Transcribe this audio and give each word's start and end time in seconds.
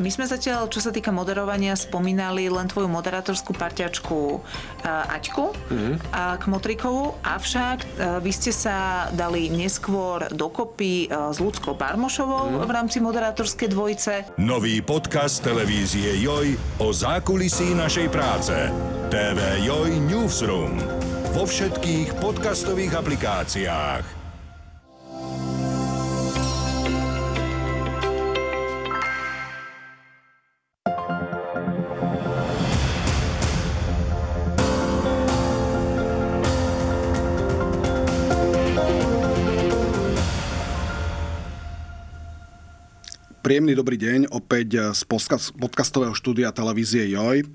my 0.00 0.08
sme 0.08 0.24
zatiaľ, 0.24 0.72
čo 0.72 0.80
sa 0.80 0.90
týka 0.90 1.12
moderovania, 1.12 1.76
spomínali 1.76 2.48
len 2.48 2.66
tvoju 2.66 2.88
moderátorskú 2.88 3.52
parťačku 3.52 4.40
uh, 4.40 5.12
Aťku 5.12 5.52
mm-hmm. 5.52 5.94
uh, 6.10 6.40
Kmotrikovu, 6.40 7.20
avšak 7.20 7.78
uh, 7.84 8.18
vy 8.24 8.32
ste 8.32 8.50
sa 8.50 9.08
dali 9.12 9.52
neskôr 9.52 10.32
dokopy 10.32 11.12
uh, 11.12 11.28
s 11.28 11.38
Ľudskou 11.38 11.76
Barmošovou 11.76 12.48
mm-hmm. 12.48 12.66
v 12.66 12.70
rámci 12.72 12.98
moderátorskej 13.04 13.68
dvojice. 13.68 14.12
Nový 14.40 14.80
podcast 14.80 15.44
televízie 15.44 16.16
Joj 16.24 16.56
o 16.80 16.88
zákulisí 16.90 17.76
našej 17.76 18.08
práce. 18.08 18.56
TV 19.12 19.38
Joj 19.68 19.90
Newsroom. 20.08 20.80
Vo 21.36 21.44
všetkých 21.44 22.18
podcastových 22.18 22.96
aplikáciách. 22.96 24.19
Príjemný 43.50 43.74
dobrý 43.74 43.98
deň 43.98 44.30
opäť 44.30 44.94
z 44.94 45.02
podcastového 45.58 46.14
štúdia 46.14 46.54
televízie 46.54 47.10
JOJ. 47.10 47.50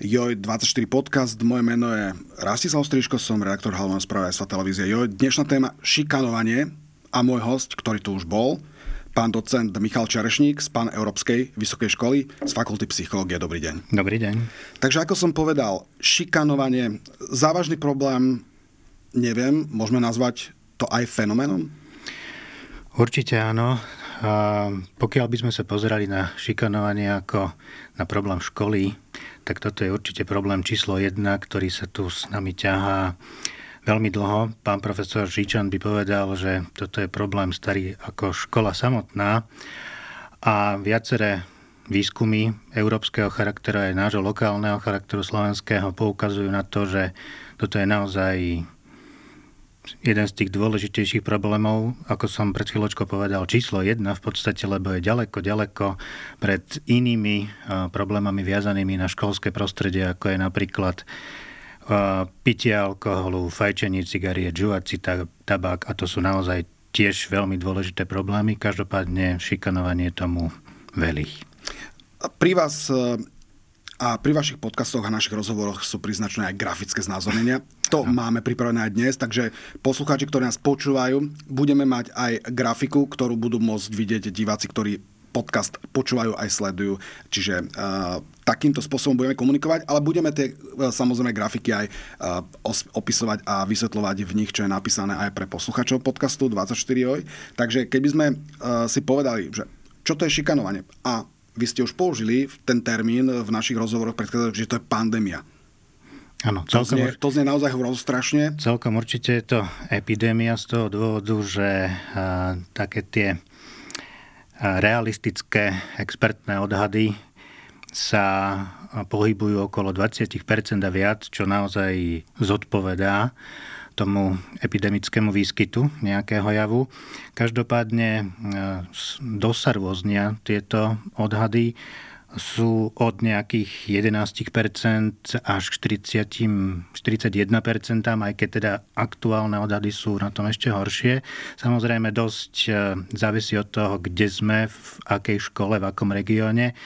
JOJ 0.00 0.40
24 0.40 0.88
podcast, 0.88 1.36
moje 1.44 1.60
meno 1.60 1.92
je 1.92 2.16
Rastislav 2.40 2.88
Striško, 2.88 3.20
som 3.20 3.44
redaktor 3.44 3.76
hlavného 3.76 4.00
spravodajstva 4.00 4.48
televízie 4.48 4.88
JOJ. 4.88 5.12
Dnešná 5.20 5.44
téma 5.44 5.76
šikanovanie 5.84 6.72
a 7.12 7.20
môj 7.20 7.44
host, 7.44 7.76
ktorý 7.76 8.00
tu 8.00 8.16
už 8.16 8.24
bol, 8.24 8.64
pán 9.12 9.28
docent 9.28 9.76
Michal 9.76 10.08
Čarešník 10.08 10.56
z 10.56 10.72
Pán 10.72 10.88
Európskej 10.88 11.52
vysokej 11.52 11.92
školy 11.92 12.32
z 12.40 12.52
Fakulty 12.56 12.88
psychológie. 12.88 13.36
Dobrý 13.36 13.60
deň. 13.60 13.92
Dobrý 13.92 14.16
deň. 14.16 14.40
Takže 14.80 15.04
ako 15.04 15.12
som 15.20 15.36
povedal, 15.36 15.84
šikanovanie, 16.00 17.04
závažný 17.28 17.76
problém, 17.76 18.40
neviem, 19.12 19.68
môžeme 19.68 20.00
nazvať 20.00 20.56
to 20.80 20.88
aj 20.88 21.04
fenoménom? 21.04 21.68
Určite 22.96 23.36
áno. 23.36 23.76
Pokiaľ 24.96 25.26
by 25.28 25.36
sme 25.36 25.52
sa 25.52 25.68
pozerali 25.68 26.08
na 26.08 26.32
šikanovanie 26.40 27.12
ako 27.20 27.52
na 28.00 28.04
problém 28.08 28.40
školy, 28.40 28.96
tak 29.44 29.60
toto 29.60 29.84
je 29.84 29.92
určite 29.92 30.24
problém 30.24 30.64
číslo 30.64 30.96
jedna, 30.96 31.36
ktorý 31.36 31.68
sa 31.68 31.84
tu 31.84 32.08
s 32.08 32.24
nami 32.32 32.56
ťahá 32.56 33.12
veľmi 33.86 34.10
dlho. 34.10 34.56
Pán 34.66 34.80
profesor 34.82 35.28
Žičan 35.28 35.70
by 35.70 35.78
povedal, 35.78 36.32
že 36.34 36.66
toto 36.74 36.98
je 36.98 37.12
problém 37.12 37.52
starý 37.54 37.94
ako 38.02 38.34
škola 38.34 38.74
samotná 38.74 39.46
a 40.42 40.54
viaceré 40.80 41.46
výskumy 41.86 42.50
európskeho 42.74 43.30
charakteru 43.30 43.78
aj 43.78 43.94
nášho 43.94 44.22
lokálneho 44.24 44.82
charakteru 44.82 45.22
slovenského 45.22 45.94
poukazujú 45.94 46.50
na 46.50 46.66
to, 46.66 46.82
že 46.88 47.14
toto 47.62 47.78
je 47.78 47.86
naozaj 47.86 48.36
jeden 50.02 50.26
z 50.26 50.32
tých 50.32 50.50
dôležitejších 50.50 51.22
problémov, 51.22 51.94
ako 52.10 52.26
som 52.26 52.50
pred 52.50 52.66
chvíľočkou 52.66 53.06
povedal, 53.06 53.46
číslo 53.46 53.82
jedna 53.82 54.14
v 54.16 54.24
podstate, 54.26 54.66
lebo 54.66 54.94
je 54.94 55.04
ďaleko, 55.04 55.38
ďaleko 55.40 55.96
pred 56.42 56.64
inými 56.90 57.46
problémami 57.94 58.42
viazanými 58.42 58.98
na 58.98 59.06
školské 59.06 59.54
prostredie, 59.54 60.06
ako 60.10 60.34
je 60.34 60.38
napríklad 60.38 60.96
pitie 62.42 62.74
alkoholu, 62.74 63.46
fajčenie 63.46 64.02
cigariet, 64.02 64.58
žuvací 64.58 64.98
tabák 65.46 65.86
a 65.86 65.94
to 65.94 66.10
sú 66.10 66.18
naozaj 66.18 66.66
tiež 66.90 67.30
veľmi 67.30 67.54
dôležité 67.60 68.08
problémy. 68.08 68.58
Každopádne 68.58 69.38
šikanovanie 69.38 70.10
tomu 70.10 70.50
velí. 70.98 71.30
Pri 72.42 72.58
vás 72.58 72.90
a 73.96 74.20
pri 74.20 74.32
vašich 74.36 74.60
podcastoch 74.60 75.04
a 75.04 75.14
našich 75.14 75.32
rozhovoroch 75.32 75.80
sú 75.80 75.96
priznačné 76.02 76.52
aj 76.52 76.58
grafické 76.60 77.00
znázornenia. 77.00 77.64
To 77.94 78.02
no. 78.02 78.10
máme 78.10 78.42
pripravené 78.42 78.90
aj 78.90 78.92
dnes, 78.92 79.14
takže 79.14 79.54
poslucháči, 79.80 80.26
ktorí 80.26 80.42
nás 80.46 80.58
počúvajú, 80.58 81.22
budeme 81.46 81.86
mať 81.86 82.10
aj 82.14 82.32
grafiku, 82.50 83.06
ktorú 83.06 83.38
budú 83.38 83.62
môcť 83.62 83.90
vidieť 83.94 84.22
diváci, 84.34 84.66
ktorí 84.66 84.98
podcast 85.36 85.76
počúvajú 85.92 86.32
aj 86.32 86.48
sledujú. 86.48 86.96
Čiže 87.28 87.68
uh, 87.76 88.24
takýmto 88.48 88.80
spôsobom 88.80 89.20
budeme 89.20 89.36
komunikovať, 89.36 89.84
ale 89.84 90.00
budeme 90.00 90.32
tie 90.32 90.56
uh, 90.56 90.88
samozrejme 90.88 91.36
grafiky 91.36 91.76
aj 91.76 91.86
uh, 91.92 92.40
os- 92.64 92.88
opisovať 92.96 93.44
a 93.44 93.68
vysvetľovať 93.68 94.16
v 94.24 94.32
nich, 94.32 94.50
čo 94.56 94.64
je 94.64 94.72
napísané 94.72 95.12
aj 95.12 95.36
pre 95.36 95.44
posluchačov 95.44 96.00
podcastu 96.00 96.48
24 96.48 96.72
oj. 97.04 97.20
Takže 97.52 97.84
keby 97.92 98.08
sme 98.08 98.26
uh, 98.32 98.88
si 98.88 99.04
povedali, 99.04 99.52
že 99.52 99.68
čo 100.08 100.16
to 100.16 100.24
je 100.24 100.40
šikanovanie 100.40 100.88
a 101.04 101.28
vy 101.56 101.66
ste 101.68 101.84
už 101.84 101.96
použili 101.96 102.48
ten 102.64 102.80
termín 102.80 103.28
v 103.28 103.48
našich 103.52 103.76
rozhovoroch 103.76 104.16
predchádzajúcich, 104.16 104.64
že 104.64 104.70
to 104.72 104.78
je 104.80 104.88
pandémia. 104.88 105.40
Áno, 106.44 106.68
celkom, 106.68 106.84
to, 106.84 106.92
znie, 106.92 107.06
to 107.16 107.28
znie 107.32 107.44
naozaj 107.48 107.72
rozstrašne. 107.72 108.60
Celkom 108.60 109.00
určite 109.00 109.40
je 109.40 109.44
to 109.56 109.60
epidémia 109.88 110.60
z 110.60 110.64
toho 110.68 110.86
dôvodu, 110.92 111.36
že 111.40 111.88
a, 112.12 112.60
také 112.76 113.00
tie 113.00 113.28
realistické 114.60 115.76
expertné 116.00 116.60
odhady 116.60 117.16
sa 117.92 118.56
pohybujú 119.08 119.68
okolo 119.68 119.92
20% 119.92 120.40
a 120.84 120.90
viac, 120.92 121.28
čo 121.28 121.48
naozaj 121.48 122.24
zodpovedá 122.40 123.32
tomu 123.96 124.36
epidemickému 124.60 125.32
výskytu 125.32 125.88
nejakého 126.04 126.44
javu. 126.52 126.84
Každopádne 127.32 128.28
dosa 129.40 129.72
rôznia 129.72 130.36
tieto 130.44 131.00
odhady 131.16 131.72
sú 132.36 132.92
od 132.92 133.24
nejakých 133.24 133.88
11% 133.88 135.40
až 135.40 135.64
k 135.72 135.74
40, 136.28 136.92
41%, 136.92 137.52
aj 138.06 138.34
keď 138.36 138.48
teda 138.48 138.72
aktuálne 138.92 139.56
odhady 139.56 139.88
sú 139.88 140.20
na 140.20 140.28
tom 140.28 140.46
ešte 140.46 140.68
horšie. 140.68 141.24
Samozrejme 141.56 142.12
dosť 142.12 142.54
e, 142.68 142.70
závisí 143.16 143.56
od 143.56 143.72
toho, 143.72 143.96
kde 143.96 144.28
sme, 144.28 144.58
v 144.68 144.88
akej 145.08 145.48
škole, 145.50 145.80
v 145.80 145.88
akom 145.88 146.12
regióne. 146.12 146.76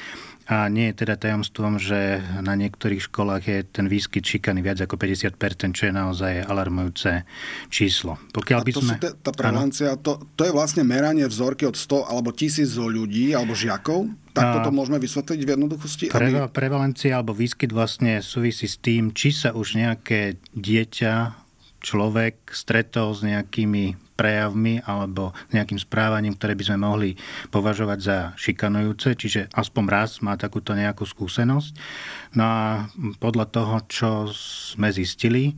A 0.51 0.67
nie 0.67 0.91
je 0.91 1.07
teda 1.07 1.15
tajomstvom, 1.15 1.79
že 1.79 2.19
na 2.43 2.59
niektorých 2.59 3.07
školách 3.07 3.43
je 3.47 3.59
ten 3.63 3.87
výskyt 3.87 4.27
šikany 4.27 4.67
viac 4.67 4.83
ako 4.83 4.99
50%, 4.99 5.39
čo 5.79 5.87
je 5.87 5.95
naozaj 5.95 6.43
alarmujúce 6.43 7.23
číslo. 7.71 8.19
Pokiaľ 8.35 8.59
a 8.59 8.67
by 8.67 8.73
to 8.75 8.83
sme... 8.83 8.95
Tá 8.99 9.31
prevancia, 9.31 9.95
to, 9.95 10.19
to 10.35 10.43
je 10.43 10.51
vlastne 10.51 10.83
meranie 10.83 11.23
vzorky 11.31 11.71
od 11.71 11.79
100 11.79 12.11
alebo 12.11 12.35
1000 12.35 12.67
ľudí 12.67 13.31
alebo 13.31 13.55
žiakov? 13.55 14.11
Tak 14.35 14.59
toto 14.59 14.75
môžeme 14.75 14.99
vysvetliť 14.99 15.39
v 15.39 15.51
jednoduchosti? 15.55 16.05
Pre, 16.11 16.27
aby... 16.27 16.51
Prevalencia 16.51 17.23
alebo 17.23 17.31
výskyt 17.31 17.71
vlastne 17.71 18.19
súvisí 18.19 18.67
s 18.67 18.75
tým, 18.75 19.15
či 19.15 19.31
sa 19.31 19.55
už 19.55 19.79
nejaké 19.79 20.35
dieťa, 20.59 21.41
človek 21.79 22.53
stretol 22.53 23.15
s 23.17 23.23
nejakými 23.23 24.10
prejavmi 24.21 24.85
alebo 24.85 25.33
nejakým 25.57 25.81
správaním, 25.81 26.37
ktoré 26.37 26.53
by 26.53 26.65
sme 26.69 26.79
mohli 26.85 27.11
považovať 27.49 27.99
za 28.05 28.19
šikanujúce, 28.37 29.17
čiže 29.17 29.49
aspoň 29.57 29.85
raz 29.89 30.21
má 30.21 30.37
takúto 30.37 30.77
nejakú 30.77 31.09
skúsenosť. 31.09 31.73
No 32.37 32.45
a 32.45 32.61
podľa 33.17 33.47
toho, 33.49 33.75
čo 33.89 34.11
sme 34.77 34.93
zistili, 34.93 35.57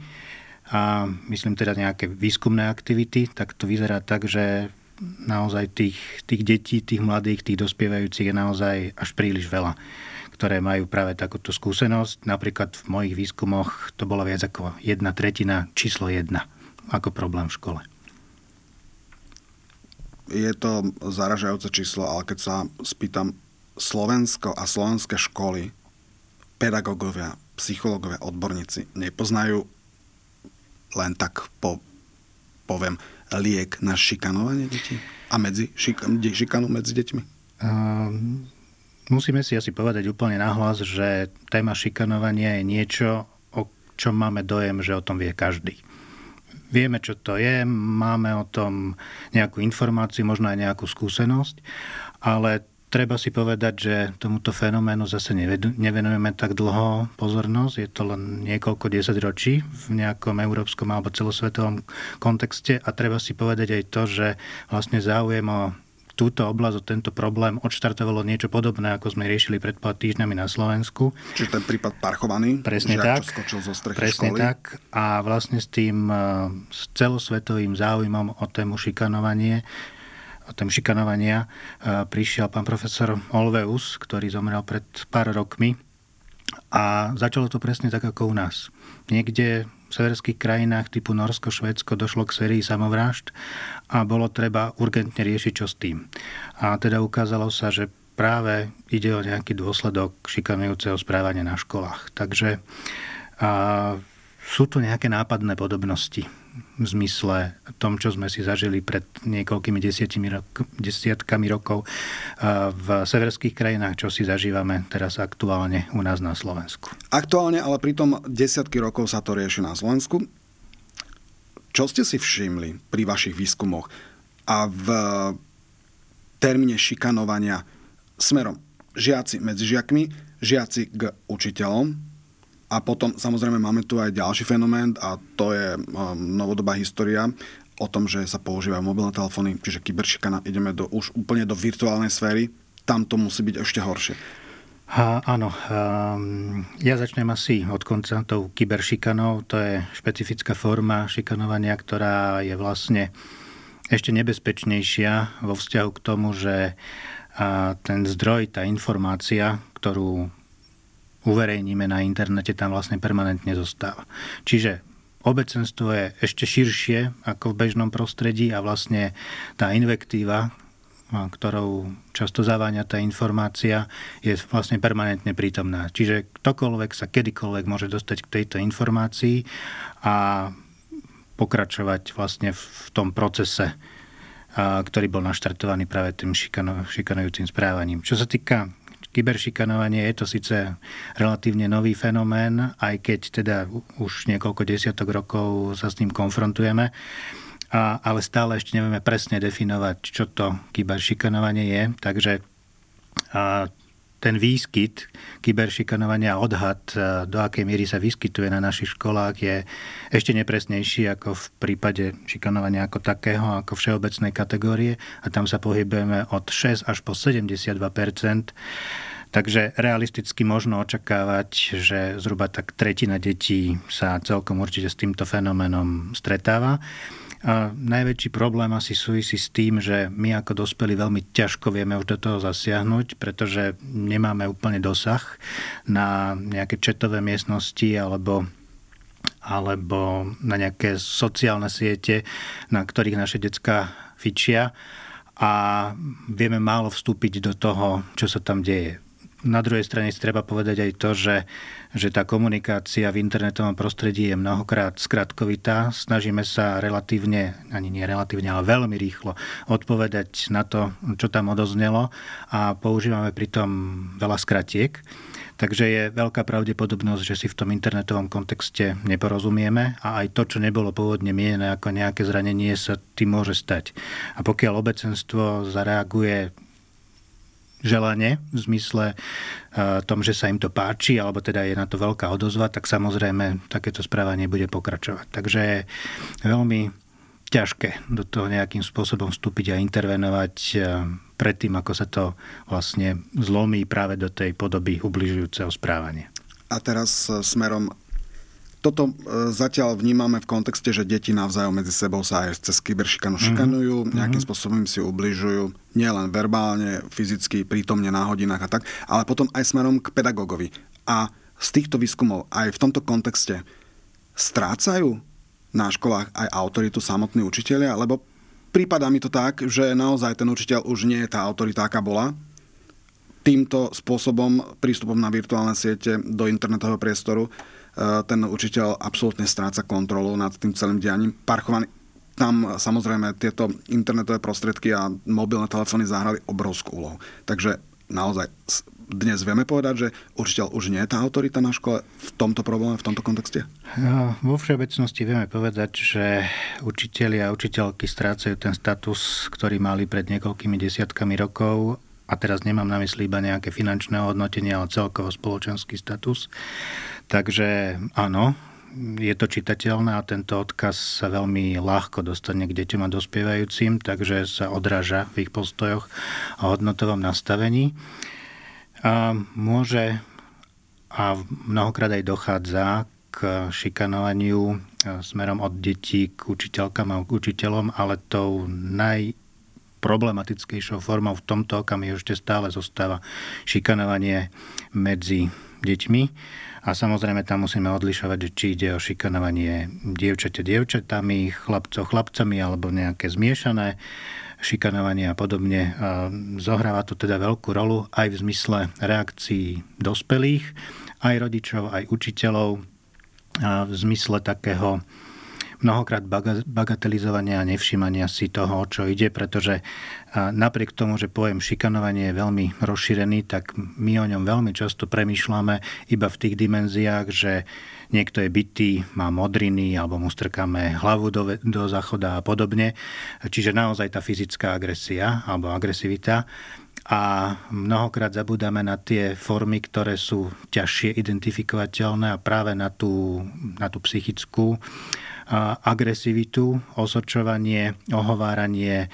a 0.72 1.04
myslím 1.28 1.58
teda 1.58 1.76
nejaké 1.76 2.06
výskumné 2.08 2.64
aktivity, 2.70 3.28
tak 3.28 3.52
to 3.58 3.66
vyzerá 3.66 4.00
tak, 4.00 4.24
že 4.24 4.72
naozaj 5.02 5.74
tých, 5.74 5.98
tých 6.24 6.42
detí, 6.46 6.78
tých 6.80 7.02
mladých, 7.02 7.42
tých 7.42 7.60
dospievajúcich 7.60 8.30
je 8.30 8.34
naozaj 8.34 8.76
až 8.94 9.10
príliš 9.18 9.50
veľa 9.50 9.74
ktoré 10.32 10.58
majú 10.58 10.90
práve 10.90 11.14
takúto 11.14 11.54
skúsenosť. 11.54 12.26
Napríklad 12.26 12.74
v 12.74 12.86
mojich 12.90 13.14
výskumoch 13.14 13.94
to 13.94 14.10
bolo 14.10 14.26
viac 14.26 14.42
ako 14.42 14.74
jedna 14.82 15.14
tretina, 15.14 15.70
číslo 15.78 16.10
jedna 16.10 16.50
ako 16.90 17.14
problém 17.14 17.46
v 17.46 17.56
škole 17.62 17.91
je 20.32 20.52
to 20.56 20.96
zaražajúce 21.04 21.68
číslo, 21.68 22.08
ale 22.08 22.24
keď 22.24 22.38
sa 22.40 22.54
spýtam 22.80 23.36
Slovensko 23.76 24.56
a 24.56 24.64
slovenské 24.64 25.20
školy, 25.20 25.72
pedagógovia, 26.56 27.36
psychológovia, 27.56 28.24
odborníci 28.24 28.88
nepoznajú 28.96 29.68
len 30.96 31.12
tak 31.16 31.48
po, 31.60 31.80
poviem, 32.68 33.00
liek 33.32 33.80
na 33.80 33.96
šikanovanie 33.96 34.68
detí 34.68 35.00
a 35.32 35.40
medzi, 35.40 35.72
šik, 35.72 36.04
šikanu 36.20 36.68
medzi 36.68 36.92
deťmi? 36.92 37.22
Um, 37.64 38.44
musíme 39.08 39.40
si 39.40 39.56
asi 39.56 39.72
povedať 39.72 40.04
úplne 40.12 40.36
nahlas, 40.36 40.84
že 40.84 41.32
téma 41.48 41.72
šikanovania 41.72 42.60
je 42.60 42.62
niečo, 42.68 43.08
o 43.56 43.64
čom 43.96 44.14
máme 44.20 44.44
dojem, 44.44 44.84
že 44.84 44.92
o 44.92 45.04
tom 45.04 45.16
vie 45.16 45.32
každý. 45.32 45.80
Vieme, 46.72 46.98
čo 46.98 47.14
to 47.14 47.36
je, 47.36 47.68
máme 47.68 48.32
o 48.32 48.48
tom 48.48 48.96
nejakú 49.36 49.60
informáciu, 49.60 50.24
možno 50.24 50.48
aj 50.48 50.56
nejakú 50.56 50.88
skúsenosť, 50.88 51.60
ale 52.24 52.64
treba 52.92 53.16
si 53.16 53.32
povedať, 53.32 53.74
že 53.76 53.96
tomuto 54.20 54.52
fenoménu 54.52 55.08
zase 55.08 55.32
nevenujeme 55.32 56.32
tak 56.36 56.52
dlho 56.52 57.08
pozornosť. 57.16 57.74
Je 57.80 57.88
to 57.88 58.02
len 58.04 58.44
niekoľko 58.44 58.92
desaťročí 58.92 59.64
v 59.64 59.84
nejakom 59.96 60.36
európskom 60.44 60.92
alebo 60.92 61.08
celosvetovom 61.08 61.80
kontexte 62.20 62.80
a 62.84 62.88
treba 62.92 63.16
si 63.16 63.32
povedať 63.32 63.80
aj 63.80 63.84
to, 63.88 64.02
že 64.04 64.28
vlastne 64.68 65.00
záujem 65.00 65.48
o 65.48 65.72
túto 66.22 66.46
oblasť, 66.46 66.86
tento 66.86 67.10
problém 67.10 67.58
odštartovalo 67.58 68.22
niečo 68.22 68.46
podobné, 68.46 68.94
ako 68.94 69.18
sme 69.18 69.26
riešili 69.26 69.58
pred 69.58 69.74
pár 69.82 69.98
týždňami 69.98 70.38
na 70.38 70.46
Slovensku. 70.46 71.10
Čiže 71.34 71.58
ten 71.58 71.64
prípad 71.66 71.98
parchovaný, 71.98 72.62
presne 72.62 72.94
žiak, 72.94 73.02
tak, 73.02 73.26
čo 73.26 73.30
skočil 73.34 73.58
zo 73.66 73.74
strechy 73.74 73.98
presne 74.06 74.30
školy. 74.30 74.38
tak. 74.38 74.58
A 74.94 75.18
vlastne 75.26 75.58
s 75.58 75.66
tým 75.66 76.06
e, 76.06 76.14
s 76.70 76.86
celosvetovým 76.94 77.74
záujmom 77.74 78.38
o 78.38 78.44
tému 78.46 78.78
šikanovanie 78.78 79.66
o 80.46 80.52
tém 80.54 80.70
šikanovania 80.70 81.46
e, 81.82 82.06
prišiel 82.06 82.46
pán 82.50 82.66
profesor 82.66 83.18
Olveus, 83.34 83.98
ktorý 83.98 84.30
zomrel 84.30 84.62
pred 84.62 84.86
pár 85.10 85.30
rokmi 85.34 85.74
a 86.70 87.14
začalo 87.18 87.50
to 87.50 87.58
presne 87.58 87.90
tak 87.90 88.06
ako 88.06 88.30
u 88.30 88.34
nás. 88.34 88.70
Niekde 89.10 89.66
severských 89.92 90.40
krajinách 90.40 90.88
typu 90.90 91.12
Norsko, 91.12 91.52
Švédsko 91.52 91.94
došlo 91.94 92.24
k 92.24 92.34
sérii 92.34 92.62
samovrážd 92.64 93.30
a 93.92 94.02
bolo 94.08 94.32
treba 94.32 94.72
urgentne 94.80 95.22
riešiť, 95.22 95.52
čo 95.52 95.66
s 95.68 95.76
tým. 95.76 96.08
A 96.58 96.74
teda 96.80 97.04
ukázalo 97.04 97.52
sa, 97.52 97.68
že 97.68 97.92
práve 98.16 98.72
ide 98.88 99.12
o 99.12 99.24
nejaký 99.24 99.56
dôsledok 99.56 100.26
šikanujúceho 100.26 100.96
správania 100.96 101.44
na 101.44 101.56
školách. 101.56 102.12
Takže 102.16 102.58
a, 103.38 103.96
sú 104.42 104.64
tu 104.66 104.82
nejaké 104.82 105.06
nápadné 105.12 105.54
podobnosti 105.54 106.41
v 106.80 106.86
zmysle 106.88 107.52
tom, 107.76 108.00
čo 108.00 108.12
sme 108.16 108.32
si 108.32 108.40
zažili 108.40 108.80
pred 108.80 109.04
niekoľkými 109.28 109.78
rok, 110.32 110.64
desiatkami 110.80 111.46
rokov 111.52 111.84
v 112.72 112.86
severských 113.04 113.52
krajinách, 113.52 114.00
čo 114.00 114.08
si 114.08 114.24
zažívame 114.24 114.88
teraz 114.88 115.20
aktuálne 115.20 115.92
u 115.92 116.00
nás 116.00 116.24
na 116.24 116.32
Slovensku. 116.32 116.88
Aktuálne, 117.12 117.60
ale 117.60 117.76
pritom 117.76 118.24
desiatky 118.24 118.80
rokov 118.80 119.12
sa 119.12 119.20
to 119.20 119.36
rieši 119.36 119.60
na 119.60 119.76
Slovensku. 119.76 120.24
Čo 121.72 121.88
ste 121.88 122.04
si 122.04 122.16
všimli 122.20 122.88
pri 122.92 123.02
vašich 123.04 123.36
výskumoch 123.36 123.88
a 124.48 124.68
v 124.68 124.86
termíne 126.40 126.76
šikanovania 126.76 127.64
smerom 128.16 128.60
žiaci 128.92 129.40
medzi 129.40 129.64
žiakmi, 129.64 130.12
žiaci 130.44 130.92
k 130.92 131.16
učiteľom, 131.32 132.11
a 132.72 132.80
potom 132.80 133.12
samozrejme 133.12 133.60
máme 133.60 133.84
tu 133.84 134.00
aj 134.00 134.16
ďalší 134.16 134.48
fenomén 134.48 134.96
a 135.04 135.20
to 135.36 135.52
je 135.52 135.76
um, 135.76 136.16
novodobá 136.16 136.72
história 136.72 137.28
o 137.76 137.86
tom, 137.88 138.08
že 138.08 138.24
sa 138.24 138.40
používajú 138.40 138.80
mobilné 138.80 139.12
telefóny, 139.12 139.60
čiže 139.60 139.84
kyberšikana, 139.84 140.40
ideme 140.48 140.72
do, 140.72 140.88
už 140.88 141.12
úplne 141.12 141.44
do 141.44 141.52
virtuálnej 141.52 142.08
sféry, 142.08 142.48
tam 142.88 143.04
to 143.04 143.20
musí 143.20 143.44
byť 143.44 143.56
ešte 143.60 143.80
horšie. 143.84 144.16
A, 144.92 145.24
áno, 145.24 145.48
um, 145.48 146.64
ja 146.84 147.00
začnem 147.00 147.28
asi 147.32 147.64
od 147.64 147.80
konca 147.80 148.28
tou 148.28 148.52
kyberšikanou. 148.52 149.40
To 149.48 149.56
je 149.56 149.80
špecifická 149.96 150.52
forma 150.52 151.08
šikanovania, 151.08 151.72
ktorá 151.72 152.44
je 152.44 152.52
vlastne 152.60 153.08
ešte 153.88 154.12
nebezpečnejšia 154.12 155.44
vo 155.48 155.56
vzťahu 155.56 155.90
k 155.96 156.02
tomu, 156.04 156.36
že 156.36 156.76
a 157.32 157.80
ten 157.80 158.04
zdroj, 158.04 158.52
tá 158.52 158.68
informácia, 158.68 159.56
ktorú 159.80 160.28
uverejníme 161.22 161.86
na 161.86 162.02
internete, 162.02 162.54
tam 162.54 162.74
vlastne 162.74 162.98
permanentne 162.98 163.54
zostáva. 163.54 164.06
Čiže 164.42 164.82
obecenstvo 165.22 165.94
je 165.94 166.04
ešte 166.18 166.44
širšie 166.50 167.28
ako 167.28 167.54
v 167.54 167.58
bežnom 167.62 167.94
prostredí 167.94 168.50
a 168.50 168.58
vlastne 168.58 169.14
tá 169.54 169.70
invektíva, 169.70 170.50
ktorou 171.12 171.92
často 172.16 172.40
zaváňa 172.40 172.88
tá 172.88 172.96
informácia, 172.96 173.84
je 174.24 174.32
vlastne 174.48 174.80
permanentne 174.80 175.36
prítomná. 175.36 175.92
Čiže 175.92 176.32
ktokoľvek 176.42 176.90
sa 176.96 177.06
kedykoľvek 177.06 177.64
môže 177.68 177.92
dostať 177.92 178.18
k 178.24 178.32
tejto 178.40 178.56
informácii 178.58 179.44
a 180.02 180.48
pokračovať 181.36 182.16
vlastne 182.16 182.56
v 182.56 182.86
tom 182.96 183.12
procese, 183.12 183.76
ktorý 184.58 185.06
bol 185.12 185.24
naštartovaný 185.24 185.84
práve 185.84 186.16
tým 186.16 186.32
šikanujúcim 186.32 187.44
správaním. 187.44 188.00
Čo 188.00 188.20
sa 188.20 188.26
týka 188.28 188.72
Kyberšikanovanie 189.12 190.08
je 190.08 190.14
to 190.16 190.26
síce 190.26 190.56
relatívne 191.20 191.68
nový 191.68 191.92
fenomén, 191.92 192.72
aj 192.80 192.96
keď 193.04 193.20
teda 193.44 193.56
už 194.00 194.26
niekoľko 194.32 194.64
desiatok 194.64 195.12
rokov 195.12 195.76
sa 195.76 195.92
s 195.92 196.00
ním 196.00 196.08
konfrontujeme, 196.08 196.88
a, 197.72 197.80
ale 198.00 198.20
stále 198.24 198.56
ešte 198.56 198.76
nevieme 198.76 199.04
presne 199.04 199.36
definovať, 199.36 199.96
čo 200.00 200.24
to 200.28 200.56
kyberšikanovanie 200.72 201.64
je. 201.68 201.82
Takže 202.00 202.32
a, 203.36 203.68
ten 204.22 204.38
výskyt 204.38 205.10
kyberšikanovania, 205.42 206.38
odhad, 206.38 206.78
do 207.26 207.38
akej 207.42 207.66
miery 207.66 207.90
sa 207.90 207.98
vyskytuje 207.98 208.46
na 208.54 208.62
našich 208.62 208.94
školách, 208.94 209.34
je 209.42 209.56
ešte 210.14 210.30
nepresnejší 210.30 211.10
ako 211.10 211.34
v 211.34 211.44
prípade 211.58 212.04
šikanovania 212.30 212.86
ako 212.86 213.02
takého, 213.02 213.58
ako 213.58 213.74
všeobecnej 213.74 214.30
kategórie 214.30 214.94
a 215.20 215.26
tam 215.26 215.50
sa 215.50 215.58
pohybujeme 215.58 216.30
od 216.30 216.46
6 216.46 216.86
až 216.86 216.98
po 217.02 217.18
72% 217.18 218.54
Takže 219.32 219.72
realisticky 219.80 220.44
možno 220.44 220.76
očakávať, 220.84 221.80
že 221.80 221.98
zhruba 222.20 222.52
tak 222.52 222.76
tretina 222.76 223.16
detí 223.16 223.80
sa 223.88 224.20
celkom 224.20 224.60
určite 224.60 224.92
s 224.92 225.00
týmto 225.00 225.24
fenoménom 225.24 226.12
stretáva. 226.12 226.84
Najväčší 227.74 228.30
problém 228.30 228.70
asi 228.70 228.94
súvisí 228.94 229.34
s 229.34 229.50
tým, 229.50 229.82
že 229.82 230.06
my 230.14 230.38
ako 230.38 230.62
dospelí 230.62 230.94
veľmi 230.94 231.34
ťažko 231.34 231.74
vieme 231.74 231.98
už 231.98 232.14
do 232.14 232.18
toho 232.18 232.38
zasiahnuť, 232.38 233.18
pretože 233.18 233.74
nemáme 233.82 234.46
úplne 234.46 234.78
dosah 234.78 235.22
na 235.82 236.38
nejaké 236.38 236.78
četové 236.78 237.18
miestnosti 237.18 237.90
alebo 237.98 238.46
alebo 239.42 240.30
na 240.38 240.54
nejaké 240.54 241.02
sociálne 241.02 241.66
siete, 241.66 242.22
na 242.70 242.86
ktorých 242.86 243.18
naše 243.18 243.42
decka 243.42 243.90
fičia 244.14 244.70
a 245.34 245.50
vieme 246.30 246.62
málo 246.62 246.94
vstúpiť 246.94 247.42
do 247.42 247.52
toho, 247.58 248.06
čo 248.14 248.30
sa 248.30 248.38
tam 248.38 248.62
deje. 248.62 249.02
Na 249.42 249.58
druhej 249.58 249.82
strane 249.82 250.14
si 250.14 250.22
treba 250.22 250.46
povedať 250.46 250.86
aj 250.86 250.92
to, 251.02 251.10
že, 251.18 251.36
že 251.98 252.14
tá 252.14 252.22
komunikácia 252.22 253.10
v 253.10 253.26
internetovom 253.26 253.74
prostredí 253.74 254.30
je 254.30 254.38
mnohokrát 254.38 254.94
skratkovitá. 255.02 255.90
Snažíme 255.90 256.46
sa 256.46 256.78
relatívne, 256.78 257.58
ani 257.74 257.90
nie 257.90 258.06
relatívne, 258.06 258.54
ale 258.54 258.62
veľmi 258.62 258.94
rýchlo 258.94 259.34
odpovedať 259.66 260.54
na 260.54 260.62
to, 260.62 260.94
čo 261.18 261.26
tam 261.26 261.50
odoznelo 261.50 262.14
a 262.54 262.78
používame 262.78 263.34
pritom 263.34 263.68
veľa 264.22 264.38
skratiek. 264.38 265.02
Takže 265.58 265.84
je 265.86 266.02
veľká 266.10 266.42
pravdepodobnosť, 266.42 267.22
že 267.22 267.38
si 267.38 267.46
v 267.46 267.54
tom 267.58 267.70
internetovom 267.70 268.26
kontexte 268.26 268.98
neporozumieme 269.06 269.94
a 270.02 270.22
aj 270.22 270.34
to, 270.34 270.42
čo 270.42 270.58
nebolo 270.58 270.90
pôvodne 270.90 271.30
mienené 271.30 271.70
ako 271.70 271.94
nejaké 271.94 272.26
zranenie, 272.26 272.74
sa 272.74 272.98
tým 273.14 273.34
môže 273.34 273.54
stať. 273.54 273.94
A 274.34 274.42
pokiaľ 274.42 274.82
obecenstvo 274.82 275.70
zareaguje 275.70 276.50
želanie 277.82 278.38
v 278.54 278.58
zmysle 278.58 279.04
uh, 279.14 280.00
tom, 280.06 280.22
že 280.22 280.32
sa 280.32 280.48
im 280.48 280.56
to 280.56 280.70
páči, 280.70 281.18
alebo 281.18 281.42
teda 281.42 281.66
je 281.66 281.74
na 281.74 281.84
to 281.84 281.98
veľká 281.98 282.30
odozva, 282.30 282.70
tak 282.70 282.86
samozrejme 282.86 283.66
takéto 283.68 284.00
správanie 284.00 284.46
bude 284.46 284.70
pokračovať. 284.70 285.26
Takže 285.28 285.60
je 285.60 285.78
veľmi 286.46 286.94
ťažké 287.52 288.08
do 288.08 288.24
toho 288.24 288.48
nejakým 288.48 288.80
spôsobom 288.80 289.28
vstúpiť 289.28 289.76
a 289.76 289.82
intervenovať 289.82 290.54
uh, 290.78 291.04
predtým, 291.36 291.76
ako 291.76 291.92
sa 291.92 292.06
to 292.08 292.32
vlastne 292.70 293.26
zlomí 293.36 293.84
práve 293.84 294.16
do 294.16 294.30
tej 294.32 294.56
podoby 294.56 295.02
ubližujúceho 295.02 295.68
správania. 295.68 296.32
A 296.72 296.80
teraz 296.80 297.28
uh, 297.28 297.44
smerom 297.44 297.92
toto 298.82 299.14
e, 299.14 299.54
zatiaľ 299.54 299.94
vnímame 299.94 300.42
v 300.42 300.50
kontexte, 300.50 300.90
že 300.90 301.06
deti 301.06 301.30
navzájom 301.30 301.70
medzi 301.70 301.94
sebou 301.94 302.26
sa 302.26 302.50
aj 302.50 302.66
cez 302.66 302.82
kyberšikanu 302.82 303.38
mhm. 303.38 303.44
šikanujú, 303.46 303.96
mm-hmm. 304.02 304.16
nejakým 304.18 304.42
spôsobom 304.42 304.82
si 304.84 304.98
ubližujú, 304.98 305.70
nielen 305.94 306.34
verbálne, 306.34 307.06
fyzicky, 307.14 307.62
prítomne 307.62 308.10
na 308.10 308.26
hodinách 308.26 308.66
a 308.66 308.68
tak, 308.68 308.82
ale 309.06 309.22
potom 309.22 309.46
aj 309.54 309.70
smerom 309.70 310.02
k 310.02 310.10
pedagogovi. 310.10 310.74
A 311.06 311.30
z 311.62 311.68
týchto 311.78 311.96
výskumov 311.96 312.50
aj 312.50 312.74
v 312.74 312.80
tomto 312.82 313.00
kontexte 313.06 313.62
strácajú 314.34 315.22
na 315.70 315.86
školách 315.88 316.34
aj 316.34 316.48
autoritu 316.50 316.98
samotní 316.98 317.46
učiteľia, 317.46 317.94
lebo 317.94 318.18
prípada 318.74 319.06
mi 319.08 319.22
to 319.22 319.30
tak, 319.30 319.62
že 319.70 319.94
naozaj 319.94 320.42
ten 320.42 320.48
učiteľ 320.50 320.84
už 320.84 321.06
nie 321.06 321.22
je 321.22 321.30
tá 321.30 321.46
autorita, 321.46 321.86
aká 321.86 322.02
bola, 322.02 322.34
týmto 323.42 323.90
spôsobom, 323.90 324.78
prístupom 324.78 325.18
na 325.18 325.30
virtuálne 325.30 325.74
siete 325.74 326.18
do 326.18 326.46
internetového 326.46 326.98
priestoru, 326.98 327.50
ten 327.98 328.40
učiteľ 328.44 328.96
absolútne 328.96 329.44
stráca 329.44 329.84
kontrolu 329.84 330.32
nad 330.36 330.52
tým 330.56 330.72
celým 330.72 330.96
dianím. 330.96 331.36
Parchovaný, 331.44 331.88
tam 332.32 332.80
samozrejme 332.80 333.36
tieto 333.36 333.68
internetové 333.92 334.40
prostriedky 334.40 334.96
a 334.96 335.12
mobilné 335.28 335.68
telefóny 335.68 336.08
zahrali 336.08 336.40
obrovskú 336.48 336.96
úlohu. 336.96 337.16
Takže 337.44 337.76
naozaj 338.08 338.48
dnes 339.12 339.44
vieme 339.44 339.68
povedať, 339.68 339.94
že 339.94 340.08
učiteľ 340.40 340.72
už 340.72 340.88
nie 340.88 341.04
je 341.04 341.12
tá 341.12 341.20
autorita 341.20 341.60
na 341.60 341.68
škole 341.68 342.00
v 342.00 342.30
tomto 342.40 342.64
probléme, 342.64 342.96
v 342.96 343.04
tomto 343.04 343.20
kontexte? 343.20 343.68
No, 344.00 344.32
vo 344.40 344.56
všeobecnosti 344.56 345.28
vieme 345.28 345.44
povedať, 345.44 345.90
že 346.00 346.24
učiteľi 346.80 347.44
a 347.44 347.52
učiteľky 347.52 348.08
strácajú 348.08 348.56
ten 348.56 348.72
status, 348.72 349.52
ktorý 349.52 349.76
mali 349.76 350.08
pred 350.08 350.32
niekoľkými 350.32 350.80
desiatkami 350.80 351.36
rokov 351.36 352.00
a 352.24 352.34
teraz 352.40 352.64
nemám 352.64 352.88
na 352.88 352.96
mysli 353.04 353.28
iba 353.28 353.44
nejaké 353.44 353.68
finančné 353.68 354.16
hodnotenie, 354.16 354.72
ale 354.72 354.88
celkovo 354.88 355.28
spoločenský 355.28 356.00
status. 356.00 356.48
Takže 357.32 357.96
áno, 358.12 358.52
je 359.16 359.32
to 359.32 359.48
čitateľné 359.48 360.20
a 360.20 360.20
tento 360.20 360.60
odkaz 360.60 361.24
sa 361.24 361.32
veľmi 361.32 361.80
ľahko 361.80 362.20
dostane 362.20 362.68
k 362.68 362.76
deťom 362.76 363.08
a 363.08 363.08
dospievajúcim, 363.08 364.04
takže 364.04 364.44
sa 364.44 364.68
odráža 364.68 365.32
v 365.32 365.48
ich 365.48 365.50
postojoch 365.50 366.12
a 366.60 366.68
hodnotovom 366.68 367.16
nastavení. 367.16 367.96
A 369.00 369.32
môže 369.56 370.20
a 371.08 371.40
mnohokrát 371.48 372.12
aj 372.12 372.28
dochádza 372.28 373.08
k 373.32 373.72
šikanovaniu 373.72 374.84
smerom 375.24 375.64
od 375.64 375.80
detí 375.80 376.36
k 376.36 376.52
učiteľkám 376.52 377.16
a 377.16 377.24
k 377.24 377.32
učiteľom, 377.32 377.96
ale 377.96 378.20
tou 378.28 378.68
naj 378.68 379.32
problematickejšou 380.04 381.00
formou 381.00 381.32
v 381.32 381.46
tomto 381.48 381.80
okamihu 381.80 382.20
ešte 382.20 382.36
stále 382.36 382.68
zostáva 382.68 383.24
šikanovanie 383.64 384.52
medzi 384.92 385.48
deťmi. 385.80 386.22
A 386.82 386.98
samozrejme 386.98 387.46
tam 387.46 387.62
musíme 387.62 387.86
odlišovať, 387.94 388.38
či 388.58 388.74
ide 388.74 388.90
o 388.94 388.98
šikanovanie 388.98 389.86
dievčate 390.02 390.66
dievčatami, 390.66 391.54
chlapcov 391.54 392.10
chlapcami 392.10 392.58
alebo 392.58 392.90
nejaké 392.90 393.30
zmiešané 393.30 394.02
šikanovanie 394.62 395.30
a 395.30 395.38
podobne. 395.38 395.94
A 395.98 396.26
zohráva 396.58 397.06
to 397.06 397.14
teda 397.14 397.38
veľkú 397.38 397.70
rolu 397.70 398.10
aj 398.10 398.34
v 398.34 398.36
zmysle 398.46 398.78
reakcií 398.98 399.82
dospelých, 400.02 400.66
aj 401.22 401.34
rodičov, 401.38 401.94
aj 401.94 402.10
učiteľov, 402.10 402.82
a 403.60 403.84
v 403.84 403.92
zmysle 403.92 404.40
takého 404.40 405.04
mnohokrát 405.82 406.22
bagatelizovania 406.64 407.60
a 407.60 407.68
nevšimania 407.68 408.30
si 408.30 408.48
toho, 408.48 408.86
čo 408.86 409.04
ide, 409.10 409.28
pretože 409.28 409.82
napriek 410.34 410.94
tomu, 410.94 411.18
že 411.18 411.28
pojem 411.28 411.60
šikanovanie 411.60 412.30
je 412.30 412.38
veľmi 412.38 412.66
rozšírený, 412.80 413.44
tak 413.50 413.74
my 413.76 414.22
o 414.22 414.26
ňom 414.30 414.42
veľmi 414.46 414.72
často 414.72 415.10
premýšľame 415.10 415.82
iba 416.08 416.26
v 416.30 416.40
tých 416.40 416.54
dimenziách, 416.56 417.26
že 417.28 417.52
niekto 418.14 418.40
je 418.40 418.48
bytý, 418.48 418.90
má 419.18 419.28
modriny 419.28 419.98
alebo 419.98 420.16
mu 420.16 420.30
strkáme 420.30 420.96
hlavu 421.02 421.28
do, 421.34 421.42
do 421.60 421.82
záchoda 421.90 422.38
a 422.38 422.44
podobne. 422.44 422.94
Čiže 423.44 423.76
naozaj 423.76 424.14
tá 424.14 424.20
fyzická 424.24 424.78
agresia 424.78 425.44
alebo 425.44 425.68
agresivita 425.74 426.46
a 427.02 427.54
mnohokrát 427.74 428.30
zabudáme 428.30 428.86
na 428.86 428.94
tie 428.94 429.34
formy, 429.34 429.82
ktoré 429.82 430.14
sú 430.14 430.54
ťažšie 430.70 431.18
identifikovateľné 431.18 432.30
a 432.30 432.38
práve 432.38 432.78
na 432.78 432.94
tú, 432.94 433.42
na 433.82 433.90
tú 433.90 433.98
psychickú 433.98 434.78
agresivitu, 435.82 436.80
osočovanie, 436.96 437.94
ohováranie, 438.12 439.10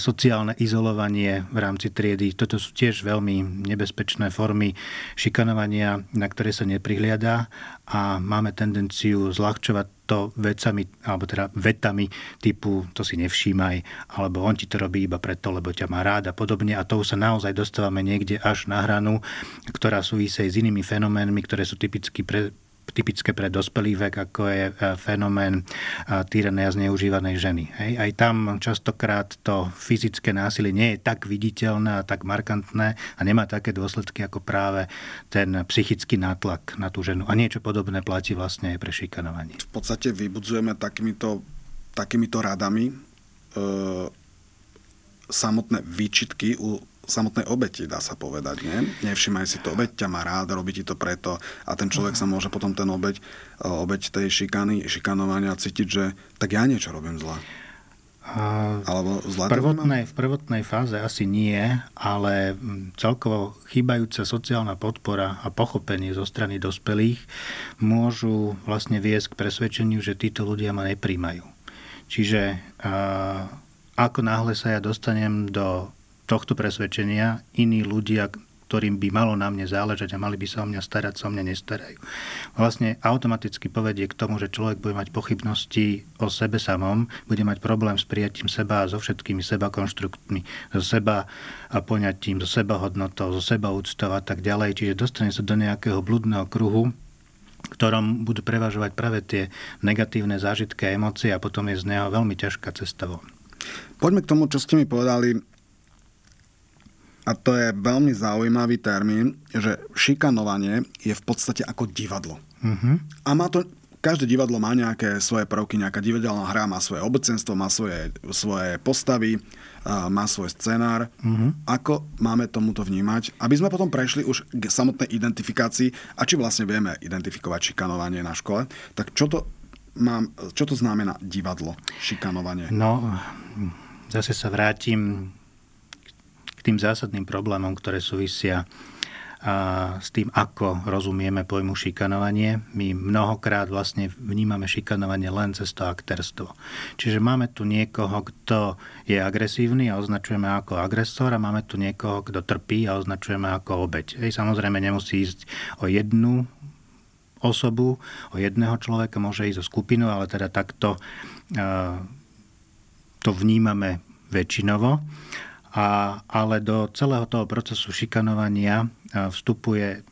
sociálne 0.00 0.56
izolovanie 0.56 1.44
v 1.52 1.58
rámci 1.60 1.92
triedy. 1.92 2.32
Toto 2.32 2.56
sú 2.56 2.72
tiež 2.72 3.04
veľmi 3.04 3.68
nebezpečné 3.68 4.32
formy 4.32 4.72
šikanovania, 5.12 6.00
na 6.16 6.26
ktoré 6.28 6.56
sa 6.56 6.64
neprihliadá 6.64 7.52
a 7.84 8.16
máme 8.16 8.56
tendenciu 8.56 9.28
zľahčovať 9.28 10.08
to 10.08 10.32
vecami, 10.34 10.88
alebo 11.04 11.24
teda 11.28 11.52
vetami 11.56 12.08
typu 12.40 12.84
to 12.96 13.04
si 13.04 13.16
nevšímaj, 13.20 14.08
alebo 14.18 14.42
on 14.44 14.56
ti 14.56 14.66
to 14.66 14.80
robí 14.80 15.04
iba 15.04 15.20
preto, 15.20 15.52
lebo 15.52 15.70
ťa 15.72 15.86
má 15.88 16.00
rád 16.00 16.32
a 16.32 16.36
podobne. 16.36 16.74
A 16.74 16.88
to 16.88 17.04
sa 17.04 17.16
naozaj 17.16 17.52
dostávame 17.52 18.00
niekde 18.00 18.40
až 18.40 18.66
na 18.72 18.82
hranu, 18.82 19.20
ktorá 19.70 20.00
súvisí 20.00 20.48
s 20.48 20.58
inými 20.58 20.80
fenoménmi, 20.80 21.40
ktoré 21.44 21.62
sú 21.68 21.76
typicky 21.76 22.24
pre, 22.24 22.56
typické 22.92 23.32
pre 23.32 23.48
dospelý 23.48 23.96
vek, 23.96 24.14
ako 24.28 24.42
je 24.50 24.64
e, 24.68 24.72
fenomén 25.00 25.62
e, 25.62 25.62
týranej 26.28 26.64
a 26.68 26.74
zneužívanej 26.76 27.36
ženy. 27.40 27.64
Hej. 27.80 27.92
Aj 27.96 28.10
tam 28.18 28.36
častokrát 28.60 29.32
to 29.40 29.72
fyzické 29.72 30.34
násilie 30.34 30.74
nie 30.74 30.96
je 30.96 31.02
tak 31.02 31.24
viditeľné 31.24 32.02
a 32.02 32.06
tak 32.06 32.26
markantné 32.26 32.94
a 32.94 33.20
nemá 33.24 33.48
také 33.48 33.72
dôsledky 33.72 34.26
ako 34.26 34.44
práve 34.44 34.86
ten 35.32 35.56
psychický 35.64 36.20
nátlak 36.20 36.76
na 36.76 36.92
tú 36.92 37.00
ženu. 37.00 37.24
A 37.26 37.32
niečo 37.32 37.64
podobné 37.64 38.04
platí 38.04 38.36
vlastne 38.36 38.76
aj 38.76 38.78
pre 38.78 38.92
šikanovanie. 38.92 39.56
V 39.56 39.70
podstate 39.72 40.12
vybudzujeme 40.12 40.76
takýmito, 40.76 41.40
takýmito 41.96 42.44
radami 42.44 42.92
e, 42.92 42.94
samotné 45.32 45.80
výčitky 45.80 46.60
u 46.60 46.91
samotnej 47.02 47.50
obeti, 47.50 47.90
dá 47.90 47.98
sa 47.98 48.14
povedať. 48.14 48.62
Nie? 48.62 48.78
Nevšimaj 49.02 49.46
si 49.46 49.58
to, 49.58 49.74
obeť 49.74 50.04
ťa 50.04 50.08
má 50.08 50.22
rád, 50.22 50.54
robí 50.54 50.70
ti 50.70 50.86
to 50.86 50.94
preto 50.94 51.36
a 51.66 51.72
ten 51.74 51.90
človek 51.90 52.14
sa 52.14 52.30
môže 52.30 52.46
potom 52.46 52.72
ten 52.72 52.86
obeť, 52.86 53.18
e, 53.18 53.22
obeť 53.66 54.14
tej 54.14 54.30
šikany, 54.30 54.86
šikanovania 54.86 55.58
cítiť, 55.58 55.86
že 55.86 56.14
tak 56.38 56.54
ja 56.54 56.62
niečo 56.66 56.94
robím 56.94 57.18
zle. 57.18 57.34
Alebo 58.22 59.18
v 59.18 59.34
prvotnej, 59.50 60.06
v 60.06 60.14
prvotnej 60.14 60.62
fáze 60.62 60.94
asi 60.94 61.26
nie, 61.26 61.58
ale 61.98 62.54
celkovo 62.94 63.58
chýbajúca 63.66 64.22
sociálna 64.22 64.78
podpora 64.78 65.42
a 65.42 65.50
pochopenie 65.50 66.14
zo 66.14 66.22
strany 66.22 66.62
dospelých 66.62 67.18
môžu 67.82 68.54
vlastne 68.62 69.02
viesť 69.02 69.34
k 69.34 69.38
presvedčeniu, 69.42 69.98
že 69.98 70.14
títo 70.14 70.46
ľudia 70.46 70.70
ma 70.70 70.86
nepríjmajú. 70.86 71.42
Čiže 72.06 72.62
ako 73.98 74.20
náhle 74.22 74.54
sa 74.54 74.78
ja 74.78 74.80
dostanem 74.80 75.50
do 75.50 75.90
tohto 76.32 76.56
presvedčenia 76.56 77.44
iní 77.60 77.84
ľudia, 77.84 78.32
ktorým 78.72 78.96
by 78.96 79.12
malo 79.12 79.36
na 79.36 79.52
mne 79.52 79.68
záležať 79.68 80.16
a 80.16 80.22
mali 80.22 80.40
by 80.40 80.48
sa 80.48 80.64
o 80.64 80.66
mňa 80.72 80.80
starať, 80.80 81.20
sa 81.20 81.28
o 81.28 81.32
mňa 81.36 81.44
nestarajú. 81.44 82.00
Vlastne 82.56 82.96
automaticky 83.04 83.68
povedie 83.68 84.08
k 84.08 84.16
tomu, 84.16 84.40
že 84.40 84.48
človek 84.48 84.80
bude 84.80 84.96
mať 84.96 85.12
pochybnosti 85.12 86.08
o 86.16 86.32
sebe 86.32 86.56
samom, 86.56 87.04
bude 87.28 87.44
mať 87.44 87.60
problém 87.60 88.00
s 88.00 88.08
prijatím 88.08 88.48
seba 88.48 88.80
a 88.80 88.88
so 88.88 88.96
všetkými 88.96 89.44
seba 89.44 89.68
konštruktmi, 89.68 90.40
so 90.72 90.80
seba 90.80 91.28
a 91.68 91.78
poňatím, 91.84 92.40
so 92.40 92.48
seba 92.48 92.80
hodnotou, 92.80 93.28
so 93.36 93.44
seba 93.44 93.68
úctou 93.68 94.08
a 94.16 94.24
tak 94.24 94.40
ďalej. 94.40 94.80
Čiže 94.80 94.96
dostane 94.96 95.36
sa 95.36 95.44
do 95.44 95.52
nejakého 95.52 96.00
blúdneho 96.00 96.48
kruhu, 96.48 96.96
ktorom 97.76 98.24
budú 98.24 98.40
prevažovať 98.40 98.90
práve 98.96 99.20
tie 99.20 99.52
negatívne 99.84 100.40
zážitky 100.40 100.88
a 100.88 100.96
emócie 100.96 101.28
a 101.28 101.36
potom 101.36 101.68
je 101.68 101.76
z 101.76 101.92
neho 101.92 102.08
veľmi 102.08 102.40
ťažká 102.40 102.72
cesta 102.72 103.04
von. 103.04 103.28
Poďme 104.00 104.24
k 104.24 104.30
tomu, 104.32 104.48
čo 104.48 104.56
ste 104.56 104.80
mi 104.80 104.88
povedali 104.88 105.51
a 107.22 107.38
to 107.38 107.54
je 107.54 107.70
veľmi 107.70 108.10
zaujímavý 108.10 108.82
termín, 108.82 109.38
že 109.54 109.78
šikanovanie 109.94 110.82
je 110.98 111.14
v 111.14 111.22
podstate 111.22 111.62
ako 111.62 111.86
divadlo. 111.86 112.42
Uh-huh. 112.62 112.98
A 113.22 113.30
má 113.38 113.46
to, 113.46 113.62
každé 114.02 114.26
divadlo 114.26 114.58
má 114.58 114.74
nejaké 114.74 115.22
svoje 115.22 115.46
prvky, 115.46 115.78
nejaká 115.78 116.02
divadelná 116.02 116.42
hra, 116.50 116.66
má 116.66 116.82
svoje 116.82 117.06
obecenstvo, 117.06 117.54
má 117.54 117.70
svoje, 117.70 118.10
svoje 118.34 118.74
postavy, 118.82 119.38
má 119.86 120.26
svoj 120.26 120.50
scenár. 120.50 121.06
Uh-huh. 121.22 121.54
Ako 121.66 122.06
máme 122.18 122.50
tomuto 122.50 122.82
vnímať? 122.82 123.38
Aby 123.38 123.54
sme 123.54 123.70
potom 123.70 123.86
prešli 123.86 124.26
už 124.26 124.42
k 124.50 124.66
samotnej 124.66 125.10
identifikácii 125.14 126.18
a 126.18 126.26
či 126.26 126.34
vlastne 126.34 126.66
vieme 126.66 126.98
identifikovať 126.98 127.70
šikanovanie 127.70 128.22
na 128.26 128.34
škole, 128.34 128.66
tak 128.98 129.14
čo 129.14 129.30
to, 129.30 129.46
mám, 129.94 130.34
čo 130.58 130.66
to 130.66 130.74
znamená 130.74 131.14
divadlo, 131.22 131.78
šikanovanie? 132.02 132.66
No, 132.74 133.14
zase 134.10 134.34
sa 134.34 134.50
vrátim 134.50 135.30
tým 136.62 136.78
zásadným 136.78 137.26
problémom, 137.26 137.74
ktoré 137.74 137.98
súvisia 137.98 138.64
a 139.42 139.98
s 139.98 140.14
tým, 140.14 140.30
ako 140.30 140.86
rozumieme 140.86 141.42
pojmu 141.42 141.74
šikanovanie. 141.74 142.62
My 142.78 142.94
mnohokrát 142.94 143.66
vlastne 143.66 144.06
vnímame 144.06 144.70
šikanovanie 144.70 145.34
len 145.34 145.50
cez 145.50 145.74
to 145.74 145.82
aktérstvo. 145.82 146.54
Čiže 146.94 147.18
máme 147.18 147.50
tu 147.50 147.66
niekoho, 147.66 148.22
kto 148.22 148.78
je 149.02 149.18
agresívny 149.18 149.90
a 149.90 149.98
označujeme 149.98 150.46
ako 150.46 150.78
agresor 150.78 151.34
a 151.34 151.42
máme 151.42 151.66
tu 151.66 151.74
niekoho, 151.74 152.22
kto 152.22 152.46
trpí 152.46 152.86
a 152.86 152.94
označujeme 152.94 153.50
ako 153.50 153.90
obeď. 153.90 154.22
Hej, 154.22 154.38
samozrejme 154.38 154.78
nemusí 154.78 155.26
ísť 155.26 155.50
o 155.82 155.90
jednu 155.90 156.46
osobu, 157.42 157.98
o 158.30 158.36
jedného 158.38 158.78
človeka, 158.78 159.18
môže 159.18 159.50
ísť 159.50 159.58
o 159.58 159.66
skupinu, 159.66 160.06
ale 160.06 160.30
teda 160.30 160.54
takto 160.54 160.94
to 163.18 163.30
vnímame 163.34 163.98
väčšinovo. 164.30 165.02
A, 165.72 166.20
ale 166.28 166.60
do 166.60 166.84
celého 166.92 167.24
toho 167.24 167.48
procesu 167.48 167.96
šikanovania 167.96 168.84
vstupuje 169.12 170.04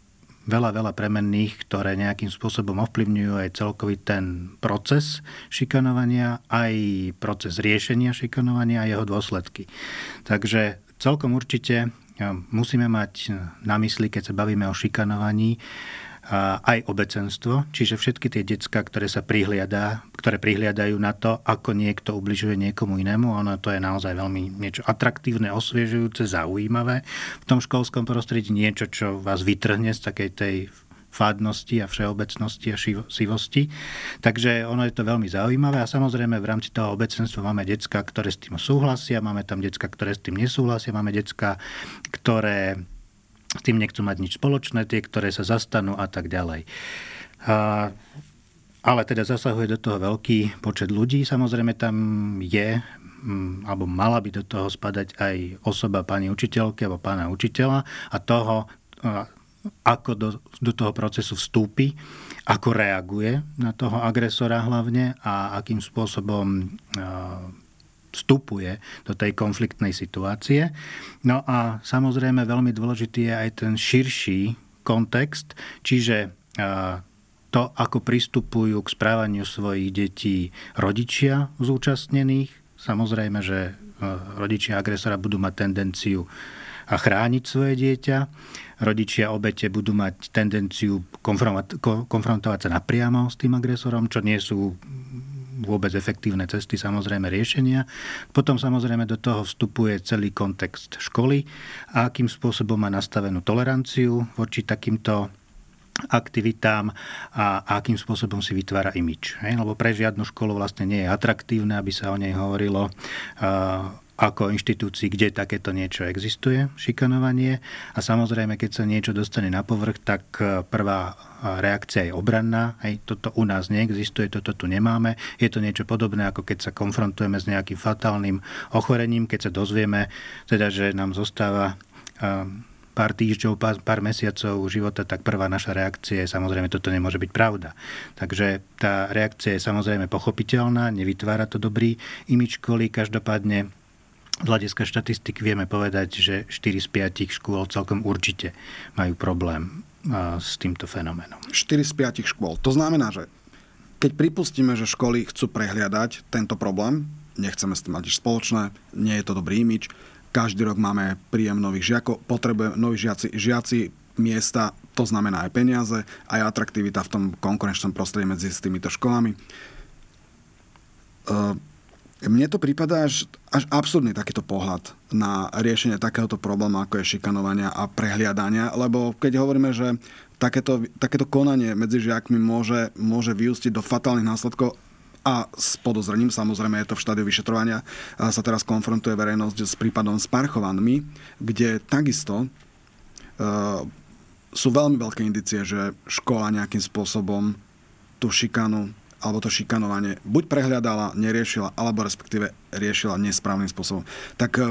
veľa, 0.49 0.73
veľa 0.73 0.93
premenných, 0.97 1.69
ktoré 1.69 1.95
nejakým 2.01 2.33
spôsobom 2.33 2.81
ovplyvňujú 2.81 3.35
aj 3.39 3.61
celkový 3.61 4.01
ten 4.01 4.57
proces 4.59 5.21
šikanovania, 5.53 6.41
aj 6.49 6.73
proces 7.21 7.61
riešenia 7.61 8.17
šikanovania 8.17 8.83
a 8.83 8.89
jeho 8.89 9.05
dôsledky. 9.05 9.69
Takže 10.25 10.81
celkom 10.97 11.37
určite 11.37 11.93
musíme 12.51 12.89
mať 12.89 13.33
na 13.65 13.77
mysli, 13.81 14.09
keď 14.09 14.33
sa 14.33 14.37
bavíme 14.37 14.65
o 14.65 14.75
šikanovaní, 14.75 15.61
aj 16.63 16.87
obecenstvo, 16.87 17.67
čiže 17.75 17.99
všetky 17.99 18.31
tie 18.31 18.47
decka, 18.47 18.87
ktoré 18.87 19.11
sa 19.11 19.27
prihliadá, 19.27 20.07
ktoré 20.15 20.39
prihliadajú 20.39 20.95
na 20.97 21.11
to, 21.11 21.43
ako 21.43 21.75
niekto 21.75 22.15
ubližuje 22.15 22.55
niekomu 22.55 23.03
inému. 23.03 23.35
Ono 23.35 23.59
to 23.59 23.75
je 23.75 23.83
naozaj 23.83 24.15
veľmi 24.15 24.55
niečo 24.55 24.87
atraktívne, 24.87 25.51
osviežujúce, 25.51 26.31
zaujímavé 26.31 27.03
v 27.43 27.45
tom 27.51 27.59
školskom 27.59 28.07
prostredí, 28.07 28.55
niečo, 28.55 28.87
čo 28.87 29.19
vás 29.19 29.43
vytrhne 29.43 29.91
z 29.91 30.01
takej 30.07 30.31
tej 30.31 30.57
fádnosti 31.11 31.83
a 31.83 31.91
všeobecnosti 31.91 32.71
a 32.71 32.79
sivosti. 33.11 33.67
Takže 34.23 34.63
ono 34.63 34.87
je 34.87 34.95
to 34.95 35.03
veľmi 35.03 35.27
zaujímavé 35.27 35.83
a 35.83 35.91
samozrejme 35.91 36.39
v 36.39 36.49
rámci 36.49 36.71
toho 36.71 36.95
obecenstva 36.95 37.51
máme 37.51 37.67
decka, 37.67 37.99
ktoré 38.07 38.31
s 38.31 38.39
tým 38.39 38.55
súhlasia, 38.55 39.19
máme 39.19 39.43
tam 39.43 39.59
decka, 39.59 39.91
ktoré 39.91 40.15
s 40.15 40.23
tým 40.23 40.39
nesúhlasia, 40.39 40.95
máme 40.95 41.11
decka, 41.11 41.59
ktoré 42.15 42.79
s 43.51 43.63
tým 43.67 43.83
nechcú 43.83 44.07
mať 44.07 44.17
nič 44.23 44.33
spoločné, 44.39 44.87
tie, 44.87 45.03
ktoré 45.03 45.35
sa 45.35 45.43
zastanú 45.43 45.99
a 45.99 46.07
tak 46.07 46.31
ďalej. 46.31 46.67
A 47.47 47.91
ale 48.81 49.05
teda 49.05 49.29
zasahuje 49.29 49.77
do 49.77 49.79
toho 49.81 50.01
veľký 50.01 50.65
počet 50.65 50.89
ľudí. 50.89 51.29
Samozrejme 51.29 51.77
tam 51.77 51.97
je 52.41 52.81
alebo 53.69 53.85
mala 53.85 54.17
by 54.17 54.33
do 54.33 54.45
toho 54.49 54.73
spadať 54.73 55.21
aj 55.21 55.37
osoba 55.69 56.01
pani 56.01 56.33
učiteľky 56.33 56.89
alebo 56.89 56.97
pána 56.97 57.29
učiteľa 57.29 57.85
a 57.85 58.17
toho, 58.17 58.65
ako 59.85 60.11
do, 60.17 60.29
do 60.57 60.73
toho 60.73 60.93
procesu 60.97 61.37
vstúpi, 61.37 61.93
ako 62.49 62.73
reaguje 62.73 63.45
na 63.61 63.77
toho 63.77 64.01
agresora 64.01 64.65
hlavne 64.65 65.21
a 65.21 65.61
akým 65.61 65.85
spôsobom 65.85 66.73
vstupuje 68.11 68.83
do 69.07 69.15
tej 69.15 69.33
konfliktnej 69.35 69.95
situácie. 69.95 70.75
No 71.23 71.47
a 71.47 71.79
samozrejme 71.83 72.43
veľmi 72.45 72.75
dôležitý 72.75 73.31
je 73.31 73.35
aj 73.35 73.51
ten 73.63 73.73
širší 73.79 74.59
kontext, 74.83 75.55
čiže 75.87 76.35
to, 77.51 77.63
ako 77.75 77.99
pristupujú 78.03 78.79
k 78.83 78.93
správaniu 78.95 79.43
svojich 79.43 79.91
detí 79.91 80.55
rodičia 80.79 81.51
zúčastnených. 81.59 82.51
Samozrejme, 82.79 83.39
že 83.43 83.75
rodičia 84.39 84.81
agresora 84.81 85.21
budú 85.21 85.37
mať 85.37 85.67
tendenciu 85.67 86.25
a 86.91 86.97
chrániť 86.99 87.43
svoje 87.47 87.75
dieťa. 87.79 88.19
Rodičia 88.81 89.31
obete 89.31 89.69
budú 89.69 89.93
mať 89.93 90.33
tendenciu 90.33 91.05
konfrontovať 91.21 92.59
sa 92.65 92.71
napriamo 92.73 93.29
s 93.29 93.37
tým 93.37 93.53
agresorom, 93.55 94.09
čo 94.09 94.25
nie 94.25 94.41
sú 94.41 94.75
vôbec 95.61 95.93
efektívne 95.93 96.49
cesty 96.49 96.81
samozrejme 96.81 97.29
riešenia. 97.29 97.85
Potom 98.33 98.57
samozrejme 98.57 99.05
do 99.05 99.21
toho 99.21 99.45
vstupuje 99.45 100.01
celý 100.01 100.33
kontext 100.33 100.97
školy 100.99 101.45
a 101.95 102.09
akým 102.09 102.27
spôsobom 102.27 102.81
má 102.81 102.89
nastavenú 102.89 103.45
toleranciu 103.45 104.25
voči 104.35 104.65
takýmto 104.65 105.29
aktivitám 106.09 106.89
a 107.37 107.61
akým 107.77 108.01
spôsobom 108.01 108.41
si 108.41 108.57
vytvára 108.57 108.95
imič. 108.97 109.37
Lebo 109.45 109.77
pre 109.77 109.93
žiadnu 109.93 110.25
školu 110.25 110.57
vlastne 110.57 110.89
nie 110.89 111.05
je 111.05 111.13
atraktívne, 111.13 111.77
aby 111.77 111.93
sa 111.93 112.09
o 112.09 112.17
nej 112.17 112.33
hovorilo 112.33 112.89
ako 114.21 114.53
inštitúcii, 114.53 115.09
kde 115.09 115.33
takéto 115.33 115.73
niečo 115.73 116.05
existuje, 116.05 116.69
šikanovanie. 116.77 117.65
A 117.97 117.99
samozrejme, 118.05 118.61
keď 118.61 118.71
sa 118.71 118.85
niečo 118.85 119.17
dostane 119.17 119.49
na 119.49 119.65
povrch, 119.65 119.97
tak 120.05 120.23
e, 120.45 120.61
prvá 120.61 121.17
reakcia 121.41 122.13
je 122.13 122.13
obranná. 122.13 122.77
Hej, 122.85 123.01
toto 123.09 123.33
u 123.41 123.49
nás 123.49 123.73
neexistuje, 123.73 124.29
toto 124.29 124.53
tu 124.53 124.69
nemáme. 124.69 125.17
Je 125.41 125.49
to 125.49 125.65
niečo 125.65 125.89
podobné, 125.89 126.29
ako 126.29 126.45
keď 126.45 126.69
sa 126.69 126.77
konfrontujeme 126.77 127.41
s 127.41 127.49
nejakým 127.49 127.81
fatálnym 127.81 128.45
ochorením, 128.77 129.25
keď 129.25 129.49
sa 129.49 129.51
dozvieme, 129.57 130.13
teda, 130.45 130.69
že 130.69 130.93
nám 130.93 131.17
zostáva 131.17 131.81
e, 132.21 132.69
pár 132.93 133.17
týždňov, 133.17 133.57
pár 133.81 134.05
mesiacov 134.05 134.61
života, 134.69 135.09
tak 135.09 135.25
prvá 135.25 135.49
naša 135.49 135.73
reakcia 135.73 136.29
je 136.29 136.29
samozrejme, 136.29 136.69
toto 136.69 136.93
nemôže 136.93 137.17
byť 137.17 137.31
pravda. 137.33 137.73
Takže 138.21 138.61
tá 138.77 139.09
reakcia 139.09 139.57
je 139.57 139.65
samozrejme 139.65 140.13
pochopiteľná, 140.13 140.93
nevytvára 140.93 141.49
to 141.49 141.57
dobrý 141.57 141.97
imič 142.29 142.61
školy, 142.61 142.93
každopádne 142.93 143.80
z 144.41 144.47
hľadiska 144.49 144.89
štatistik 144.89 145.45
vieme 145.45 145.69
povedať, 145.69 146.09
že 146.17 146.35
4 146.49 146.81
z 146.81 146.89
5 146.89 147.37
škôl 147.37 147.69
celkom 147.69 148.01
určite 148.09 148.57
majú 148.97 149.13
problém 149.13 149.85
s 150.41 150.57
týmto 150.57 150.89
fenoménom. 150.89 151.41
4 151.53 151.85
z 151.85 151.93
5 151.93 152.25
škôl. 152.25 152.57
To 152.65 152.73
znamená, 152.73 153.13
že 153.13 153.29
keď 154.01 154.17
pripustíme, 154.17 154.73
že 154.81 154.89
školy 154.89 155.29
chcú 155.29 155.53
prehliadať 155.53 156.25
tento 156.33 156.57
problém, 156.57 157.05
nechceme 157.37 157.77
s 157.77 157.85
tým 157.85 158.01
mať 158.01 158.09
nič 158.09 158.17
spoločné, 158.17 158.73
nie 158.97 159.13
je 159.21 159.25
to 159.29 159.37
dobrý 159.37 159.61
imič, 159.61 159.93
každý 160.33 160.65
rok 160.65 160.81
máme 160.81 161.21
príjem 161.29 161.61
nových 161.61 161.93
žiakov, 161.97 162.25
potrebujeme 162.25 162.81
noví 162.81 162.97
žiaci, 162.97 163.35
žiaci 163.37 163.93
miesta, 164.17 164.73
to 164.97 165.05
znamená 165.05 165.45
aj 165.45 165.51
peniaze, 165.53 165.99
aj 166.33 166.41
atraktivita 166.49 167.05
v 167.05 167.13
tom 167.13 167.25
konkurenčnom 167.37 167.93
prostredí 167.93 168.25
medzi 168.25 168.49
týmito 168.49 168.89
školami. 168.89 169.37
Uh, 171.29 171.59
mne 172.29 172.53
to 172.53 172.61
prípada 172.61 173.09
až, 173.09 173.25
až 173.49 173.65
absurdný 173.73 174.13
takýto 174.13 174.45
pohľad 174.45 174.93
na 175.09 175.49
riešenie 175.57 175.97
takéhoto 175.97 176.37
problému, 176.37 176.77
ako 176.77 177.01
je 177.01 177.17
šikanovania 177.17 177.73
a 177.73 177.89
prehliadania, 177.89 178.77
lebo 178.77 179.17
keď 179.17 179.41
hovoríme, 179.41 179.73
že 179.73 179.97
takéto, 180.37 180.85
takéto 181.01 181.25
konanie 181.25 181.73
medzi 181.73 182.01
žiakmi 182.05 182.37
môže, 182.37 182.93
môže 183.01 183.33
vyústiť 183.33 183.73
do 183.73 183.81
fatálnych 183.81 184.29
následkov 184.29 184.77
a 185.21 185.49
s 185.53 185.77
podozrením, 185.81 186.33
samozrejme 186.33 186.81
je 186.81 186.89
to 186.93 186.97
v 186.97 187.05
štádiu 187.05 187.25
vyšetrovania, 187.29 187.85
sa 188.17 188.41
teraz 188.41 188.65
konfrontuje 188.65 189.13
verejnosť 189.13 189.59
s 189.69 189.77
prípadom 189.77 190.17
s 190.17 190.25
Parchovanmi, 190.25 191.05
kde 191.37 191.77
takisto 191.85 192.49
uh, 192.49 193.85
sú 194.51 194.69
veľmi 194.73 194.97
veľké 194.97 195.21
indicie, 195.21 195.61
že 195.61 195.93
škola 196.09 196.57
nejakým 196.57 196.81
spôsobom 196.81 197.53
tú 198.17 198.33
šikanu 198.33 198.97
alebo 199.21 199.39
to 199.45 199.53
šikanovanie 199.53 200.17
buď 200.25 200.45
prehľadala, 200.49 201.17
neriešila, 201.17 201.77
alebo 201.77 202.05
respektíve 202.05 202.53
riešila 202.73 203.21
nesprávnym 203.21 203.69
spôsobom. 203.69 204.05
Tak 204.41 204.53
e, 204.59 204.65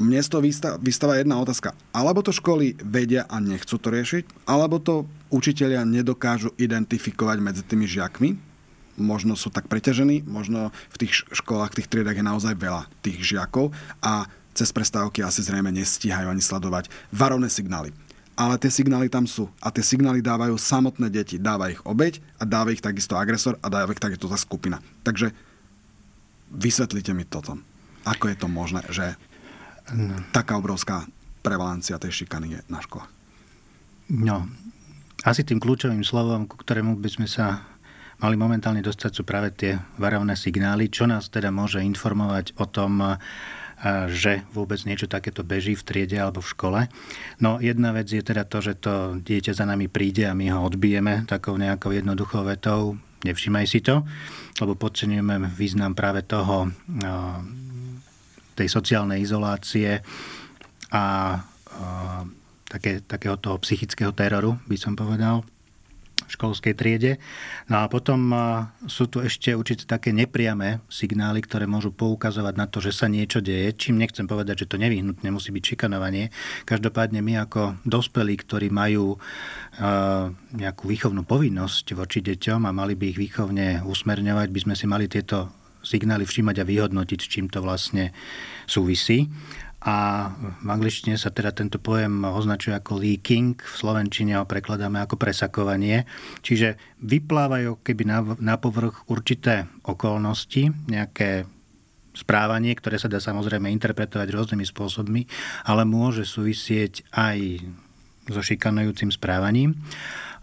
mne 0.00 0.20
z 0.20 0.28
toho 0.30 0.42
vystáva 0.80 1.20
jedna 1.20 1.38
otázka. 1.38 1.76
Alebo 1.94 2.24
to 2.24 2.34
školy 2.34 2.74
vedia 2.82 3.28
a 3.30 3.38
nechcú 3.38 3.78
to 3.78 3.88
riešiť, 3.94 4.48
alebo 4.48 4.82
to 4.82 5.06
učitelia 5.30 5.86
nedokážu 5.86 6.50
identifikovať 6.58 7.38
medzi 7.38 7.62
tými 7.62 7.86
žiakmi, 7.86 8.34
možno 9.00 9.38
sú 9.38 9.48
tak 9.48 9.70
preťažení, 9.70 10.26
možno 10.26 10.74
v 10.92 11.06
tých 11.06 11.24
školách, 11.32 11.72
v 11.72 11.78
tých 11.80 11.90
triedach 11.90 12.18
je 12.18 12.26
naozaj 12.26 12.54
veľa 12.58 12.90
tých 13.00 13.22
žiakov 13.22 13.72
a 14.04 14.28
cez 14.52 14.74
prestávky 14.74 15.22
asi 15.22 15.46
zrejme 15.46 15.70
nestíhajú 15.72 16.26
ani 16.26 16.42
sledovať 16.42 16.90
varovné 17.14 17.46
signály 17.46 17.94
ale 18.40 18.56
tie 18.56 18.72
signály 18.72 19.12
tam 19.12 19.28
sú. 19.28 19.52
A 19.60 19.68
tie 19.68 19.84
signály 19.84 20.24
dávajú 20.24 20.56
samotné 20.56 21.12
deti. 21.12 21.36
Dáva 21.36 21.68
ich 21.68 21.84
obeď 21.84 22.24
a 22.40 22.48
dáva 22.48 22.72
ich 22.72 22.80
takisto 22.80 23.20
agresor 23.20 23.60
a 23.60 23.68
dáva 23.68 23.92
ich 23.92 24.00
takisto 24.00 24.32
tá 24.32 24.40
skupina. 24.40 24.80
Takže 25.04 25.36
vysvetlite 26.48 27.12
mi 27.12 27.28
toto. 27.28 27.60
Ako 28.08 28.32
je 28.32 28.36
to 28.40 28.48
možné, 28.48 28.80
že 28.88 29.12
taká 30.32 30.56
obrovská 30.56 31.04
prevalencia 31.44 32.00
tej 32.00 32.24
šikany 32.24 32.56
je 32.56 32.60
na 32.72 32.80
školách? 32.80 33.12
No, 34.08 34.48
asi 35.20 35.44
tým 35.44 35.60
kľúčovým 35.60 36.00
slovom, 36.00 36.48
ku 36.48 36.56
ktorému 36.56 36.96
by 36.96 37.10
sme 37.12 37.28
sa 37.28 37.60
mali 38.24 38.40
momentálne 38.40 38.80
dostať, 38.80 39.20
sú 39.20 39.22
práve 39.28 39.52
tie 39.52 39.76
varovné 40.00 40.32
signály, 40.32 40.88
čo 40.88 41.04
nás 41.04 41.28
teda 41.28 41.52
môže 41.52 41.84
informovať 41.84 42.56
o 42.56 42.64
tom, 42.64 43.04
že 44.12 44.44
vôbec 44.52 44.76
niečo 44.84 45.08
takéto 45.08 45.40
beží 45.40 45.72
v 45.72 45.84
triede 45.84 46.20
alebo 46.20 46.44
v 46.44 46.52
škole. 46.52 46.80
No 47.40 47.56
jedna 47.64 47.96
vec 47.96 48.12
je 48.12 48.20
teda 48.20 48.44
to, 48.44 48.60
že 48.60 48.76
to 48.76 49.16
dieťa 49.16 49.56
za 49.56 49.64
nami 49.64 49.88
príde 49.88 50.28
a 50.28 50.36
my 50.36 50.52
ho 50.52 50.68
odbijeme 50.68 51.24
takou 51.24 51.56
nejakou 51.56 51.96
jednoduchou 51.96 52.44
vetou. 52.44 53.00
Nevšimaj 53.24 53.66
si 53.68 53.80
to, 53.84 54.04
lebo 54.60 54.76
podceňujeme 54.76 55.52
význam 55.56 55.92
práve 55.92 56.24
toho, 56.24 56.72
tej 58.56 58.68
sociálnej 58.68 59.24
izolácie 59.24 60.00
a 60.92 61.36
také, 62.68 63.00
takého 63.04 63.36
toho 63.40 63.56
psychického 63.60 64.12
teroru, 64.12 64.56
by 64.68 64.76
som 64.76 64.96
povedal 64.96 65.44
školskej 66.28 66.74
triede. 66.76 67.22
No 67.70 67.80
a 67.82 67.88
potom 67.88 68.34
sú 68.90 69.08
tu 69.08 69.24
ešte 69.24 69.56
určite 69.56 69.86
také 69.86 70.12
nepriame 70.12 70.84
signály, 70.90 71.40
ktoré 71.40 71.64
môžu 71.64 71.94
poukazovať 71.94 72.54
na 72.58 72.66
to, 72.66 72.82
že 72.82 72.92
sa 72.92 73.06
niečo 73.06 73.38
deje, 73.40 73.72
čím 73.78 73.96
nechcem 73.96 74.28
povedať, 74.28 74.66
že 74.66 74.70
to 74.74 74.76
nevyhnutne 74.82 75.30
musí 75.32 75.54
byť 75.54 75.64
šikanovanie. 75.74 76.28
Každopádne 76.68 77.24
my 77.24 77.48
ako 77.48 77.80
dospelí, 77.86 78.34
ktorí 78.36 78.68
majú 78.68 79.16
nejakú 80.52 80.84
výchovnú 80.84 81.24
povinnosť 81.24 81.94
voči 81.96 82.20
deťom 82.20 82.66
a 82.66 82.74
mali 82.74 82.98
by 82.98 83.04
ich 83.14 83.18
výchovne 83.20 83.86
usmerňovať, 83.86 84.48
by 84.50 84.60
sme 84.66 84.74
si 84.76 84.84
mali 84.84 85.06
tieto 85.08 85.48
signály 85.80 86.28
všímať 86.28 86.60
a 86.60 86.68
vyhodnotiť, 86.68 87.18
s 87.24 87.30
čím 87.32 87.48
to 87.48 87.64
vlastne 87.64 88.12
súvisí 88.68 89.32
a 89.80 90.28
v 90.60 90.68
angličtine 90.68 91.16
sa 91.16 91.32
teda 91.32 91.56
tento 91.56 91.80
pojem 91.80 92.20
označuje 92.20 92.76
ako 92.76 93.00
leaking, 93.00 93.56
v 93.56 93.74
slovenčine 93.80 94.36
ho 94.36 94.44
prekladáme 94.44 95.00
ako 95.00 95.16
presakovanie. 95.16 96.04
Čiže 96.44 97.00
vyplávajú 97.00 97.80
keby 97.80 98.02
na, 98.04 98.18
na 98.36 98.60
povrch 98.60 99.08
určité 99.08 99.64
okolnosti, 99.88 100.68
nejaké 100.84 101.48
správanie, 102.12 102.76
ktoré 102.76 103.00
sa 103.00 103.08
dá 103.08 103.24
samozrejme 103.24 103.72
interpretovať 103.72 104.28
rôznymi 104.28 104.68
spôsobmi, 104.68 105.22
ale 105.64 105.88
môže 105.88 106.28
súvisieť 106.28 107.08
aj 107.16 107.64
so 108.28 108.44
šikanujúcim 108.44 109.08
správaním. 109.08 109.80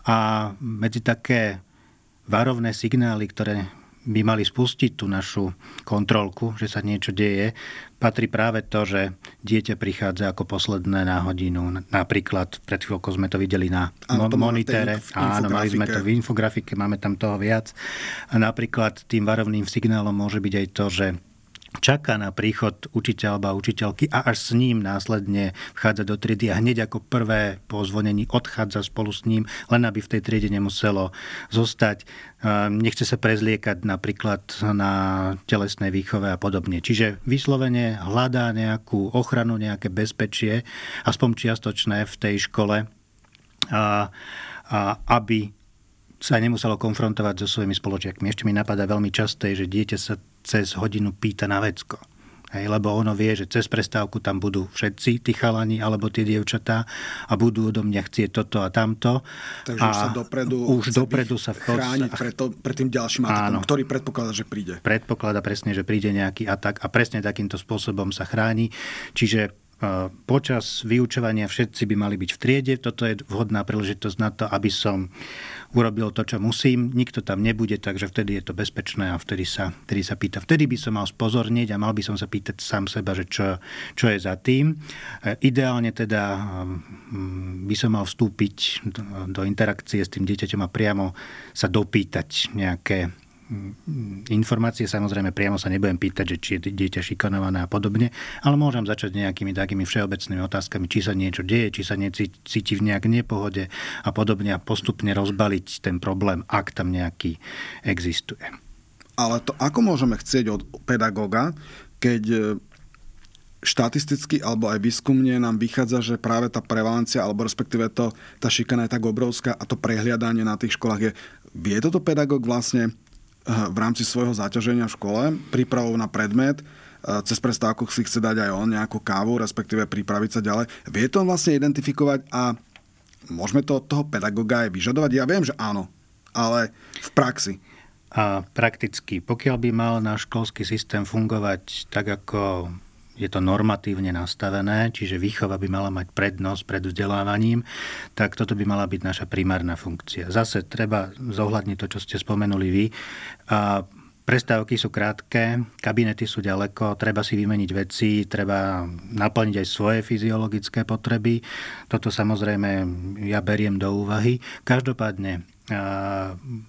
A 0.09 0.49
medzi 0.57 1.05
také 1.05 1.61
varovné 2.25 2.73
signály, 2.73 3.29
ktoré 3.29 3.69
by 4.07 4.21
mali 4.23 4.47
spustiť 4.47 4.95
tú 4.95 5.05
našu 5.11 5.51
kontrolku, 5.83 6.55
že 6.55 6.71
sa 6.71 6.79
niečo 6.79 7.11
deje, 7.11 7.51
patrí 7.97 8.29
práve 8.29 8.61
to, 8.65 8.85
že 8.85 9.01
dieťa 9.41 9.75
prichádza 9.77 10.29
ako 10.29 10.45
posledné 10.45 11.05
na 11.05 11.21
hodinu. 11.25 11.81
Napríklad, 11.89 12.61
pred 12.63 12.81
chvíľkou 12.81 13.13
sme 13.13 13.27
to 13.27 13.41
videli 13.41 13.67
na 13.67 13.89
ano, 14.09 14.29
monitere. 14.37 15.01
Áno, 15.17 15.49
mali 15.49 15.73
sme 15.73 15.89
to 15.89 16.05
v 16.05 16.13
infografike, 16.13 16.77
máme 16.77 17.01
tam 17.01 17.17
toho 17.17 17.41
viac. 17.41 17.73
A 18.29 18.37
napríklad 18.37 19.05
tým 19.09 19.25
varovným 19.25 19.65
signálom 19.65 20.13
môže 20.13 20.37
byť 20.37 20.53
aj 20.53 20.67
to, 20.73 20.85
že 20.93 21.07
čaká 21.79 22.17
na 22.17 22.33
príchod 22.33 22.73
učiteľa 22.95 23.37
alebo 23.37 23.59
učiteľky 23.59 24.09
a 24.09 24.25
až 24.31 24.37
s 24.39 24.51
ním 24.55 24.81
následne 24.81 25.53
vchádza 25.77 26.03
do 26.07 26.15
triedy 26.17 26.49
a 26.49 26.57
hneď 26.57 26.89
ako 26.89 27.03
prvé 27.05 27.61
po 27.69 27.83
zvonení 27.83 28.25
odchádza 28.29 28.81
spolu 28.85 29.11
s 29.13 29.27
ním, 29.27 29.45
len 29.69 29.83
aby 29.85 29.99
v 30.01 30.11
tej 30.17 30.21
triede 30.23 30.49
nemuselo 30.49 31.13
zostať. 31.53 32.07
Nechce 32.69 33.01
sa 33.01 33.17
prezliekať 33.17 33.81
napríklad 33.81 34.61
na 34.77 34.93
telesnej 35.49 35.89
výchove 35.89 36.29
a 36.29 36.37
podobne. 36.37 36.85
Čiže 36.85 37.17
vyslovene 37.25 37.97
hľadá 37.97 38.53
nejakú 38.53 39.09
ochranu, 39.17 39.57
nejaké 39.57 39.89
bezpečie, 39.89 40.61
aspoň 41.09 41.29
čiastočné 41.33 42.05
v 42.05 42.15
tej 42.21 42.45
škole, 42.45 42.85
a, 43.73 43.83
a 44.69 44.79
aby 45.17 45.49
sa 46.17 46.41
nemuselo 46.41 46.77
konfrontovať 46.81 47.45
so 47.45 47.47
svojimi 47.57 47.77
spoločiakmi. 47.77 48.29
Ešte 48.29 48.45
mi 48.45 48.53
napadá 48.53 48.89
veľmi 48.89 49.13
časté, 49.13 49.53
že 49.53 49.69
dieťa 49.69 49.97
sa 49.97 50.17
cez 50.41 50.73
hodinu 50.77 51.13
pýta 51.13 51.45
na 51.45 51.61
vecko. 51.61 52.01
Hej, 52.47 52.71
lebo 52.71 52.95
ono 52.95 53.11
vie, 53.11 53.35
že 53.35 53.43
cez 53.43 53.67
prestávku 53.67 54.23
tam 54.23 54.39
budú 54.39 54.71
všetci 54.71 55.19
tí 55.19 55.35
chalani 55.35 55.83
alebo 55.83 56.07
tie 56.07 56.23
dievčatá 56.23 56.87
a 57.27 57.33
budú 57.35 57.75
odo 57.75 57.83
mňa 57.83 58.01
chcieť 58.07 58.29
toto 58.31 58.63
a 58.63 58.71
tamto. 58.71 59.19
Takže 59.67 59.83
a 59.83 59.91
už 59.91 59.97
sa 59.99 60.09
dopredu, 60.15 60.57
už 60.79 60.95
dopredu 60.95 61.35
sa 61.35 61.51
v 61.51 61.59
chrániť 61.67 62.11
pred, 62.15 62.33
to, 62.39 62.55
pred 62.55 62.75
tým 62.79 62.87
ďalším 62.87 63.27
atakom, 63.27 63.63
ktorý 63.67 63.83
predpokladá, 63.83 64.31
že 64.31 64.47
príde. 64.47 64.79
Predpokladá 64.79 65.43
presne, 65.43 65.75
že 65.75 65.83
príde 65.83 66.07
nejaký 66.15 66.47
atak 66.47 66.79
a 66.79 66.87
presne 66.87 67.19
takýmto 67.19 67.59
spôsobom 67.59 68.15
sa 68.15 68.23
chráni. 68.23 68.71
Čiže 69.11 69.66
počas 70.25 70.81
vyučovania 70.81 71.45
všetci 71.45 71.85
by 71.85 71.95
mali 71.95 72.15
byť 72.17 72.29
v 72.33 72.41
triede. 72.41 72.73
Toto 72.81 73.05
je 73.05 73.21
vhodná 73.29 73.61
príležitosť 73.61 74.17
na 74.17 74.29
to, 74.33 74.49
aby 74.49 74.73
som 74.73 75.13
urobil 75.77 76.09
to, 76.09 76.25
čo 76.25 76.41
musím. 76.41 76.89
Nikto 76.97 77.21
tam 77.21 77.45
nebude, 77.45 77.77
takže 77.77 78.09
vtedy 78.09 78.41
je 78.41 78.43
to 78.49 78.57
bezpečné 78.57 79.13
a 79.13 79.21
vtedy 79.21 79.45
sa, 79.45 79.69
vtedy 79.85 80.01
sa 80.01 80.17
pýta. 80.17 80.41
Vtedy 80.41 80.65
by 80.65 80.77
som 80.81 80.97
mal 80.97 81.05
spozorniť 81.05 81.69
a 81.75 81.81
mal 81.81 81.93
by 81.93 82.01
som 82.01 82.17
sa 82.17 82.25
pýtať 82.25 82.57
sám 82.57 82.89
seba, 82.89 83.13
že 83.13 83.29
čo, 83.29 83.61
čo 83.93 84.09
je 84.09 84.17
za 84.17 84.33
tým. 84.41 84.73
E, 85.21 85.37
ideálne 85.45 85.93
teda 85.93 86.41
mm, 86.41 87.69
by 87.69 87.75
som 87.77 87.93
mal 87.93 88.09
vstúpiť 88.09 88.81
do 89.29 89.41
interakcie 89.45 90.01
s 90.01 90.09
tým 90.09 90.25
dieťaťom 90.25 90.61
a 90.65 90.71
priamo 90.73 91.13
sa 91.53 91.69
dopýtať 91.69 92.57
nejaké 92.57 93.26
informácie. 94.27 94.83
Samozrejme, 94.91 95.31
priamo 95.31 95.55
sa 95.55 95.71
nebudem 95.71 95.95
pýtať, 95.95 96.35
že 96.35 96.37
či 96.37 96.49
je 96.59 96.71
dieťa 96.75 96.99
šikanované 96.99 97.63
a 97.63 97.67
podobne, 97.71 98.11
ale 98.43 98.55
môžem 98.59 98.83
začať 98.83 99.15
nejakými 99.15 99.55
takými 99.55 99.87
všeobecnými 99.87 100.43
otázkami, 100.43 100.85
či 100.91 100.99
sa 100.99 101.15
niečo 101.15 101.47
deje, 101.47 101.79
či 101.79 101.81
sa 101.87 101.95
necíti 101.95 102.73
v 102.75 102.85
nejak 102.91 103.07
nepohode 103.07 103.71
a 104.03 104.09
podobne 104.11 104.51
a 104.51 104.59
postupne 104.59 105.15
rozbaliť 105.15 105.79
ten 105.79 106.03
problém, 106.03 106.43
ak 106.51 106.75
tam 106.75 106.91
nejaký 106.91 107.39
existuje. 107.87 108.43
Ale 109.17 109.39
to 109.41 109.55
ako 109.57 109.79
môžeme 109.81 110.19
chcieť 110.19 110.45
od 110.51 110.61
pedagóga, 110.85 111.55
keď 111.97 112.23
e, 112.29 112.39
štatisticky 113.65 114.45
alebo 114.45 114.69
aj 114.69 114.77
výskumne 114.83 115.41
nám 115.41 115.57
vychádza, 115.57 116.03
že 116.03 116.15
práve 116.21 116.51
tá 116.53 116.61
prevalencia 116.61 117.25
alebo 117.25 117.41
respektíve 117.41 117.89
to, 117.89 118.13
tá 118.37 118.51
šikana 118.51 118.85
je 118.85 118.93
tak 118.93 119.03
obrovská 119.07 119.57
a 119.57 119.63
to 119.65 119.79
prehliadanie 119.79 120.45
na 120.45 120.59
tých 120.59 120.77
školách 120.77 121.01
je... 121.01 121.11
Vie 121.57 121.81
toto 121.81 121.97
pedagóg 121.97 122.45
vlastne 122.45 122.93
v 123.47 123.77
rámci 123.79 124.03
svojho 124.03 124.35
zaťaženia 124.35 124.91
v 124.91 124.95
škole, 124.99 125.23
prípravou 125.49 125.95
na 125.95 126.11
predmet, 126.11 126.59
cez 127.23 127.39
prestávku 127.39 127.87
si 127.87 128.03
chce 128.03 128.19
dať 128.19 128.43
aj 128.43 128.51
on 128.51 128.67
nejakú 128.67 128.99
kávu, 128.99 129.39
respektíve 129.39 129.87
pripraviť 129.87 130.29
sa 130.35 130.41
ďalej. 130.43 130.67
Vie 130.91 131.07
to 131.07 131.23
vlastne 131.23 131.55
identifikovať 131.55 132.27
a 132.27 132.51
môžeme 133.31 133.63
to 133.63 133.79
od 133.79 133.87
toho 133.87 134.03
pedagoga 134.03 134.67
aj 134.67 134.75
vyžadovať? 134.75 135.11
Ja 135.15 135.23
viem, 135.23 135.47
že 135.47 135.55
áno, 135.55 135.87
ale 136.35 136.75
v 136.99 137.09
praxi. 137.15 137.63
A 138.11 138.43
prakticky, 138.51 139.23
pokiaľ 139.23 139.55
by 139.55 139.69
mal 139.71 139.93
náš 140.03 140.27
školský 140.27 140.67
systém 140.67 141.07
fungovať 141.07 141.87
tak, 141.91 142.11
ako 142.11 142.71
je 143.17 143.29
to 143.29 143.41
normatívne 143.41 144.13
nastavené, 144.13 144.93
čiže 144.93 145.17
výchova 145.17 145.57
by 145.57 145.67
mala 145.67 145.89
mať 145.89 146.13
prednosť 146.13 146.61
pred 146.69 146.83
vzdelávaním, 146.85 147.65
tak 148.13 148.37
toto 148.37 148.53
by 148.53 148.63
mala 148.63 148.85
byť 148.85 149.01
naša 149.01 149.25
primárna 149.25 149.73
funkcia. 149.73 150.29
Zase 150.29 150.63
treba 150.63 151.09
zohľadniť 151.17 151.77
to, 151.81 151.87
čo 151.97 151.99
ste 151.99 152.21
spomenuli 152.21 152.67
vy. 152.69 152.85
A 153.49 153.81
Prestávky 154.27 154.75
sú 154.75 154.91
krátke, 154.91 155.63
kabinety 155.79 156.27
sú 156.27 156.43
ďaleko, 156.43 156.99
treba 156.99 157.23
si 157.23 157.39
vymeniť 157.39 157.71
veci, 157.71 158.27
treba 158.27 158.83
naplniť 159.15 159.55
aj 159.55 159.67
svoje 159.71 160.03
fyziologické 160.03 160.83
potreby. 160.83 161.39
Toto 161.87 162.11
samozrejme 162.11 162.83
ja 163.23 163.39
beriem 163.39 163.79
do 163.79 163.87
úvahy. 163.87 164.43
Každopádne 164.67 165.47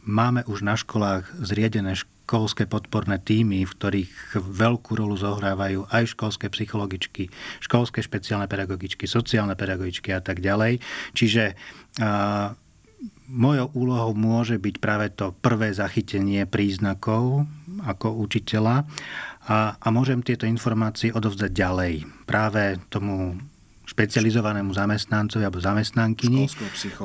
máme 0.07 0.47
už 0.47 0.63
na 0.63 0.79
školách 0.79 1.35
zriedené 1.43 1.99
školy, 1.99 2.18
školské 2.29 2.69
podporné 2.69 3.17
týmy, 3.25 3.65
v 3.65 3.73
ktorých 3.73 4.37
veľkú 4.37 5.01
rolu 5.01 5.17
zohrávajú 5.17 5.89
aj 5.89 6.13
školské 6.13 6.53
psychologičky, 6.53 7.33
školské 7.65 8.05
špeciálne 8.05 8.45
pedagogičky, 8.45 9.09
sociálne 9.09 9.57
pedagogičky 9.57 10.13
a 10.13 10.21
tak 10.21 10.45
ďalej. 10.45 10.85
Čiže 11.17 11.57
a, 12.05 12.53
mojou 13.33 13.73
úlohou 13.73 14.13
môže 14.13 14.61
byť 14.61 14.77
práve 14.77 15.09
to 15.17 15.33
prvé 15.41 15.73
zachytenie 15.73 16.45
príznakov 16.45 17.49
ako 17.89 18.21
učiteľa 18.21 18.85
a, 19.49 19.81
a 19.81 19.89
môžem 19.89 20.21
tieto 20.21 20.45
informácie 20.45 21.09
odovzdať 21.09 21.49
ďalej 21.49 22.05
práve 22.29 22.77
tomu 22.93 23.41
špecializovanému 23.89 24.69
zamestnancovi 24.77 25.49
alebo 25.49 25.65
zamestnankyni, 25.65 26.45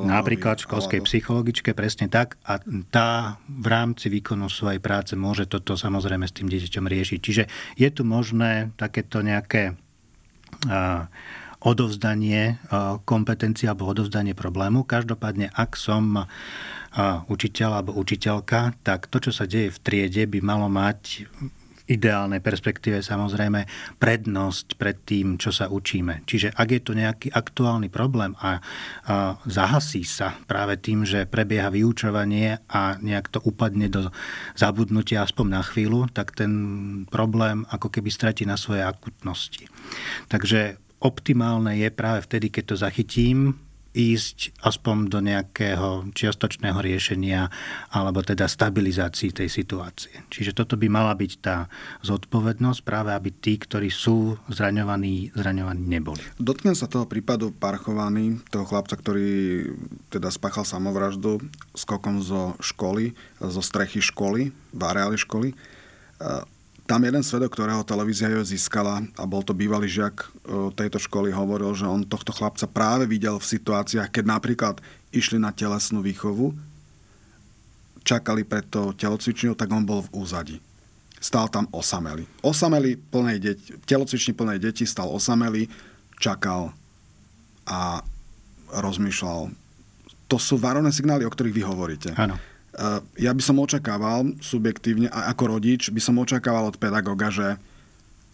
napríklad 0.04 0.60
školskej 0.60 1.00
alebo... 1.00 1.08
psychologičke, 1.08 1.72
presne 1.72 2.12
tak. 2.12 2.36
A 2.44 2.60
tá 2.92 3.40
v 3.48 3.66
rámci 3.72 4.12
výkonu 4.12 4.52
svojej 4.52 4.84
práce 4.84 5.16
môže 5.16 5.48
toto 5.48 5.80
samozrejme 5.80 6.28
s 6.28 6.36
tým 6.36 6.52
dieťaťom 6.52 6.84
riešiť. 6.84 7.18
Čiže 7.24 7.42
je 7.80 7.88
tu 7.88 8.04
možné 8.04 8.76
takéto 8.76 9.24
nejaké 9.24 9.80
a, 10.68 11.08
odovzdanie 11.64 12.60
kompetencie 13.08 13.64
alebo 13.64 13.88
odovzdanie 13.88 14.36
problému. 14.36 14.84
Každopádne, 14.84 15.48
ak 15.48 15.80
som 15.80 16.28
učiteľ 17.24 17.80
alebo 17.80 17.96
učiteľka, 17.96 18.76
tak 18.84 19.08
to, 19.08 19.16
čo 19.16 19.32
sa 19.32 19.48
deje 19.48 19.72
v 19.72 19.78
triede, 19.80 20.28
by 20.28 20.44
malo 20.44 20.68
mať 20.68 21.24
ideálnej 21.84 22.40
perspektíve 22.40 23.04
samozrejme 23.04 23.68
prednosť 24.00 24.80
pred 24.80 24.96
tým, 25.04 25.36
čo 25.36 25.52
sa 25.52 25.68
učíme. 25.68 26.24
Čiže 26.24 26.56
ak 26.56 26.68
je 26.72 26.80
to 26.80 26.92
nejaký 26.96 27.28
aktuálny 27.28 27.92
problém 27.92 28.32
a, 28.40 28.56
a 29.04 29.36
zahasí 29.44 30.00
sa 30.04 30.32
práve 30.48 30.80
tým, 30.80 31.04
že 31.04 31.28
prebieha 31.28 31.68
vyučovanie 31.68 32.64
a 32.72 32.96
nejak 33.00 33.28
to 33.28 33.38
upadne 33.44 33.92
do 33.92 34.08
zabudnutia 34.56 35.24
aspoň 35.24 35.46
na 35.50 35.62
chvíľu, 35.62 36.08
tak 36.08 36.32
ten 36.32 36.52
problém 37.12 37.68
ako 37.68 37.92
keby 37.92 38.08
stratí 38.08 38.48
na 38.48 38.56
svojej 38.56 38.88
akutnosti. 38.88 39.68
Takže 40.32 40.80
optimálne 41.04 41.76
je 41.76 41.92
práve 41.92 42.24
vtedy, 42.24 42.48
keď 42.48 42.64
to 42.64 42.76
zachytím, 42.80 43.60
ísť 43.94 44.58
aspoň 44.66 44.96
do 45.06 45.22
nejakého 45.22 46.10
čiastočného 46.10 46.82
riešenia 46.82 47.46
alebo 47.94 48.20
teda 48.26 48.50
stabilizácii 48.50 49.30
tej 49.30 49.48
situácie. 49.48 50.10
Čiže 50.28 50.52
toto 50.52 50.74
by 50.74 50.90
mala 50.90 51.14
byť 51.14 51.32
tá 51.38 51.70
zodpovednosť 52.02 52.80
práve, 52.82 53.14
aby 53.14 53.30
tí, 53.30 53.54
ktorí 53.54 53.88
sú 53.88 54.34
zraňovaní, 54.50 55.30
zraňovaní 55.32 55.82
neboli. 55.86 56.20
Dotknem 56.42 56.74
sa 56.74 56.90
toho 56.90 57.06
prípadu 57.06 57.54
Parchovaný, 57.54 58.42
toho 58.50 58.66
chlapca, 58.66 58.98
ktorý 58.98 59.62
teda 60.10 60.34
spáchal 60.34 60.66
samovraždu 60.66 61.38
skokom 61.78 62.18
zo 62.18 62.58
školy, 62.58 63.14
zo 63.38 63.62
strechy 63.62 64.02
školy, 64.02 64.50
v 64.74 64.82
areáli 64.82 65.16
školy 65.16 65.54
tam 66.84 67.00
jeden 67.00 67.24
svedok, 67.24 67.56
ktorého 67.56 67.80
televízia 67.80 68.28
ju 68.28 68.44
získala 68.44 69.00
a 69.16 69.24
bol 69.24 69.40
to 69.40 69.56
bývalý 69.56 69.88
žiak 69.88 70.20
e, 70.20 70.26
tejto 70.76 71.00
školy, 71.00 71.32
hovoril, 71.32 71.72
že 71.72 71.88
on 71.88 72.04
tohto 72.04 72.28
chlapca 72.28 72.68
práve 72.68 73.08
videl 73.08 73.40
v 73.40 73.50
situáciách, 73.56 74.12
keď 74.12 74.24
napríklad 74.28 74.76
išli 75.08 75.40
na 75.40 75.48
telesnú 75.48 76.04
výchovu, 76.04 76.52
čakali 78.04 78.44
pred 78.44 78.68
to 78.68 78.92
telocvičňou, 79.00 79.56
tak 79.56 79.72
on 79.72 79.88
bol 79.88 80.04
v 80.04 80.12
úzadi. 80.12 80.56
Stál 81.16 81.48
tam 81.48 81.64
osamelý. 81.72 82.28
Osamelý 82.44 83.00
plnej 83.00 83.40
deti, 83.40 83.72
telocvični 83.88 84.36
plnej 84.36 84.60
deti, 84.60 84.84
stal 84.84 85.08
osamelý, 85.08 85.72
čakal 86.20 86.76
a 87.64 88.04
rozmýšľal. 88.68 89.48
To 90.28 90.36
sú 90.36 90.60
varovné 90.60 90.92
signály, 90.92 91.24
o 91.24 91.32
ktorých 91.32 91.56
vy 91.56 91.62
hovoríte. 91.64 92.10
Áno. 92.20 92.36
Eh, 92.74 93.00
ja 93.22 93.30
by 93.30 93.38
som 93.38 93.62
očakával 93.62 94.34
subjektívne, 94.42 95.06
a 95.06 95.30
ako 95.30 95.58
rodič 95.58 95.94
by 95.94 96.00
som 96.02 96.18
očakával 96.18 96.74
od 96.74 96.76
pedagóga, 96.82 97.30
že 97.30 97.54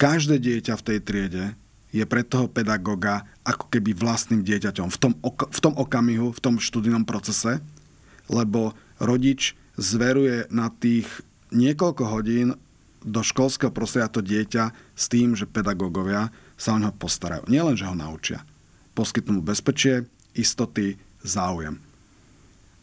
každé 0.00 0.40
dieťa 0.40 0.81
v 0.81 0.87
tej 0.87 0.98
triede 1.05 1.44
je 1.92 2.00
pre 2.09 2.24
toho 2.24 2.48
pedagóga 2.48 3.29
ako 3.44 3.68
keby 3.68 3.92
vlastným 3.92 4.40
dieťaťom 4.40 4.88
v 4.88 4.96
tom, 4.96 5.12
ok- 5.20 5.53
v 5.53 5.61
tom 5.61 5.74
okamihu, 5.76 6.33
v 6.33 6.40
tom 6.40 6.57
študijnom 6.57 7.05
procese, 7.05 7.61
lebo 8.33 8.72
rodič 8.96 9.53
zveruje 9.76 10.48
na 10.48 10.72
tých 10.72 11.05
niekoľko 11.53 12.05
hodín 12.09 12.57
do 13.05 13.20
školského 13.20 13.68
prostredia 13.68 14.09
to 14.09 14.24
dieťa 14.24 14.72
s 14.96 15.05
tým, 15.12 15.37
že 15.37 15.48
pedagógovia 15.48 16.33
sa 16.57 16.76
o 16.76 16.81
neho 16.81 16.96
postarajú. 16.96 17.44
Nielen, 17.48 17.76
že 17.76 17.88
ho 17.88 17.96
naučia. 17.96 18.40
Poskytnú 18.96 19.40
mu 19.40 19.42
bezpečie, 19.44 20.09
istoty, 20.33 20.96
záujem. 21.24 21.76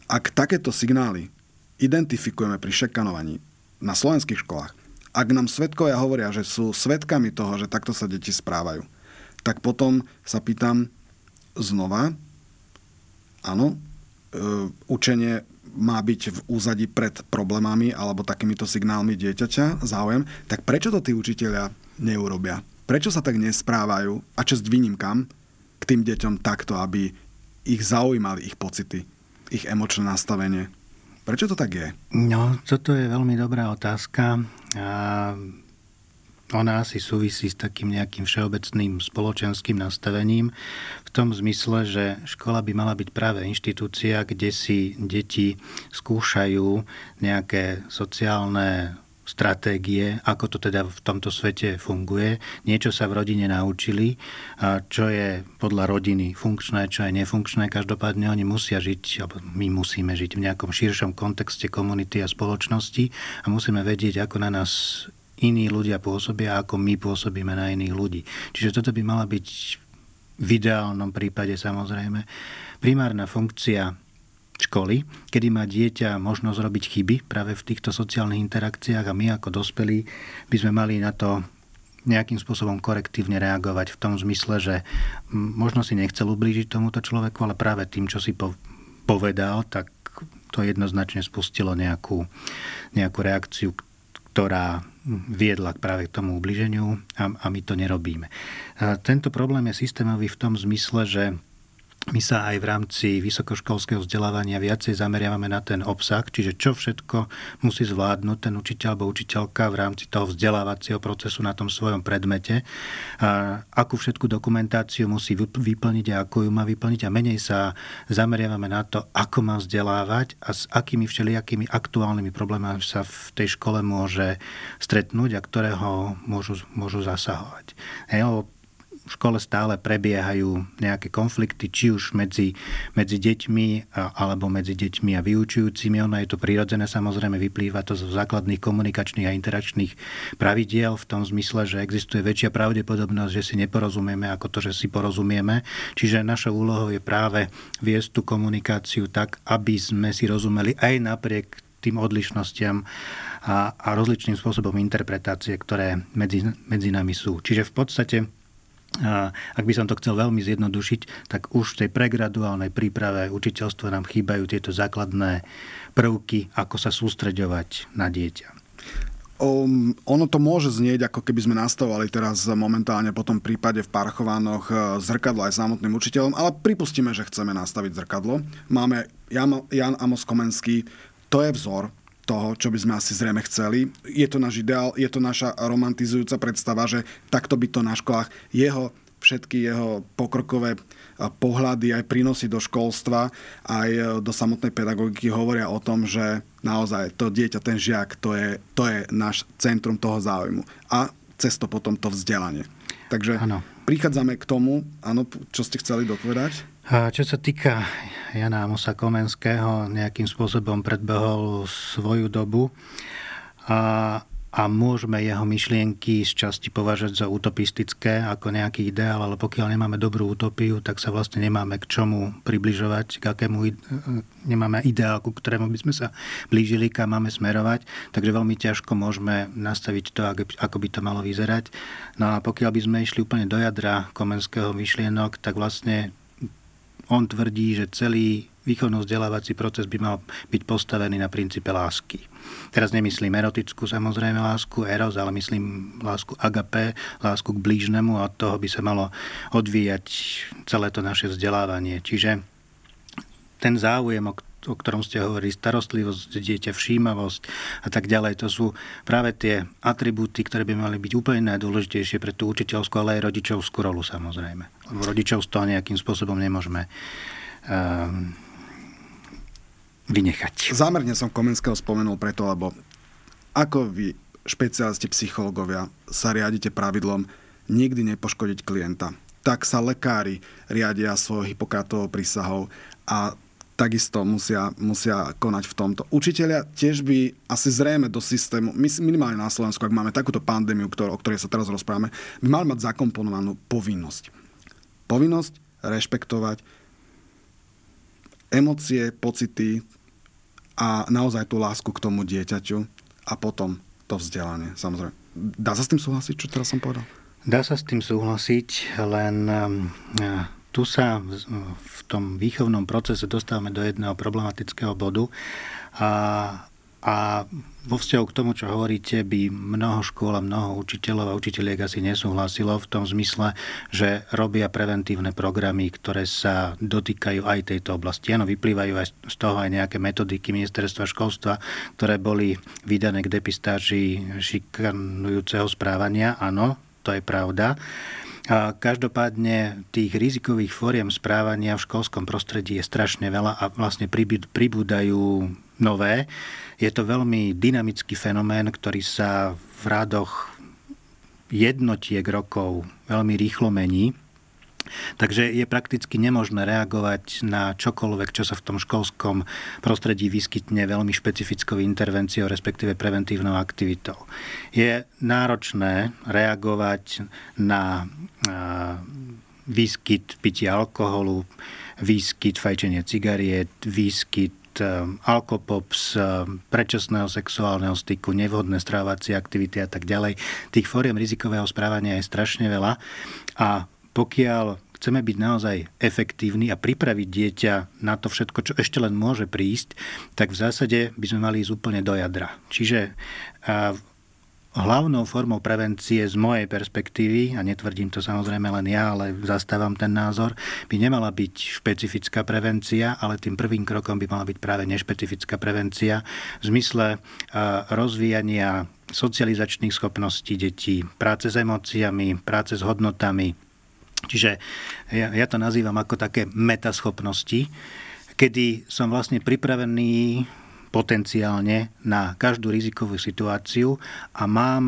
Ak 0.05 0.33
takéto 0.33 0.69
signály 0.73 1.33
identifikujeme 1.77 2.57
pri 2.57 2.71
šekanovaní 2.73 3.37
na 3.77 3.93
slovenských 3.93 4.41
školách, 4.45 4.73
Ak 5.17 5.33
nám 5.33 5.49
svetkovia 5.49 5.97
hovoria, 5.97 6.29
že 6.29 6.45
sú 6.45 6.69
svetkami 6.69 7.33
toho, 7.33 7.57
že 7.57 7.65
takto 7.65 7.89
sa 7.89 8.05
deti 8.05 8.29
správajú, 8.29 8.85
tak 9.41 9.65
potom 9.65 10.05
sa 10.21 10.37
pýtam 10.37 10.93
znova, 11.57 12.13
áno, 13.41 13.73
e, 13.73 13.75
učenie 14.85 15.41
má 15.73 15.97
byť 15.97 16.21
v 16.33 16.39
úzadi 16.45 16.85
pred 16.85 17.17
problémami 17.33 17.97
alebo 17.97 18.21
takýmito 18.21 18.69
signálmi 18.69 19.17
dieťaťa, 19.17 19.81
záujem, 19.81 20.21
tak 20.45 20.61
prečo 20.61 20.93
to 20.93 21.01
tí 21.01 21.17
učiteľia 21.17 21.73
neurobia? 21.97 22.61
Prečo 22.85 23.09
sa 23.09 23.25
tak 23.25 23.41
nesprávajú 23.41 24.21
a 24.37 24.41
čest 24.45 24.69
výnimkám 24.69 25.25
k 25.81 25.83
tým 25.83 26.05
deťom 26.05 26.45
takto, 26.45 26.77
aby 26.77 27.09
ich 27.65 27.81
zaujímali 27.81 28.45
ich 28.45 28.53
pocity, 28.53 29.01
ich 29.49 29.65
emočné 29.65 30.05
nastavenie? 30.05 30.69
Prečo 31.27 31.51
to 31.51 31.59
tak 31.59 31.75
je? 31.75 31.91
No, 32.15 32.55
toto 32.63 32.95
je 32.95 33.03
veľmi 33.03 33.35
dobrá 33.35 33.67
otázka. 33.67 34.39
A 34.79 34.89
ona 36.55 36.79
asi 36.79 37.03
súvisí 37.03 37.51
s 37.51 37.59
takým 37.59 37.91
nejakým 37.91 38.23
všeobecným 38.23 39.03
spoločenským 39.03 39.75
nastavením 39.75 40.55
v 41.03 41.09
tom 41.11 41.35
zmysle, 41.35 41.83
že 41.83 42.05
škola 42.23 42.63
by 42.63 42.71
mala 42.71 42.95
byť 42.95 43.11
práve 43.11 43.43
inštitúcia, 43.43 44.23
kde 44.23 44.55
si 44.55 44.95
deti 44.95 45.59
skúšajú 45.91 46.87
nejaké 47.19 47.83
sociálne 47.91 48.95
stratégie, 49.27 50.23
ako 50.23 50.55
to 50.55 50.57
teda 50.71 50.87
v 50.87 50.99
tomto 51.03 51.27
svete 51.27 51.75
funguje. 51.75 52.39
Niečo 52.63 52.95
sa 52.95 53.11
v 53.11 53.19
rodine 53.19 53.43
naučili, 53.51 54.15
čo 54.87 55.11
je 55.11 55.43
podľa 55.59 55.91
rodiny 55.91 56.31
funkčné, 56.31 56.87
čo 56.87 57.03
je 57.03 57.11
nefunkčné. 57.11 57.67
Každopádne 57.67 58.31
oni 58.31 58.47
musia 58.47 58.79
žiť, 58.79 59.27
alebo 59.27 59.43
my 59.43 59.67
musíme 59.67 60.15
žiť 60.15 60.39
v 60.39 60.43
nejakom 60.47 60.71
širšom 60.71 61.11
kontexte 61.11 61.67
komunity 61.67 62.23
a 62.23 62.31
spoločnosti 62.31 63.11
a 63.43 63.51
musíme 63.51 63.83
vedieť, 63.83 64.23
ako 64.23 64.47
na 64.47 64.63
nás 64.63 65.03
iní 65.43 65.67
ľudia 65.67 65.99
pôsobia, 65.99 66.63
ako 66.63 66.79
my 66.79 66.95
pôsobíme 66.95 67.51
na 67.51 67.69
iných 67.75 67.93
ľudí. 67.93 68.23
Čiže 68.55 68.79
toto 68.79 68.95
by 68.95 69.03
mala 69.03 69.27
byť 69.27 69.47
v 70.37 70.49
ideálnom 70.55 71.11
prípade 71.11 71.53
samozrejme 71.59 72.23
primárna 72.79 73.27
funkcia 73.27 74.06
školy, 74.57 75.05
kedy 75.29 75.47
má 75.53 75.69
dieťa 75.69 76.17
možnosť 76.17 76.59
robiť 76.59 76.83
chyby 76.97 77.15
práve 77.29 77.53
v 77.53 77.65
týchto 77.73 77.93
sociálnych 77.93 78.41
interakciách 78.41 79.05
a 79.05 79.17
my 79.17 79.37
ako 79.37 79.53
dospelí 79.61 80.03
by 80.49 80.57
sme 80.57 80.71
mali 80.73 80.97
na 80.97 81.13
to 81.13 81.45
nejakým 82.07 82.39
spôsobom 82.39 82.79
korektívne 82.79 83.35
reagovať 83.37 83.93
v 83.93 83.99
tom 83.99 84.13
zmysle, 84.15 84.63
že 84.63 84.75
možno 85.33 85.83
si 85.83 85.93
nechcel 85.93 86.31
ublížiť 86.31 86.71
tomuto 86.71 87.03
človeku, 87.03 87.43
ale 87.43 87.53
práve 87.53 87.83
tým, 87.83 88.07
čo 88.07 88.23
si 88.23 88.31
povedal, 89.03 89.67
tak 89.67 89.91
to 90.55 90.63
jednoznačne 90.63 91.19
spustilo 91.19 91.75
nejakú, 91.75 92.23
nejakú 92.95 93.19
reakciu, 93.19 93.75
ktorá 94.31 94.81
viedla 95.27 95.75
práve 95.75 96.07
k 96.07 96.15
tomu 96.19 96.39
ubliženiu 96.39 96.99
a, 97.19 97.23
a 97.31 97.45
my 97.51 97.59
to 97.63 97.75
nerobíme. 97.75 98.31
A 98.79 98.95
tento 98.95 99.27
problém 99.27 99.67
je 99.71 99.83
systémový 99.83 100.31
v 100.31 100.39
tom 100.39 100.53
zmysle, 100.55 101.03
že 101.03 101.23
my 102.07 102.23
sa 102.23 102.47
aj 102.47 102.57
v 102.63 102.65
rámci 102.71 103.07
vysokoškolského 103.19 103.99
vzdelávania 103.99 104.63
viacej 104.63 104.95
zameriavame 104.95 105.51
na 105.51 105.59
ten 105.59 105.83
obsah, 105.83 106.23
čiže 106.23 106.55
čo 106.55 106.71
všetko 106.71 107.27
musí 107.67 107.83
zvládnuť 107.83 108.37
ten 108.47 108.55
učiteľ 108.55 108.95
alebo 108.95 109.11
učiteľka 109.11 109.67
v 109.67 109.75
rámci 109.75 110.07
toho 110.07 110.31
vzdelávacieho 110.31 111.03
procesu 111.03 111.43
na 111.43 111.51
tom 111.51 111.67
svojom 111.67 111.99
predmete, 112.07 112.63
a 113.19 113.59
akú 113.75 113.99
všetku 113.99 114.31
dokumentáciu 114.31 115.11
musí 115.11 115.35
vyplniť 115.35 116.07
a 116.15 116.23
ako 116.23 116.47
ju 116.47 116.51
má 116.51 116.63
vyplniť 116.63 117.03
a 117.03 117.11
menej 117.11 117.43
sa 117.43 117.75
zameriavame 118.07 118.71
na 118.71 118.87
to, 118.87 119.03
ako 119.11 119.43
má 119.43 119.59
vzdelávať 119.59 120.39
a 120.39 120.55
s 120.55 120.63
akými 120.71 121.11
všelijakými 121.11 121.67
aktuálnymi 121.67 122.31
problémami 122.31 122.79
sa 122.79 123.03
v 123.03 123.35
tej 123.35 123.59
škole 123.59 123.83
môže 123.83 124.39
stretnúť 124.79 125.35
a 125.35 125.43
ktorého 125.43 126.15
môžu, 126.23 126.63
môžu 126.71 127.03
zasahovať. 127.03 127.75
Hej, 128.07 128.47
v 129.07 129.15
škole 129.15 129.39
stále 129.39 129.79
prebiehajú 129.79 130.67
nejaké 130.83 131.07
konflikty, 131.07 131.71
či 131.71 131.95
už 131.95 132.11
medzi, 132.11 132.53
medzi 132.93 133.17
deťmi 133.17 133.95
alebo 133.95 134.51
medzi 134.51 134.75
deťmi 134.75 135.15
a 135.15 135.23
vyučujúcimi. 135.23 136.03
Ono 136.03 136.19
je 136.19 136.27
to 136.27 136.37
prirodzené, 136.37 136.85
samozrejme 136.85 137.39
vyplýva 137.39 137.87
to 137.87 137.95
zo 137.95 138.11
základných 138.11 138.59
komunikačných 138.59 139.31
a 139.31 139.35
interakčných 139.35 139.95
pravidiel 140.35 140.99
v 140.99 141.07
tom 141.07 141.23
zmysle, 141.23 141.63
že 141.63 141.79
existuje 141.79 142.19
väčšia 142.19 142.51
pravdepodobnosť, 142.51 143.31
že 143.31 143.43
si 143.47 143.55
neporozumieme 143.55 144.27
ako 144.27 144.51
to, 144.51 144.59
že 144.67 144.75
si 144.75 144.91
porozumieme. 144.91 145.63
Čiže 145.95 146.27
našou 146.27 146.59
úlohou 146.59 146.91
je 146.91 146.99
práve 146.99 147.47
viesť 147.79 148.19
tú 148.19 148.21
komunikáciu 148.27 149.07
tak, 149.07 149.39
aby 149.47 149.79
sme 149.79 150.11
si 150.11 150.27
rozumeli 150.27 150.75
aj 150.75 150.93
napriek 150.99 151.47
tým 151.77 152.01
odlišnostiam 152.01 152.83
a, 153.45 153.71
a 153.77 153.89
rozličným 153.93 154.35
spôsobom 154.35 154.75
interpretácie, 154.81 155.55
ktoré 155.55 156.01
medzi, 156.17 156.43
medzi 156.67 156.89
nami 156.89 157.13
sú. 157.13 157.39
Čiže 157.39 157.69
v 157.69 157.73
podstate 157.73 158.17
ak 159.01 159.65
by 159.65 159.73
som 159.73 159.85
to 159.85 159.97
chcel 159.99 160.17
veľmi 160.17 160.41
zjednodušiť, 160.41 161.29
tak 161.29 161.53
už 161.53 161.75
v 161.75 161.79
tej 161.85 161.89
pregraduálnej 161.93 162.73
príprave 162.73 163.29
učiteľstva 163.29 163.93
nám 163.93 164.05
chýbajú 164.09 164.49
tieto 164.49 164.73
základné 164.73 165.45
prvky, 165.93 166.53
ako 166.57 166.75
sa 166.77 166.89
sústreďovať 166.89 167.93
na 167.93 168.09
dieťa. 168.09 168.67
Um, 169.37 169.93
ono 170.09 170.25
to 170.25 170.41
môže 170.41 170.81
znieť, 170.81 171.13
ako 171.13 171.21
keby 171.21 171.45
sme 171.45 171.55
nastavovali 171.61 172.09
teraz 172.09 172.49
momentálne 172.49 173.13
po 173.13 173.21
tom 173.21 173.37
prípade 173.37 173.85
v 173.85 173.93
Parchovánoch 173.93 174.65
e, 174.65 174.97
zrkadlo 174.97 175.45
aj 175.45 175.53
samotným 175.53 175.93
učiteľom, 175.93 176.33
ale 176.33 176.57
pripustíme, 176.57 177.13
že 177.13 177.21
chceme 177.29 177.53
nastaviť 177.53 178.01
zrkadlo. 178.01 178.41
Máme 178.65 179.05
Jan, 179.29 179.61
Jan 179.69 179.93
Amos 180.01 180.25
Komenský, 180.25 180.89
to 181.29 181.45
je 181.45 181.53
vzor, 181.53 181.93
toho, 182.27 182.59
čo 182.59 182.67
by 182.67 182.77
sme 182.77 182.93
asi 182.99 183.15
zrejme 183.15 183.39
chceli. 183.47 183.87
Je 184.03 184.27
to 184.27 184.37
náš 184.37 184.59
ideál, 184.59 184.91
je 184.99 185.07
to 185.07 185.23
naša 185.23 185.55
romantizujúca 185.55 186.35
predstava, 186.35 186.83
že 186.83 187.07
takto 187.31 187.55
by 187.55 187.67
to 187.71 187.79
na 187.79 187.95
školách 187.95 188.27
jeho 188.51 188.91
všetky 189.17 189.65
jeho 189.65 190.05
pokrokové 190.13 190.77
pohľady, 191.41 191.89
aj 191.89 192.05
prínosy 192.05 192.45
do 192.45 192.61
školstva, 192.61 193.33
aj 193.65 193.89
e, 193.89 194.01
do 194.21 194.29
samotnej 194.29 194.69
pedagogiky 194.69 195.33
hovoria 195.33 195.65
o 195.73 195.81
tom, 195.81 196.05
že 196.05 196.45
naozaj 196.61 197.17
to 197.17 197.33
dieťa, 197.33 197.57
ten 197.57 197.81
žiak, 197.81 198.13
to 198.21 198.37
je, 198.37 198.61
to 198.77 198.85
je 198.85 199.09
náš 199.09 199.41
centrum 199.57 199.97
toho 199.97 200.21
záujmu. 200.21 200.61
A 200.93 201.09
cez 201.41 201.57
to 201.57 201.65
potom 201.65 201.97
to 201.97 202.13
vzdelanie. 202.13 202.65
Takže 203.09 203.39
ano. 203.39 203.65
prichádzame 203.89 204.37
k 204.37 204.45
tomu, 204.45 204.85
áno, 205.01 205.25
čo 205.49 205.65
ste 205.65 205.81
chceli 205.81 206.05
dopovedať? 206.05 206.61
A 206.87 207.11
čo 207.11 207.27
sa 207.27 207.35
týka 207.35 207.83
Jana 208.31 208.63
Amosa 208.63 208.95
Komenského, 208.95 209.91
nejakým 209.91 210.23
spôsobom 210.23 210.79
predbehol 210.79 211.67
svoju 211.67 212.31
dobu 212.31 212.71
a, 213.67 214.23
a 214.55 214.61
môžeme 214.71 215.19
jeho 215.19 215.43
myšlienky 215.43 216.23
z 216.23 216.31
časti 216.47 216.71
považať 216.71 217.19
za 217.19 217.27
utopistické 217.27 218.23
ako 218.23 218.55
nejaký 218.55 218.87
ideál, 218.87 219.19
ale 219.19 219.35
pokiaľ 219.35 219.75
nemáme 219.75 219.99
dobrú 219.99 220.31
utopiu, 220.31 220.79
tak 220.79 221.03
sa 221.03 221.11
vlastne 221.11 221.43
nemáme 221.43 221.75
k 221.75 221.91
čomu 221.91 222.31
približovať, 222.47 223.19
k 223.19 223.35
akému 223.35 223.67
nemáme 224.47 224.79
ideál, 224.87 225.19
ku 225.19 225.35
ktorému 225.35 225.67
by 225.67 225.83
sme 225.83 225.91
sa 225.91 226.15
blížili, 226.47 226.87
kam 226.87 227.11
máme 227.11 227.27
smerovať, 227.27 227.83
takže 228.15 228.31
veľmi 228.31 228.55
ťažko 228.55 228.95
môžeme 228.95 229.51
nastaviť 229.59 230.05
to, 230.15 230.23
ako 230.55 230.75
by 230.79 230.87
to 230.87 231.03
malo 231.03 231.19
vyzerať. 231.19 231.67
No 232.15 232.31
a 232.31 232.39
pokiaľ 232.39 232.71
by 232.71 232.79
sme 232.79 232.97
išli 233.03 233.27
úplne 233.27 233.43
do 233.43 233.59
jadra 233.59 234.07
Komenského 234.15 234.71
myšlienok, 234.71 235.35
tak 235.43 235.59
vlastne 235.59 236.15
on 237.07 237.27
tvrdí, 237.27 237.75
že 237.75 237.91
celý 237.91 238.47
výchovno-vzdelávací 238.67 239.55
proces 239.55 239.87
by 239.87 239.97
mal 239.97 240.19
byť 240.51 240.61
postavený 240.67 241.23
na 241.23 241.31
princípe 241.31 241.71
lásky. 241.71 242.19
Teraz 242.75 242.91
nemyslím 242.91 243.31
erotickú 243.31 243.87
samozrejme 243.87 244.35
lásku, 244.43 244.83
eros, 244.83 245.15
ale 245.15 245.31
myslím 245.31 245.95
lásku 246.03 246.35
agape, 246.35 246.91
lásku 247.23 247.47
k 247.47 247.63
blížnemu 247.63 248.19
a 248.19 248.27
od 248.27 248.35
toho 248.35 248.59
by 248.59 248.67
sa 248.67 248.83
malo 248.83 249.07
odvíjať 249.55 250.05
celé 250.67 250.91
to 250.91 250.99
naše 250.99 251.31
vzdelávanie. 251.31 252.03
Čiže 252.03 252.43
ten 253.63 253.73
záujem, 253.79 254.27
o 254.27 254.35
o 254.67 254.75
ktorom 254.75 255.01
ste 255.01 255.23
hovorili, 255.23 255.49
starostlivosť 255.49 256.37
dieťa, 256.37 256.71
všímavosť 256.75 257.41
a 257.83 257.89
tak 257.89 258.11
ďalej. 258.11 258.43
To 258.43 258.47
sú 258.51 258.65
práve 259.07 259.31
tie 259.33 259.63
atribúty, 259.79 260.43
ktoré 260.43 260.67
by 260.67 260.75
mali 260.75 260.99
byť 260.99 261.13
úplne 261.15 261.55
najdôležitejšie 261.55 262.19
pre 262.19 262.35
tú 262.35 262.51
učiteľskú, 262.51 262.99
ale 262.99 263.17
aj 263.17 263.31
rodičovskú 263.31 263.81
rolu 263.81 264.03
samozrejme. 264.03 264.67
Lebo 264.91 265.01
rodičovstvo 265.07 265.63
nejakým 265.65 265.95
spôsobom 265.95 266.35
nemôžeme 266.35 266.85
um, 267.71 268.35
vynechať. 270.11 270.75
Zámerne 270.75 271.15
som 271.15 271.31
Komenského 271.31 271.75
spomenul 271.75 272.19
preto, 272.19 272.47
lebo 272.47 272.71
ako 273.55 273.89
vy, 273.89 274.13
špecialisti 274.47 275.09
psychológovia, 275.11 275.89
sa 276.07 276.31
riadite 276.31 276.71
pravidlom 276.71 277.27
nikdy 277.67 278.15
nepoškodiť 278.15 278.63
klienta. 278.63 279.11
Tak 279.43 279.63
sa 279.63 279.79
lekári 279.79 280.43
riadia 280.67 281.15
svojou 281.15 281.47
Hipokratovou 281.47 282.11
prísahou 282.11 282.67
a 283.07 283.35
takisto 283.77 284.25
musia, 284.25 284.73
musia 284.81 285.37
konať 285.37 285.69
v 285.69 285.73
tomto. 285.77 286.01
Učiteľia 286.09 286.65
tiež 286.73 287.05
by 287.05 287.45
asi 287.45 287.69
zrejme 287.69 288.09
do 288.09 288.17
systému, 288.17 288.73
minimálne 288.73 289.37
na 289.37 289.53
Slovensku, 289.53 289.85
ak 289.85 289.93
máme 289.93 290.09
takúto 290.09 290.41
pandémiu, 290.41 290.89
ktor- 290.89 291.13
o 291.13 291.21
ktorej 291.21 291.45
sa 291.45 291.47
teraz 291.47 291.69
rozprávame, 291.69 292.09
by 292.41 292.47
mali 292.49 292.65
mať 292.73 292.89
zakomponovanú 292.89 293.53
povinnosť. 293.69 294.33
Povinnosť 295.05 295.53
rešpektovať 295.85 296.65
emócie, 298.49 299.13
pocity 299.13 299.85
a 300.73 301.05
naozaj 301.13 301.45
tú 301.45 301.61
lásku 301.61 301.87
k 301.93 302.01
tomu 302.01 302.25
dieťaťu 302.25 302.81
a 303.29 303.33
potom 303.37 303.77
to 304.09 304.17
vzdelanie, 304.17 304.73
samozrejme. 304.73 305.13
Dá 305.37 305.77
sa 305.77 305.85
s 305.85 305.91
tým 305.93 306.01
súhlasiť, 306.01 306.33
čo 306.33 306.47
teraz 306.49 306.73
som 306.73 306.81
povedal? 306.81 307.05
Dá 307.45 307.61
sa 307.61 307.77
s 307.77 307.85
tým 307.85 308.01
súhlasiť, 308.01 308.97
len 309.05 309.45
um, 309.45 309.73
tu 310.77 310.85
sa 310.85 311.17
v 311.73 312.01
tom 312.05 312.37
výchovnom 312.37 312.85
procese 312.85 313.25
dostávame 313.25 313.73
do 313.73 313.81
jedného 313.81 314.13
problematického 314.13 314.93
bodu 314.93 315.25
a, 315.97 316.11
a 317.01 317.15
vo 317.89 317.97
vzťahu 317.97 318.25
k 318.29 318.35
tomu, 318.37 318.53
čo 318.53 318.69
hovoríte, 318.69 319.25
by 319.25 319.49
mnoho 319.49 320.05
škôl 320.05 320.37
a 320.37 320.45
mnoho 320.45 320.77
učiteľov 320.77 321.33
a 321.33 321.37
učiteľiek 321.41 321.81
asi 321.81 322.05
nesúhlasilo 322.05 322.77
v 322.77 322.89
tom 322.93 323.09
zmysle, 323.09 323.57
že 323.89 324.21
robia 324.37 324.69
preventívne 324.69 325.33
programy, 325.33 325.89
ktoré 325.89 326.29
sa 326.29 326.77
dotýkajú 326.77 327.41
aj 327.41 327.73
tejto 327.73 327.97
oblasti. 327.97 328.37
Áno, 328.37 328.45
vyplývajú 328.45 328.93
aj 329.01 329.33
z 329.33 329.35
toho 329.41 329.57
aj 329.57 329.73
nejaké 329.73 329.97
metodiky 329.97 330.53
ministerstva 330.53 331.09
školstva, 331.09 331.57
ktoré 331.97 332.21
boli 332.21 332.53
vydané 332.85 333.25
k 333.25 333.33
depistáži 333.33 334.37
šikanujúceho 334.37 335.65
správania. 335.65 336.37
Áno, 336.37 336.77
to 337.01 337.17
je 337.17 337.25
pravda. 337.25 337.73
Každopádne 338.79 339.83
tých 339.91 340.15
rizikových 340.15 340.71
fóriem 340.71 341.11
správania 341.11 341.75
v 341.75 341.83
školskom 341.83 342.23
prostredí 342.23 342.79
je 342.79 342.87
strašne 342.87 343.27
veľa 343.27 343.59
a 343.59 343.67
vlastne 343.75 344.07
pribúdajú 344.07 345.51
nové. 345.83 346.31
Je 346.79 346.87
to 346.87 347.03
veľmi 347.03 347.51
dynamický 347.59 348.15
fenomén, 348.15 348.71
ktorý 348.71 349.03
sa 349.03 349.51
v 349.51 349.83
rádoch 349.91 350.47
jednotiek 351.51 352.23
rokov 352.23 352.87
veľmi 353.11 353.35
rýchlo 353.35 353.67
mení. 353.67 354.15
Takže 355.21 355.51
je 355.51 355.65
prakticky 355.69 356.19
nemožné 356.19 356.65
reagovať 356.67 357.43
na 357.47 357.75
čokoľvek, 357.77 358.29
čo 358.33 358.43
sa 358.47 358.55
v 358.57 358.65
tom 358.65 358.77
školskom 358.77 359.45
prostredí 359.79 360.27
vyskytne 360.27 360.83
veľmi 360.87 361.13
špecifickou 361.13 361.79
intervenciou, 361.79 362.51
respektíve 362.51 362.97
preventívnou 362.97 363.55
aktivitou. 363.55 364.17
Je 364.71 365.05
náročné 365.21 366.11
reagovať 366.27 367.27
na 367.59 368.07
výskyt 369.67 370.39
pitia 370.39 370.79
alkoholu, 370.79 371.43
výskyt 371.99 372.55
fajčenia 372.55 373.03
cigariet, 373.03 373.73
výskyt 373.83 374.53
alkopops, 375.25 376.13
predčasného 376.69 377.25
sexuálneho 377.25 377.97
styku, 377.97 378.29
nevhodné 378.29 378.77
strávacie 378.77 379.33
aktivity 379.33 379.81
a 379.81 379.89
tak 379.89 380.05
ďalej. 380.05 380.37
Tých 380.69 380.85
fóriem 380.85 381.17
rizikového 381.17 381.65
správania 381.65 382.21
je 382.21 382.29
strašne 382.29 382.69
veľa 382.69 383.01
a 383.57 383.89
pokiaľ 384.17 384.81
chceme 384.97 385.21
byť 385.21 385.37
naozaj 385.37 385.77
efektívni 386.01 386.73
a 386.73 386.81
pripraviť 386.81 387.27
dieťa 387.29 388.01
na 388.01 388.17
to 388.17 388.33
všetko, 388.33 388.59
čo 388.65 388.73
ešte 388.73 388.97
len 388.97 389.13
môže 389.13 389.45
prísť, 389.45 389.93
tak 390.33 390.49
v 390.49 390.57
zásade 390.57 390.99
by 391.13 391.25
sme 391.29 391.45
mali 391.45 391.61
ísť 391.61 391.77
úplne 391.77 392.01
do 392.01 392.17
jadra. 392.17 392.57
Čiže 392.73 393.13
hlavnou 394.73 395.25
formou 395.25 395.61
prevencie 395.61 396.25
z 396.25 396.33
mojej 396.33 396.65
perspektívy, 396.65 397.57
a 397.57 397.65
netvrdím 397.65 398.09
to 398.09 398.21
samozrejme 398.21 398.69
len 398.73 398.89
ja, 398.89 399.13
ale 399.13 399.37
zastávam 399.45 399.93
ten 399.93 400.13
názor, 400.13 400.57
by 400.89 400.97
nemala 400.97 401.29
byť 401.29 401.81
špecifická 401.81 402.41
prevencia, 402.41 403.21
ale 403.21 403.37
tým 403.37 403.53
prvým 403.53 403.85
krokom 403.85 404.17
by 404.17 404.25
mala 404.25 404.49
byť 404.49 404.57
práve 404.57 404.89
nešpecifická 404.89 405.61
prevencia 405.61 406.25
v 406.61 406.73
zmysle 406.73 407.21
rozvíjania 407.93 408.89
socializačných 409.13 409.93
schopností 409.93 410.57
detí, 410.57 411.05
práce 411.21 411.53
s 411.53 411.57
emóciami, 411.57 412.37
práce 412.41 412.77
s 412.77 412.81
hodnotami, 412.81 413.53
Čiže 414.27 414.59
ja, 415.15 415.27
ja 415.31 415.45
to 415.47 415.57
nazývam 415.57 415.95
ako 415.95 416.19
také 416.19 416.45
metaschopnosti, 416.51 417.71
kedy 418.37 418.85
som 418.85 419.09
vlastne 419.09 419.41
pripravený 419.41 420.45
potenciálne 420.87 421.91
na 422.07 422.37
každú 422.39 422.71
rizikovú 422.71 423.19
situáciu 423.19 423.99
a 424.31 424.47
mám 424.47 424.85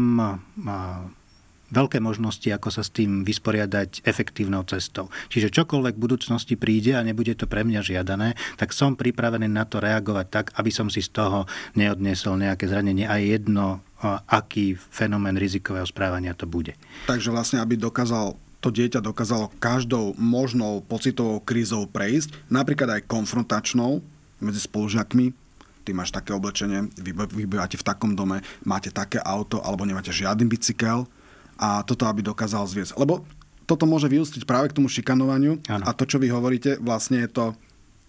veľké 1.69 2.02
možnosti, 2.02 2.49
ako 2.49 2.69
sa 2.73 2.82
s 2.82 2.89
tým 2.89 3.21
vysporiadať 3.21 4.02
efektívnou 4.02 4.65
cestou. 4.65 5.13
Čiže 5.30 5.54
čokoľvek 5.54 5.95
v 5.95 6.04
budúcnosti 6.04 6.58
príde 6.58 6.97
a 6.97 7.06
nebude 7.06 7.38
to 7.38 7.45
pre 7.45 7.62
mňa 7.62 7.82
žiadané, 7.86 8.34
tak 8.58 8.73
som 8.73 8.97
pripravený 8.97 9.45
na 9.45 9.69
to 9.69 9.78
reagovať 9.78 10.25
tak, 10.34 10.45
aby 10.58 10.71
som 10.73 10.89
si 10.89 11.06
z 11.06 11.13
toho 11.13 11.45
neodniesol 11.78 12.41
nejaké 12.41 12.65
zranenie. 12.65 13.06
Aj 13.06 13.21
jedno, 13.21 13.86
aký 14.25 14.73
fenomén 14.73 15.38
rizikového 15.38 15.86
správania 15.86 16.34
to 16.34 16.49
bude. 16.49 16.73
Takže 17.06 17.30
vlastne, 17.30 17.62
aby 17.62 17.78
dokázal 17.78 18.34
to 18.60 18.69
dieťa 18.69 19.00
dokázalo 19.00 19.52
každou 19.60 20.15
možnou 20.19 20.84
pocitovou 20.84 21.39
krízou 21.39 21.88
prejsť, 21.88 22.36
napríklad 22.52 23.00
aj 23.00 23.08
konfrontačnou 23.08 24.04
medzi 24.43 24.62
spolužiakmi. 24.63 25.32
Ty 25.88 25.95
máš 25.95 26.12
také 26.12 26.36
oblečenie, 26.36 26.91
vy, 27.00 27.15
vy 27.15 27.43
bývate 27.48 27.80
v 27.80 27.88
takom 27.88 28.13
dome, 28.13 28.43
máte 28.67 28.91
také 28.91 29.17
auto 29.24 29.63
alebo 29.63 29.88
nemáte 29.88 30.12
žiadny 30.12 30.45
bicykel 30.45 31.08
a 31.56 31.82
toto 31.88 32.04
aby 32.06 32.19
dokázal 32.19 32.67
zviesť. 32.67 33.00
Lebo 33.00 33.24
toto 33.63 33.88
môže 33.88 34.12
vyústiť 34.12 34.43
práve 34.43 34.69
k 34.69 34.76
tomu 34.76 34.91
šikanovaniu 34.91 35.62
ano. 35.72 35.84
a 35.88 35.89
to, 35.95 36.04
čo 36.04 36.19
vy 36.19 36.28
hovoríte, 36.28 36.78
vlastne 36.84 37.24
je 37.24 37.30
to 37.32 37.45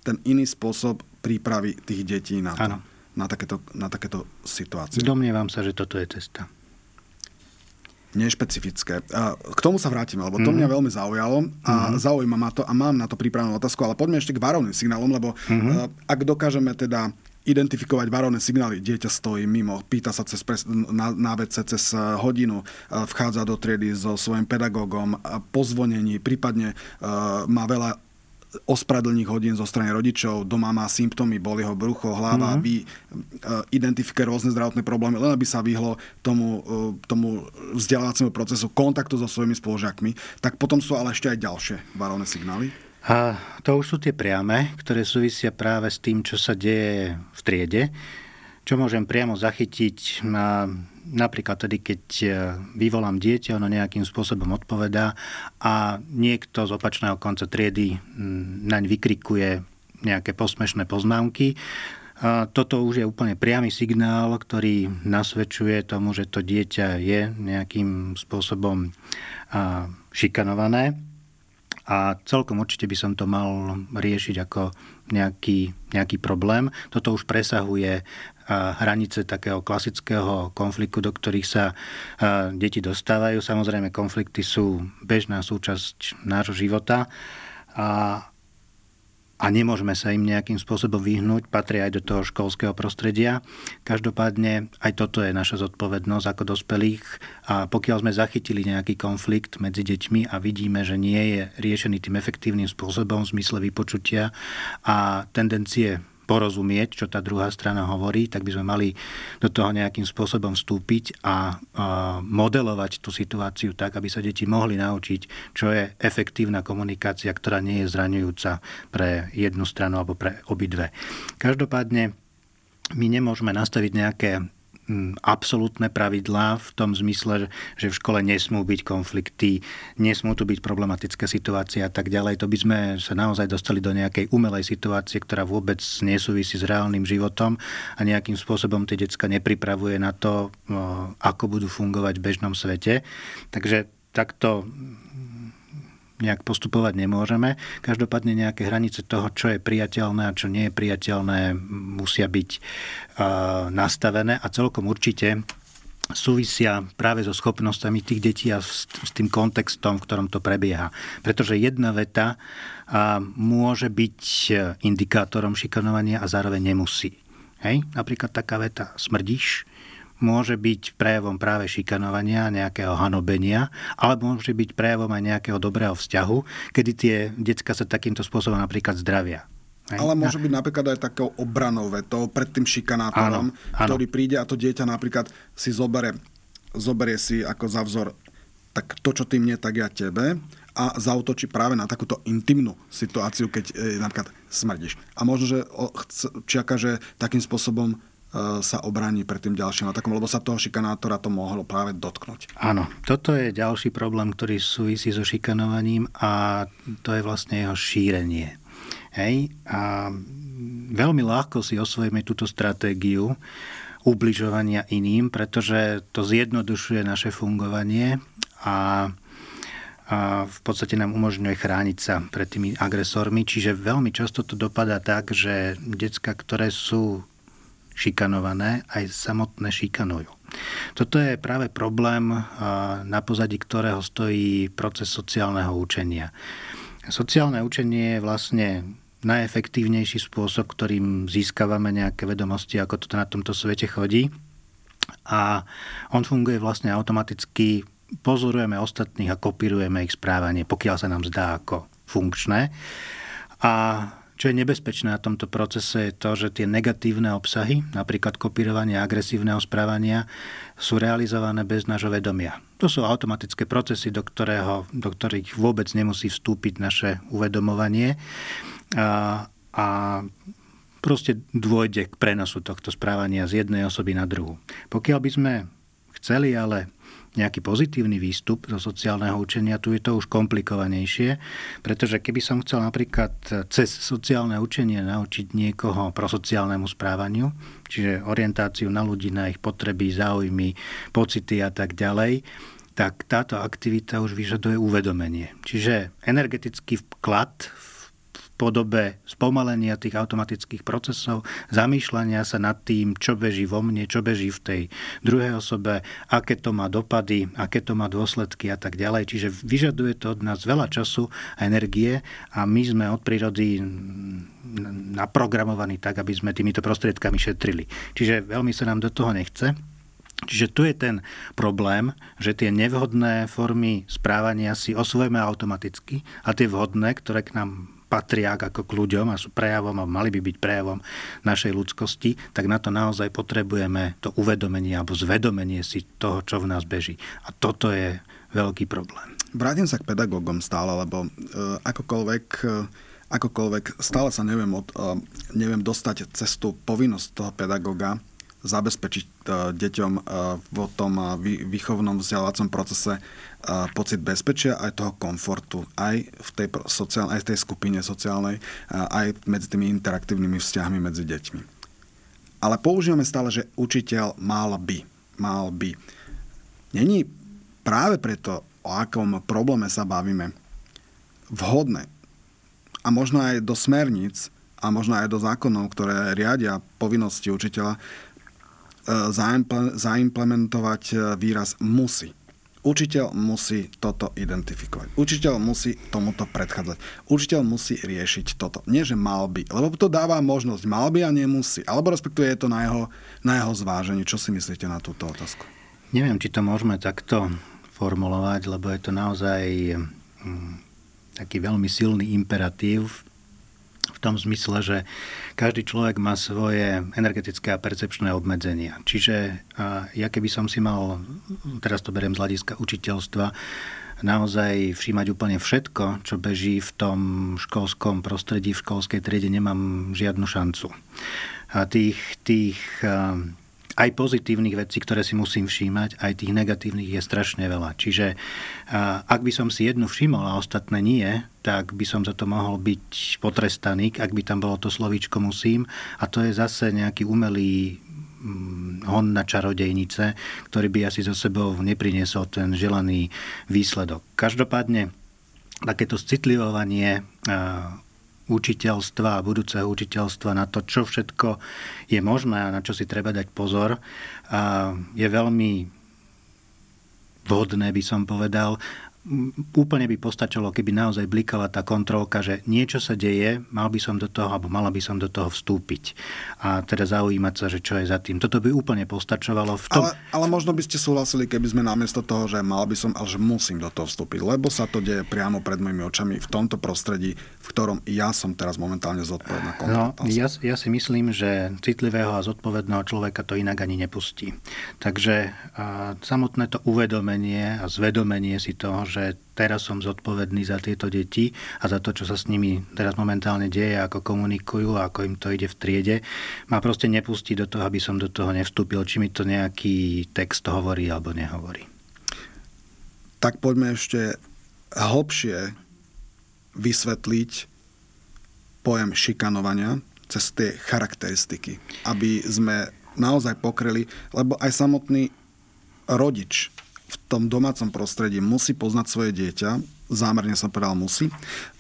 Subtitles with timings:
[0.02, 2.80] ten iný spôsob prípravy tých detí na, to,
[3.14, 5.04] na, takéto, na takéto situácie.
[5.04, 6.48] Domnievam sa, že toto je cesta
[8.14, 9.06] nešpecifické.
[9.38, 10.66] K tomu sa vrátime, lebo to mm-hmm.
[10.66, 11.98] mňa veľmi zaujalo a mm-hmm.
[12.02, 15.10] zaujíma ma to a mám na to pripravenú otázku, ale poďme ešte k varovným signálom,
[15.10, 16.10] lebo mm-hmm.
[16.10, 18.84] ak dokážeme teda identifikovať varovné signály.
[18.84, 22.60] Dieťa stojí mimo, pýta sa cez pres, na, na vece cez hodinu,
[22.92, 25.16] vchádza do triedy so svojím pedagógom,
[25.48, 27.96] pozvonení, prípadne uh, má veľa
[28.66, 32.58] ospravedlných hodín zo strany rodičov, doma má symptómy, boli ho brucho, hlava, mm-hmm.
[32.58, 32.84] aby e,
[33.74, 37.46] identifikuje rôzne zdravotné problémy, len aby sa vyhlo tomu, e, tomu
[37.78, 42.74] vzdelávaciemu procesu kontaktu so svojimi spolužiakmi, tak potom sú ale ešte aj ďalšie varovné signály.
[43.06, 47.40] A to už sú tie priame, ktoré súvisia práve s tým, čo sa deje v
[47.40, 47.82] triede
[48.70, 50.70] čo môžem priamo zachytiť na,
[51.02, 52.28] napríklad tedy, keď e,
[52.78, 55.18] vyvolám dieťa, ono nejakým spôsobom odpovedá
[55.58, 57.98] a niekto z opačného konca triedy
[58.62, 59.66] naň vykrikuje
[60.06, 61.58] nejaké posmešné poznámky.
[62.22, 68.14] A toto už je úplne priamy signál, ktorý nasvedčuje tomu, že to dieťa je nejakým
[68.14, 68.94] spôsobom
[70.14, 70.94] šikanované.
[71.90, 74.70] A celkom určite by som to mal riešiť ako
[75.10, 76.70] nejaký, nejaký problém.
[76.94, 78.06] Toto už presahuje
[78.50, 81.64] hranice takého klasického konfliktu, do ktorých sa
[82.58, 83.38] deti dostávajú.
[83.38, 87.06] Samozrejme, konflikty sú bežná súčasť nášho života
[87.78, 88.26] a,
[89.38, 93.40] a nemôžeme sa im nejakým spôsobom vyhnúť, patria aj do toho školského prostredia.
[93.86, 97.04] Každopádne aj toto je naša zodpovednosť ako dospelých
[97.46, 102.18] a pokiaľ sme zachytili nejaký konflikt medzi deťmi a vidíme, že nie je riešený tým
[102.18, 104.34] efektívnym spôsobom v zmysle vypočutia
[104.82, 108.88] a tendencie porozumieť, čo tá druhá strana hovorí, tak by sme mali
[109.42, 111.58] do toho nejakým spôsobom vstúpiť a
[112.22, 117.82] modelovať tú situáciu tak, aby sa deti mohli naučiť, čo je efektívna komunikácia, ktorá nie
[117.82, 118.62] je zraňujúca
[118.94, 120.94] pre jednu stranu alebo pre obidve.
[121.42, 122.14] Každopádne
[122.94, 124.30] my nemôžeme nastaviť nejaké
[125.22, 127.46] absolútne pravidlá v tom zmysle,
[127.78, 129.62] že v škole nesmú byť konflikty,
[129.96, 132.42] nesmú tu byť problematické situácie a tak ďalej.
[132.42, 137.06] To by sme sa naozaj dostali do nejakej umelej situácie, ktorá vôbec nesúvisí s reálnym
[137.06, 137.56] životom
[137.96, 140.50] a nejakým spôsobom tie decka nepripravuje na to,
[141.22, 143.06] ako budú fungovať v bežnom svete.
[143.54, 144.66] Takže takto
[146.20, 147.56] nejak postupovať nemôžeme.
[147.80, 151.56] Každopádne nejaké hranice toho, čo je priateľné a čo nie je priateľné,
[152.00, 152.50] musia byť
[153.72, 155.42] nastavené a celkom určite
[156.10, 160.90] súvisia práve so schopnosťami tých detí a s, tým kontextom, v ktorom to prebieha.
[161.22, 162.34] Pretože jedna veta
[163.38, 164.22] môže byť
[164.82, 167.14] indikátorom šikanovania a zároveň nemusí.
[167.62, 167.86] Hej?
[167.94, 169.69] Napríklad taká veta, smrdíš,
[170.20, 176.38] môže byť prejavom práve šikanovania, nejakého hanobenia, alebo môže byť prejavom aj nejakého dobrého vzťahu,
[176.76, 179.48] kedy tie decka sa takýmto spôsobom napríklad zdravia.
[179.90, 183.86] Ale môže byť napríklad aj takou obranou vetou pred tým šikanátorom, áno, áno.
[183.90, 185.26] ktorý príde a to dieťa napríklad
[185.58, 186.14] si zobere,
[186.70, 188.08] zoberie si ako za vzor
[188.70, 190.38] tak to, čo ty mne, tak ja tebe
[190.70, 194.94] a zautočí práve na takúto intimnú situáciu, keď e, napríklad smrdíš.
[195.18, 195.58] A možno, že
[196.46, 197.98] čaká, že takým spôsobom
[198.62, 202.54] sa obráni pred tým ďalším atakom, lebo sa toho šikanátora to mohlo práve dotknúť.
[202.62, 206.64] Áno, toto je ďalší problém, ktorý súvisí so šikanovaním a
[207.02, 208.54] to je vlastne jeho šírenie.
[209.18, 209.50] Hej?
[209.66, 210.14] A
[210.94, 213.34] veľmi ľahko si osvojíme túto stratégiu
[214.06, 218.22] ubližovania iným, pretože to zjednodušuje naše fungovanie
[218.62, 219.10] a
[220.10, 223.46] a v podstate nám umožňuje chrániť sa pred tými agresormi.
[223.46, 227.22] Čiže veľmi často to dopadá tak, že decka, ktoré sú
[228.00, 230.32] šikanované, aj samotné šikanujú.
[230.96, 232.32] Toto je práve problém,
[233.04, 236.32] na pozadí ktorého stojí proces sociálneho učenia.
[237.06, 238.68] Sociálne učenie je vlastne
[239.20, 244.32] najefektívnejší spôsob, ktorým získavame nejaké vedomosti, ako to na tomto svete chodí.
[245.28, 245.62] A
[246.16, 247.84] on funguje vlastne automaticky,
[248.24, 252.72] pozorujeme ostatných a kopírujeme ich správanie, pokiaľ sa nám zdá ako funkčné.
[253.60, 253.72] A
[254.40, 259.60] čo je nebezpečné na tomto procese je to, že tie negatívne obsahy, napríklad kopírovanie agresívneho
[259.60, 260.24] správania,
[260.80, 262.56] sú realizované bez nášho vedomia.
[262.80, 268.16] To sú automatické procesy, do, ktorého, do ktorých vôbec nemusí vstúpiť naše uvedomovanie
[268.96, 269.44] a,
[269.76, 269.86] a
[271.04, 274.56] proste dôjde k prenosu tohto správania z jednej osoby na druhú.
[274.88, 275.52] Pokiaľ by sme
[276.16, 276.88] chceli ale
[277.38, 281.38] nejaký pozitívny výstup zo sociálneho učenia, tu je to už komplikovanejšie,
[281.84, 283.32] pretože keby som chcel napríklad
[283.70, 287.54] cez sociálne učenie naučiť niekoho prosociálnemu správaniu,
[287.86, 290.74] čiže orientáciu na ľudí, na ich potreby, záujmy,
[291.14, 292.42] pocity a tak ďalej,
[292.98, 295.54] tak táto aktivita už vyžaduje uvedomenie.
[295.64, 297.70] Čiže energetický vklad
[298.60, 304.52] podobe spomalenia tých automatických procesov, zamýšľania sa nad tým, čo beží vo mne, čo beží
[304.52, 304.82] v tej
[305.24, 309.32] druhej osobe, aké to má dopady, aké to má dôsledky a tak ďalej.
[309.32, 312.20] Čiže vyžaduje to od nás veľa času a energie
[312.52, 313.80] a my sme od prírody
[315.16, 317.88] naprogramovaní tak, aby sme týmito prostriedkami šetrili.
[318.12, 319.72] Čiže veľmi sa nám do toho nechce.
[320.40, 321.20] Čiže tu je ten
[321.52, 327.99] problém, že tie nevhodné formy správania si osvojíme automaticky a tie vhodné, ktoré k nám
[328.10, 330.98] patria ako k ľuďom a sú prejavom a mali by byť prejavom
[331.46, 336.74] našej ľudskosti, tak na to naozaj potrebujeme to uvedomenie alebo zvedomenie si toho, čo v
[336.74, 337.14] nás beží.
[337.46, 338.18] A toto je
[338.50, 339.38] veľký problém.
[339.54, 342.86] Vrátim sa k pedagógom stále, lebo uh, akokoľvek, uh,
[343.30, 345.14] akokoľvek stále sa neviem, od, uh,
[345.54, 348.18] neviem dostať cez tú povinnosť toho pedagóga
[348.60, 349.26] zabezpečiť
[349.72, 350.12] deťom
[350.68, 351.12] v tom
[351.72, 353.16] výchovnom vzdelávacom procese
[353.96, 358.60] pocit bezpečia, aj toho komfortu, aj v tej, sociál, aj v tej skupine sociálnej,
[358.92, 361.60] aj medzi tými interaktívnymi vzťahmi medzi deťmi.
[362.60, 365.04] Ale používame stále, že učiteľ mal by.
[365.40, 365.96] Mal by.
[366.92, 367.24] Není
[367.80, 370.52] práve preto, o akom probléme sa bavíme,
[371.48, 372.04] vhodné
[373.00, 378.00] a možno aj do smerníc a možno aj do zákonov, ktoré riadia povinnosti učiteľa,
[379.96, 382.34] zaimplementovať e, výraz musí.
[382.80, 385.12] Učiteľ musí toto identifikovať.
[385.12, 386.96] Učiteľ musí tomuto predchádzať.
[387.28, 388.80] Učiteľ musí riešiť toto.
[388.88, 391.84] Nie, že mal by, lebo to dáva možnosť mal by a nemusí.
[391.84, 393.02] Alebo respektuje je to na jeho,
[393.44, 394.24] na jeho zvážení.
[394.24, 395.68] Čo si myslíte na túto otázku?
[396.16, 397.52] Neviem, či to môžeme takto
[398.00, 399.60] formulovať, lebo je to naozaj
[400.40, 400.80] hm,
[401.36, 403.28] taký veľmi silný imperatív
[404.08, 404.96] v tom zmysle, že
[405.60, 408.96] každý človek má svoje energetické a percepčné obmedzenia.
[409.04, 409.60] Čiže
[410.16, 411.20] ja keby som si mal,
[411.84, 413.52] teraz to beriem z hľadiska učiteľstva,
[414.24, 417.20] naozaj všímať úplne všetko, čo beží v tom
[417.60, 420.96] školskom prostredí, v školskej triede, nemám žiadnu šancu.
[421.76, 422.80] A tých, tých
[424.00, 427.92] aj pozitívnych vecí, ktoré si musím všímať, aj tých negatívnych je strašne veľa.
[428.00, 428.32] Čiže
[429.28, 431.28] ak by som si jednu všimol a ostatné nie,
[431.60, 435.84] tak by som za to mohol byť potrestaný, ak by tam bolo to slovíčko musím.
[436.16, 438.00] A to je zase nejaký umelý
[438.40, 440.32] mm, hon na čarodejnice,
[440.72, 443.28] ktorý by asi so sebou nepriniesol ten želaný
[443.68, 444.24] výsledok.
[444.32, 445.12] Každopádne
[445.84, 447.20] takéto citlivovanie
[448.50, 451.62] učiteľstva a budúceho učiteľstva na to, čo všetko
[452.10, 454.02] je možné a na čo si treba dať pozor,
[455.14, 455.72] je veľmi
[457.46, 458.76] vhodné, by som povedal,
[459.76, 464.16] úplne by postačilo, keby naozaj blikala tá kontrolka, že niečo sa deje, mal by som
[464.16, 466.16] do toho, alebo mala by som do toho vstúpiť.
[466.64, 468.40] A teda zaujímať sa, že čo je za tým.
[468.40, 470.08] Toto by úplne postačovalo v tom...
[470.08, 473.28] Ale, ale možno by ste súhlasili, keby sme namiesto toho, že mal by som, ale
[473.28, 476.80] že musím do toho vstúpiť, lebo sa to deje priamo pred mojimi očami v tomto
[476.80, 482.32] prostredí, v ktorom ja som teraz momentálne zodpovedná No, ja, ja si myslím, že citlivého
[482.32, 484.56] a zodpovedného človeka to inak ani nepustí.
[484.96, 489.19] Takže a, samotné to uvedomenie a zvedomenie si toho, že
[489.54, 493.68] teraz som zodpovedný za tieto deti a za to, čo sa s nimi teraz momentálne
[493.68, 496.16] deje, ako komunikujú, ako im to ide v triede,
[496.72, 500.64] ma proste nepustí do toho, aby som do toho nevstúpil, či mi to nejaký text
[500.66, 501.84] hovorí alebo nehovorí.
[503.40, 504.36] Tak poďme ešte
[504.92, 505.72] hlbšie
[506.76, 507.52] vysvetliť
[508.80, 510.00] pojem šikanovania
[510.30, 515.34] cez tie charakteristiky, aby sme naozaj pokryli, lebo aj samotný
[516.06, 516.70] rodič
[517.10, 521.26] v tom domácom prostredí musí poznať svoje dieťa, zámerne som povedal musí.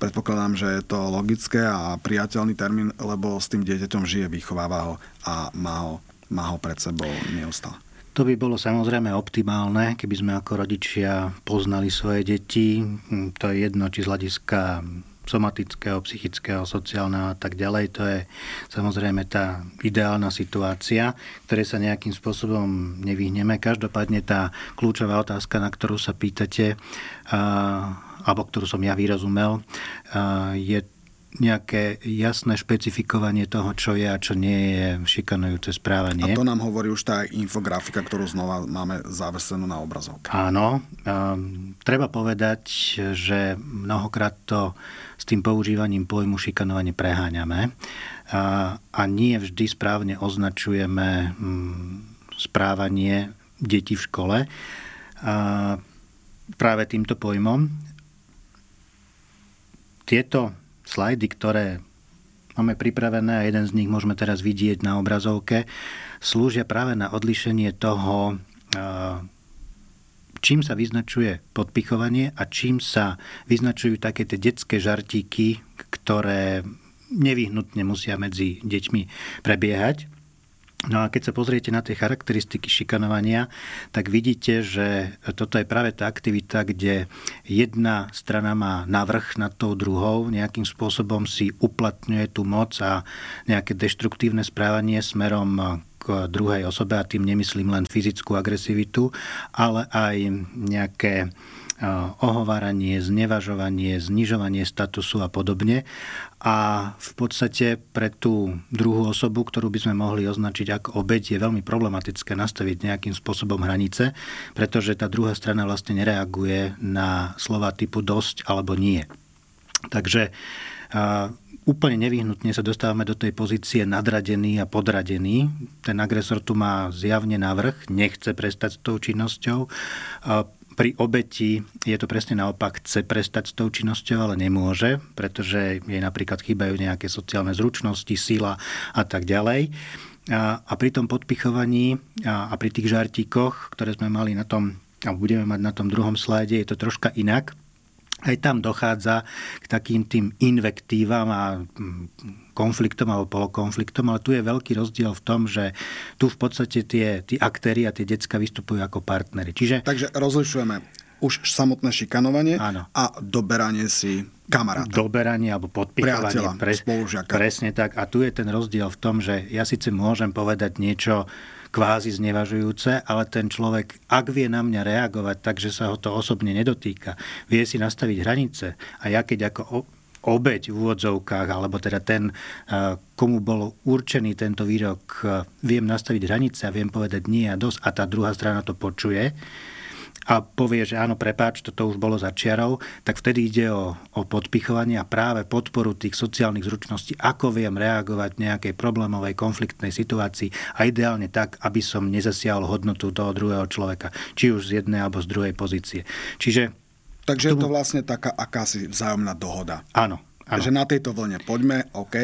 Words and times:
Predpokladám, 0.02 0.58
že 0.58 0.66
je 0.78 0.82
to 0.82 0.98
logické 0.98 1.62
a 1.62 1.94
priateľný 1.98 2.58
termín, 2.58 2.90
lebo 2.98 3.38
s 3.38 3.46
tým 3.46 3.62
dieťaťom 3.62 4.02
žije, 4.02 4.26
vychováva 4.26 4.78
ho 4.90 4.94
a 5.26 5.54
má 5.54 5.76
ho, 5.86 5.94
má 6.30 6.50
ho 6.50 6.58
pred 6.58 6.78
sebou 6.78 7.10
neustále. 7.34 7.78
To 8.18 8.26
by 8.26 8.34
bolo 8.34 8.58
samozrejme 8.58 9.14
optimálne, 9.14 9.94
keby 9.94 10.14
sme 10.18 10.32
ako 10.34 10.66
rodičia 10.66 11.30
poznali 11.46 11.94
svoje 11.94 12.26
deti. 12.26 12.82
To 13.38 13.44
je 13.54 13.70
jedno, 13.70 13.86
či 13.86 14.02
z 14.02 14.10
hľadiska 14.10 14.82
somatického, 15.30 16.02
psychického, 16.02 16.66
sociálneho 16.66 17.30
a 17.30 17.36
tak 17.38 17.54
ďalej. 17.54 17.84
To 17.94 18.02
je 18.02 18.18
samozrejme 18.74 19.30
tá 19.30 19.62
ideálna 19.86 20.34
situácia, 20.34 21.14
ktoré 21.46 21.62
sa 21.62 21.78
nejakým 21.78 22.10
spôsobom 22.10 22.98
nevyhneme. 22.98 23.62
Každopádne 23.62 24.26
tá 24.26 24.50
kľúčová 24.74 25.22
otázka, 25.22 25.62
na 25.62 25.70
ktorú 25.70 25.94
sa 25.94 26.10
pýtate, 26.10 26.74
alebo 28.26 28.42
ktorú 28.50 28.66
som 28.66 28.82
ja 28.82 28.98
vyrozumel, 28.98 29.62
je 30.58 30.82
nejaké 31.30 32.02
jasné 32.02 32.58
špecifikovanie 32.58 33.46
toho, 33.46 33.70
čo 33.78 33.94
je 33.94 34.02
a 34.02 34.18
čo 34.18 34.34
nie 34.34 34.74
je 34.74 34.86
šikanujúce 35.06 35.78
správanie. 35.78 36.26
A 36.26 36.34
to 36.34 36.42
nám 36.42 36.58
hovorí 36.58 36.90
už 36.90 37.06
tá 37.06 37.22
infografika, 37.22 38.02
ktorú 38.02 38.26
znova 38.26 38.66
máme 38.66 39.06
zavesenú 39.06 39.62
na 39.62 39.78
obrazovke. 39.78 40.26
Áno. 40.34 40.82
Um, 41.06 41.78
treba 41.86 42.10
povedať, 42.10 42.66
že 43.14 43.54
mnohokrát 43.62 44.34
to 44.42 44.74
s 45.20 45.28
tým 45.28 45.44
používaním 45.44 46.08
pojmu 46.08 46.40
šikanovanie 46.40 46.96
preháňame 46.96 47.76
a, 48.32 48.42
a 48.80 49.02
nie 49.04 49.36
vždy 49.36 49.68
správne 49.68 50.16
označujeme 50.16 51.36
um, 51.36 52.08
správanie 52.40 53.36
detí 53.60 54.00
v 54.00 54.06
škole 54.08 54.38
a 55.20 55.34
práve 56.56 56.82
týmto 56.88 57.20
pojmom. 57.20 57.68
Tieto 60.08 60.56
slajdy, 60.88 61.26
ktoré 61.36 61.66
máme 62.56 62.74
pripravené 62.74 63.44
a 63.44 63.46
jeden 63.46 63.68
z 63.68 63.76
nich 63.76 63.86
môžeme 63.92 64.16
teraz 64.16 64.40
vidieť 64.40 64.80
na 64.80 64.96
obrazovke, 64.96 65.68
slúžia 66.18 66.64
práve 66.64 66.96
na 66.96 67.12
odlišenie 67.12 67.76
toho, 67.76 68.40
čím 70.40 70.64
sa 70.64 70.76
vyznačuje 70.76 71.40
podpichovanie 71.52 72.32
a 72.36 72.48
čím 72.48 72.80
sa 72.80 73.20
vyznačujú 73.46 74.00
také 74.00 74.24
tie 74.24 74.40
detské 74.40 74.80
žartíky, 74.80 75.60
ktoré 75.92 76.64
nevyhnutne 77.10 77.82
musia 77.84 78.16
medzi 78.16 78.62
deťmi 78.64 79.02
prebiehať. 79.44 80.20
No 80.88 81.04
a 81.04 81.12
keď 81.12 81.28
sa 81.28 81.36
pozriete 81.36 81.68
na 81.68 81.84
tie 81.84 81.92
charakteristiky 81.92 82.72
šikanovania, 82.72 83.52
tak 83.92 84.08
vidíte, 84.08 84.64
že 84.64 85.12
toto 85.36 85.60
je 85.60 85.68
práve 85.68 85.92
tá 85.92 86.08
aktivita, 86.08 86.64
kde 86.64 87.04
jedna 87.44 88.08
strana 88.16 88.56
má 88.56 88.88
navrh 88.88 89.36
nad 89.36 89.52
tou 89.52 89.76
druhou, 89.76 90.32
nejakým 90.32 90.64
spôsobom 90.64 91.28
si 91.28 91.52
uplatňuje 91.60 92.32
tú 92.32 92.48
moc 92.48 92.80
a 92.80 93.04
nejaké 93.44 93.76
deštruktívne 93.76 94.40
správanie 94.40 95.04
smerom 95.04 95.84
k 96.00 96.26
druhej 96.32 96.64
osobe 96.64 96.96
a 96.96 97.04
tým 97.04 97.28
nemyslím 97.28 97.70
len 97.76 97.84
fyzickú 97.84 98.32
agresivitu, 98.34 99.12
ale 99.52 99.84
aj 99.92 100.16
nejaké 100.56 101.28
ohováranie, 102.20 103.00
znevažovanie, 103.00 103.96
znižovanie 103.96 104.68
statusu 104.68 105.24
a 105.24 105.32
podobne. 105.32 105.88
A 106.40 106.56
v 106.96 107.10
podstate 107.16 107.80
pre 107.80 108.12
tú 108.12 108.60
druhú 108.68 109.08
osobu, 109.08 109.44
ktorú 109.48 109.72
by 109.72 109.88
sme 109.88 109.94
mohli 109.96 110.28
označiť 110.28 110.68
ako 110.76 111.00
obeď, 111.00 111.36
je 111.36 111.38
veľmi 111.40 111.64
problematické 111.64 112.36
nastaviť 112.36 112.84
nejakým 112.84 113.16
spôsobom 113.16 113.64
hranice, 113.64 114.12
pretože 114.52 114.92
tá 114.92 115.08
druhá 115.08 115.32
strana 115.32 115.64
vlastne 115.64 115.96
nereaguje 115.96 116.76
na 116.84 117.32
slova 117.40 117.72
typu 117.72 118.04
dosť 118.04 118.44
alebo 118.44 118.76
nie. 118.76 119.04
Takže 119.88 120.36
úplne 121.68 122.00
nevyhnutne 122.00 122.52
sa 122.52 122.64
dostávame 122.64 123.04
do 123.04 123.16
tej 123.16 123.32
pozície 123.36 123.82
nadradený 123.84 124.60
a 124.60 124.68
podradený. 124.68 125.48
Ten 125.84 125.96
agresor 126.00 126.40
tu 126.40 126.56
má 126.56 126.88
zjavne 126.94 127.36
navrh, 127.36 127.76
nechce 127.88 128.32
prestať 128.32 128.76
s 128.76 128.78
tou 128.80 128.96
činnosťou 128.96 129.68
pri 130.80 130.96
obeti 130.96 131.60
je 131.84 131.96
to 132.00 132.08
presne 132.08 132.40
naopak, 132.40 132.80
chce 132.80 133.04
prestať 133.04 133.52
s 133.52 133.56
tou 133.56 133.68
činnosťou, 133.68 134.24
ale 134.24 134.40
nemôže, 134.40 134.96
pretože 135.12 135.84
jej 135.84 136.00
napríklad 136.00 136.40
chýbajú 136.40 136.80
nejaké 136.80 137.04
sociálne 137.04 137.52
zručnosti, 137.52 138.16
sila 138.16 138.56
a 138.96 139.02
tak 139.04 139.28
ďalej. 139.28 139.76
A, 140.32 140.64
a 140.64 140.72
pri 140.80 140.88
tom 140.96 141.04
podpichovaní 141.04 142.00
a, 142.24 142.48
a 142.48 142.54
pri 142.56 142.72
tých 142.72 142.96
žartíkoch, 142.96 143.76
ktoré 143.76 143.92
sme 143.92 144.08
mali 144.08 144.32
na 144.32 144.48
tom, 144.48 144.80
a 145.04 145.12
budeme 145.12 145.44
mať 145.44 145.60
na 145.60 145.72
tom 145.76 145.92
druhom 145.92 146.16
slajde, 146.16 146.56
je 146.56 146.68
to 146.72 146.80
troška 146.80 147.12
inak 147.12 147.52
aj 148.24 148.36
tam 148.40 148.60
dochádza 148.60 149.24
k 149.60 149.66
takým 149.66 150.04
tým 150.04 150.32
invektívam 150.40 151.28
a 151.30 151.42
mm, 151.60 152.52
konfliktom 152.52 153.08
alebo 153.08 153.30
polokonfliktom, 153.30 154.12
ale 154.12 154.20
tu 154.20 154.36
je 154.36 154.44
veľký 154.44 154.76
rozdiel 154.76 155.16
v 155.16 155.22
tom, 155.24 155.48
že 155.48 155.72
tu 156.20 156.28
v 156.28 156.36
podstate 156.36 156.84
tie, 156.84 157.24
tí 157.24 157.40
aktéry 157.40 157.88
a 157.88 157.94
tie 157.94 158.04
decka 158.04 158.36
vystupujú 158.36 158.84
ako 158.84 159.00
partnery. 159.00 159.56
Čiže... 159.56 159.86
Takže 159.86 160.12
rozlišujeme 160.12 161.00
už 161.20 161.44
samotné 161.44 161.92
šikanovanie 161.92 162.56
Áno. 162.56 162.88
a 162.96 163.04
doberanie 163.20 163.92
si 163.92 164.24
kamaráta. 164.48 164.88
Doberanie 164.88 165.52
alebo 165.52 165.68
podpichovanie. 165.68 166.56
Pre, 166.56 166.72
presne 167.28 167.70
tak. 167.76 167.94
A 168.00 168.08
tu 168.08 168.24
je 168.24 168.32
ten 168.32 168.48
rozdiel 168.48 168.88
v 168.88 168.98
tom, 168.98 169.20
že 169.20 169.44
ja 169.52 169.68
síce 169.68 169.92
môžem 169.92 170.32
povedať 170.32 170.80
niečo 170.80 171.28
kvázi 171.70 172.10
znevažujúce, 172.10 173.06
ale 173.06 173.22
ten 173.30 173.46
človek, 173.46 174.02
ak 174.10 174.34
vie 174.34 174.50
na 174.50 174.60
mňa 174.62 174.82
reagovať 174.82 175.36
tak, 175.38 175.56
že 175.62 175.70
sa 175.70 175.90
ho 175.90 175.96
to 175.96 176.10
osobne 176.10 176.50
nedotýka, 176.50 177.14
vie 177.46 177.62
si 177.62 177.78
nastaviť 177.78 178.18
hranice. 178.26 178.74
A 179.00 179.04
ja 179.06 179.22
keď 179.22 179.54
ako 179.54 179.86
obeď 180.20 180.68
v 180.68 180.76
úvodzovkách, 180.76 181.48
alebo 181.48 181.80
teda 181.80 182.02
ten, 182.04 182.28
komu 183.16 183.40
bol 183.40 183.72
určený 183.88 184.36
tento 184.36 184.68
výrok, 184.68 185.24
viem 185.64 185.88
nastaviť 185.88 186.22
hranice 186.28 186.68
a 186.68 186.74
viem 186.74 186.92
povedať 186.92 187.24
nie 187.30 187.48
a 187.48 187.56
dosť 187.56 187.78
a 187.80 187.88
tá 187.96 188.04
druhá 188.04 188.36
strana 188.36 188.60
to 188.60 188.76
počuje, 188.76 189.32
a 190.28 190.44
povie, 190.44 190.84
že 190.84 191.00
áno, 191.00 191.16
prepáč, 191.16 191.64
toto 191.64 191.88
už 191.88 191.96
bolo 191.96 192.20
za 192.20 192.28
čiarou, 192.34 192.76
tak 193.08 193.16
vtedy 193.16 193.48
ide 193.48 193.72
o, 193.72 193.96
o 193.96 194.20
podpichovanie 194.28 195.00
a 195.00 195.08
práve 195.08 195.48
podporu 195.48 195.96
tých 195.96 196.12
sociálnych 196.12 196.68
zručností, 196.68 197.16
ako 197.16 197.56
viem 197.56 197.72
reagovať 197.72 198.36
v 198.36 198.42
nejakej 198.44 198.72
problémovej, 198.76 199.32
konfliktnej 199.32 199.88
situácii 199.88 200.52
a 200.76 200.84
ideálne 200.84 201.32
tak, 201.32 201.56
aby 201.64 201.80
som 201.80 202.12
nezasiahol 202.12 202.68
hodnotu 202.68 203.08
toho 203.10 203.32
druhého 203.32 203.64
človeka, 203.64 204.12
či 204.36 204.52
už 204.52 204.68
z 204.68 204.84
jednej 204.84 205.00
alebo 205.00 205.24
z 205.24 205.30
druhej 205.30 205.54
pozície. 205.56 206.04
Čiže 206.36 206.76
Takže 207.24 207.54
je 207.54 207.62
to 207.62 207.70
vlastne 207.70 208.02
taká 208.02 208.34
akási 208.34 208.90
vzájomná 208.90 209.38
dohoda. 209.38 209.86
Áno, 209.94 210.18
áno. 210.50 210.60
Že 210.60 210.70
na 210.74 210.84
tejto 210.88 211.14
vlne 211.14 211.38
poďme, 211.38 211.86
OK, 211.94 212.16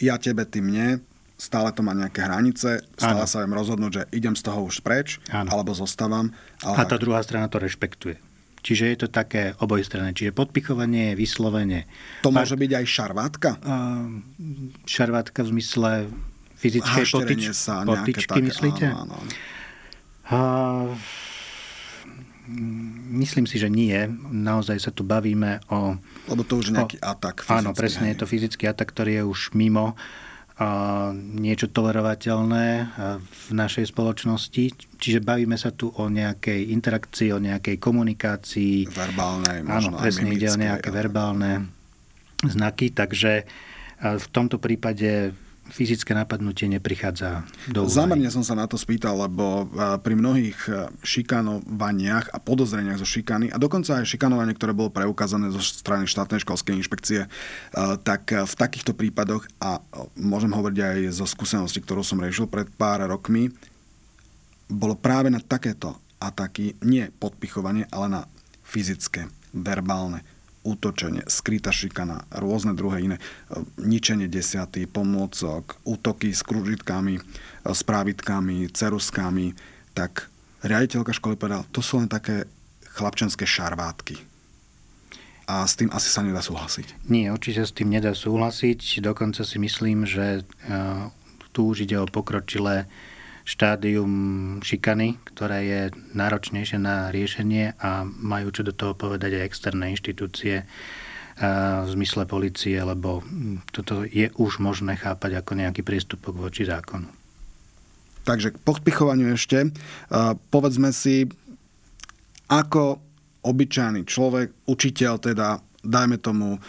ja 0.00 0.16
tebe, 0.16 0.48
ty 0.48 0.64
mne, 0.64 1.04
stále 1.38 1.70
to 1.70 1.86
má 1.86 1.94
nejaké 1.94 2.26
hranice, 2.26 2.82
stále 2.98 3.22
ano. 3.22 3.30
sa 3.30 3.46
viem 3.46 3.54
rozhodnúť, 3.54 3.92
že 3.94 4.02
idem 4.10 4.34
z 4.34 4.42
toho 4.42 4.66
už 4.66 4.82
preč, 4.82 5.22
ano. 5.30 5.48
alebo 5.54 5.70
zostávam. 5.70 6.34
Ale... 6.66 6.74
A 6.74 6.84
tá 6.84 6.98
druhá 6.98 7.22
strana 7.22 7.46
to 7.46 7.62
rešpektuje. 7.62 8.18
Čiže 8.58 8.84
je 8.90 8.98
to 9.06 9.08
také 9.08 9.54
obojstranné. 9.62 10.18
Čiže 10.18 10.34
podpichovanie 10.34 11.14
je 11.14 11.22
vyslovene... 11.22 11.86
To 12.26 12.34
môže 12.34 12.58
byť 12.58 12.70
aj 12.74 12.84
šarvátka? 12.90 13.50
Uh, 13.62 14.18
šarvátka 14.82 15.46
v 15.46 15.48
zmysle 15.54 15.90
fyzickej 16.58 17.04
potič, 17.06 17.54
sa, 17.54 17.86
potičky, 17.86 18.26
také, 18.26 18.42
myslíte? 18.42 18.86
Áno, 18.90 19.14
áno. 19.14 19.30
Uh, 20.28 20.90
myslím 23.14 23.46
si, 23.46 23.62
že 23.62 23.70
nie. 23.70 23.94
Naozaj 24.34 24.78
sa 24.82 24.90
tu 24.90 25.06
bavíme 25.06 25.62
o... 25.70 25.94
Lebo 26.26 26.42
to 26.42 26.58
už 26.58 26.74
je 26.74 26.82
nejaký 26.82 26.98
o, 26.98 27.14
atak 27.14 27.46
fyzický. 27.46 27.62
Áno, 27.62 27.70
presne, 27.78 28.10
hej. 28.10 28.18
je 28.18 28.18
to 28.18 28.26
fyzický 28.26 28.64
atak, 28.66 28.90
ktorý 28.90 29.22
je 29.22 29.24
už 29.24 29.40
mimo 29.54 29.94
niečo 31.38 31.70
tolerovateľné 31.70 32.66
v 33.22 33.46
našej 33.54 33.94
spoločnosti. 33.94 34.64
Čiže 34.98 35.22
bavíme 35.22 35.54
sa 35.54 35.70
tu 35.70 35.94
o 35.94 36.10
nejakej 36.10 36.74
interakcii, 36.74 37.30
o 37.30 37.38
nejakej 37.38 37.78
komunikácii. 37.78 38.90
Verbálnej, 38.90 39.62
možno 39.62 39.94
Áno, 39.94 40.02
presne 40.02 40.34
ide 40.34 40.50
o 40.50 40.58
nejaké 40.58 40.90
verbálne 40.90 41.70
znaky, 42.42 42.90
takže 42.90 43.46
v 44.02 44.26
tomto 44.34 44.58
prípade 44.58 45.30
fyzické 45.68 46.16
napadnutie 46.16 46.66
neprichádza 46.66 47.44
do 47.68 47.84
úvahy. 47.84 47.94
Zámerne 47.94 48.30
som 48.32 48.44
sa 48.44 48.56
na 48.56 48.64
to 48.64 48.80
spýtal, 48.80 49.20
lebo 49.28 49.68
pri 50.00 50.14
mnohých 50.16 50.58
e, 50.66 50.70
šikanovaniach 51.04 52.32
a 52.32 52.38
podozreniach 52.40 52.98
zo 53.00 53.08
šikany 53.08 53.52
a 53.52 53.56
dokonca 53.60 54.00
aj 54.00 54.08
šikanovanie, 54.08 54.56
ktoré 54.56 54.72
bolo 54.72 54.88
preukázané 54.88 55.52
zo 55.52 55.60
strany 55.60 56.08
štátnej 56.08 56.40
školskej 56.42 56.74
inšpekcie, 56.80 57.20
e, 57.24 57.28
tak 58.00 58.32
v 58.32 58.54
takýchto 58.54 58.96
prípadoch, 58.96 59.44
a 59.60 59.84
môžem 60.16 60.50
hovoriť 60.50 60.78
aj 60.80 60.98
zo 61.12 61.26
skúsenosti, 61.28 61.84
ktorú 61.84 62.00
som 62.00 62.20
riešil 62.20 62.48
pred 62.48 62.66
pár 62.74 63.04
rokmi, 63.04 63.52
bolo 64.68 64.96
práve 64.96 65.32
na 65.32 65.40
takéto 65.40 65.96
ataky 66.20 66.76
nie 66.84 67.08
podpichovanie, 67.14 67.88
ale 67.88 68.06
na 68.08 68.22
fyzické, 68.66 69.28
verbálne 69.52 70.20
útočenie, 70.68 71.24
skrytá 71.24 71.72
šikana, 71.72 72.28
rôzne 72.36 72.76
druhé 72.76 73.08
iné, 73.08 73.16
ničenie 73.80 74.28
desiaty, 74.28 74.84
pomôcok, 74.84 75.80
útoky 75.88 76.36
s 76.36 76.44
kružitkami, 76.44 77.16
s 77.64 77.80
právitkami, 77.80 78.68
ceruskami, 78.68 79.56
tak 79.96 80.28
riaditeľka 80.60 81.16
školy 81.16 81.40
povedala, 81.40 81.64
to 81.72 81.80
sú 81.80 81.96
len 81.96 82.12
také 82.12 82.44
chlapčenské 82.92 83.48
šarvátky. 83.48 84.20
A 85.48 85.64
s 85.64 85.80
tým 85.80 85.88
asi 85.88 86.12
sa 86.12 86.20
nedá 86.20 86.44
súhlasiť. 86.44 87.08
Nie, 87.08 87.32
určite 87.32 87.64
s 87.64 87.72
tým 87.72 87.88
nedá 87.88 88.12
súhlasiť. 88.12 89.00
Dokonca 89.00 89.48
si 89.48 89.56
myslím, 89.56 90.04
že 90.04 90.44
e, 90.44 90.76
tu 91.56 91.72
už 91.72 91.88
ide 91.88 91.96
o 91.96 92.04
pokročilé 92.04 92.84
štádium 93.48 94.12
šikany, 94.60 95.16
ktoré 95.32 95.58
je 95.64 95.82
náročnejšie 96.12 96.76
na 96.76 97.08
riešenie 97.08 97.72
a 97.80 98.04
majú 98.04 98.52
čo 98.52 98.60
do 98.60 98.76
toho 98.76 98.92
povedať 98.92 99.40
aj 99.40 99.46
externé 99.48 99.96
inštitúcie 99.96 100.68
v 101.38 101.88
zmysle 101.88 102.28
policie, 102.28 102.76
lebo 102.76 103.24
toto 103.72 104.04
je 104.04 104.28
už 104.36 104.60
možné 104.60 105.00
chápať 105.00 105.40
ako 105.40 105.64
nejaký 105.64 105.80
prístupok 105.80 106.36
voči 106.36 106.68
zákonu. 106.68 107.08
Takže 108.26 108.52
k 108.52 108.58
podpichovaniu 108.60 109.32
ešte. 109.32 109.72
Povedzme 110.52 110.92
si, 110.92 111.24
ako 112.52 113.00
obyčajný 113.46 114.04
človek, 114.04 114.68
učiteľ 114.68 115.14
teda 115.22 115.48
dajme 115.88 116.20
tomu 116.20 116.60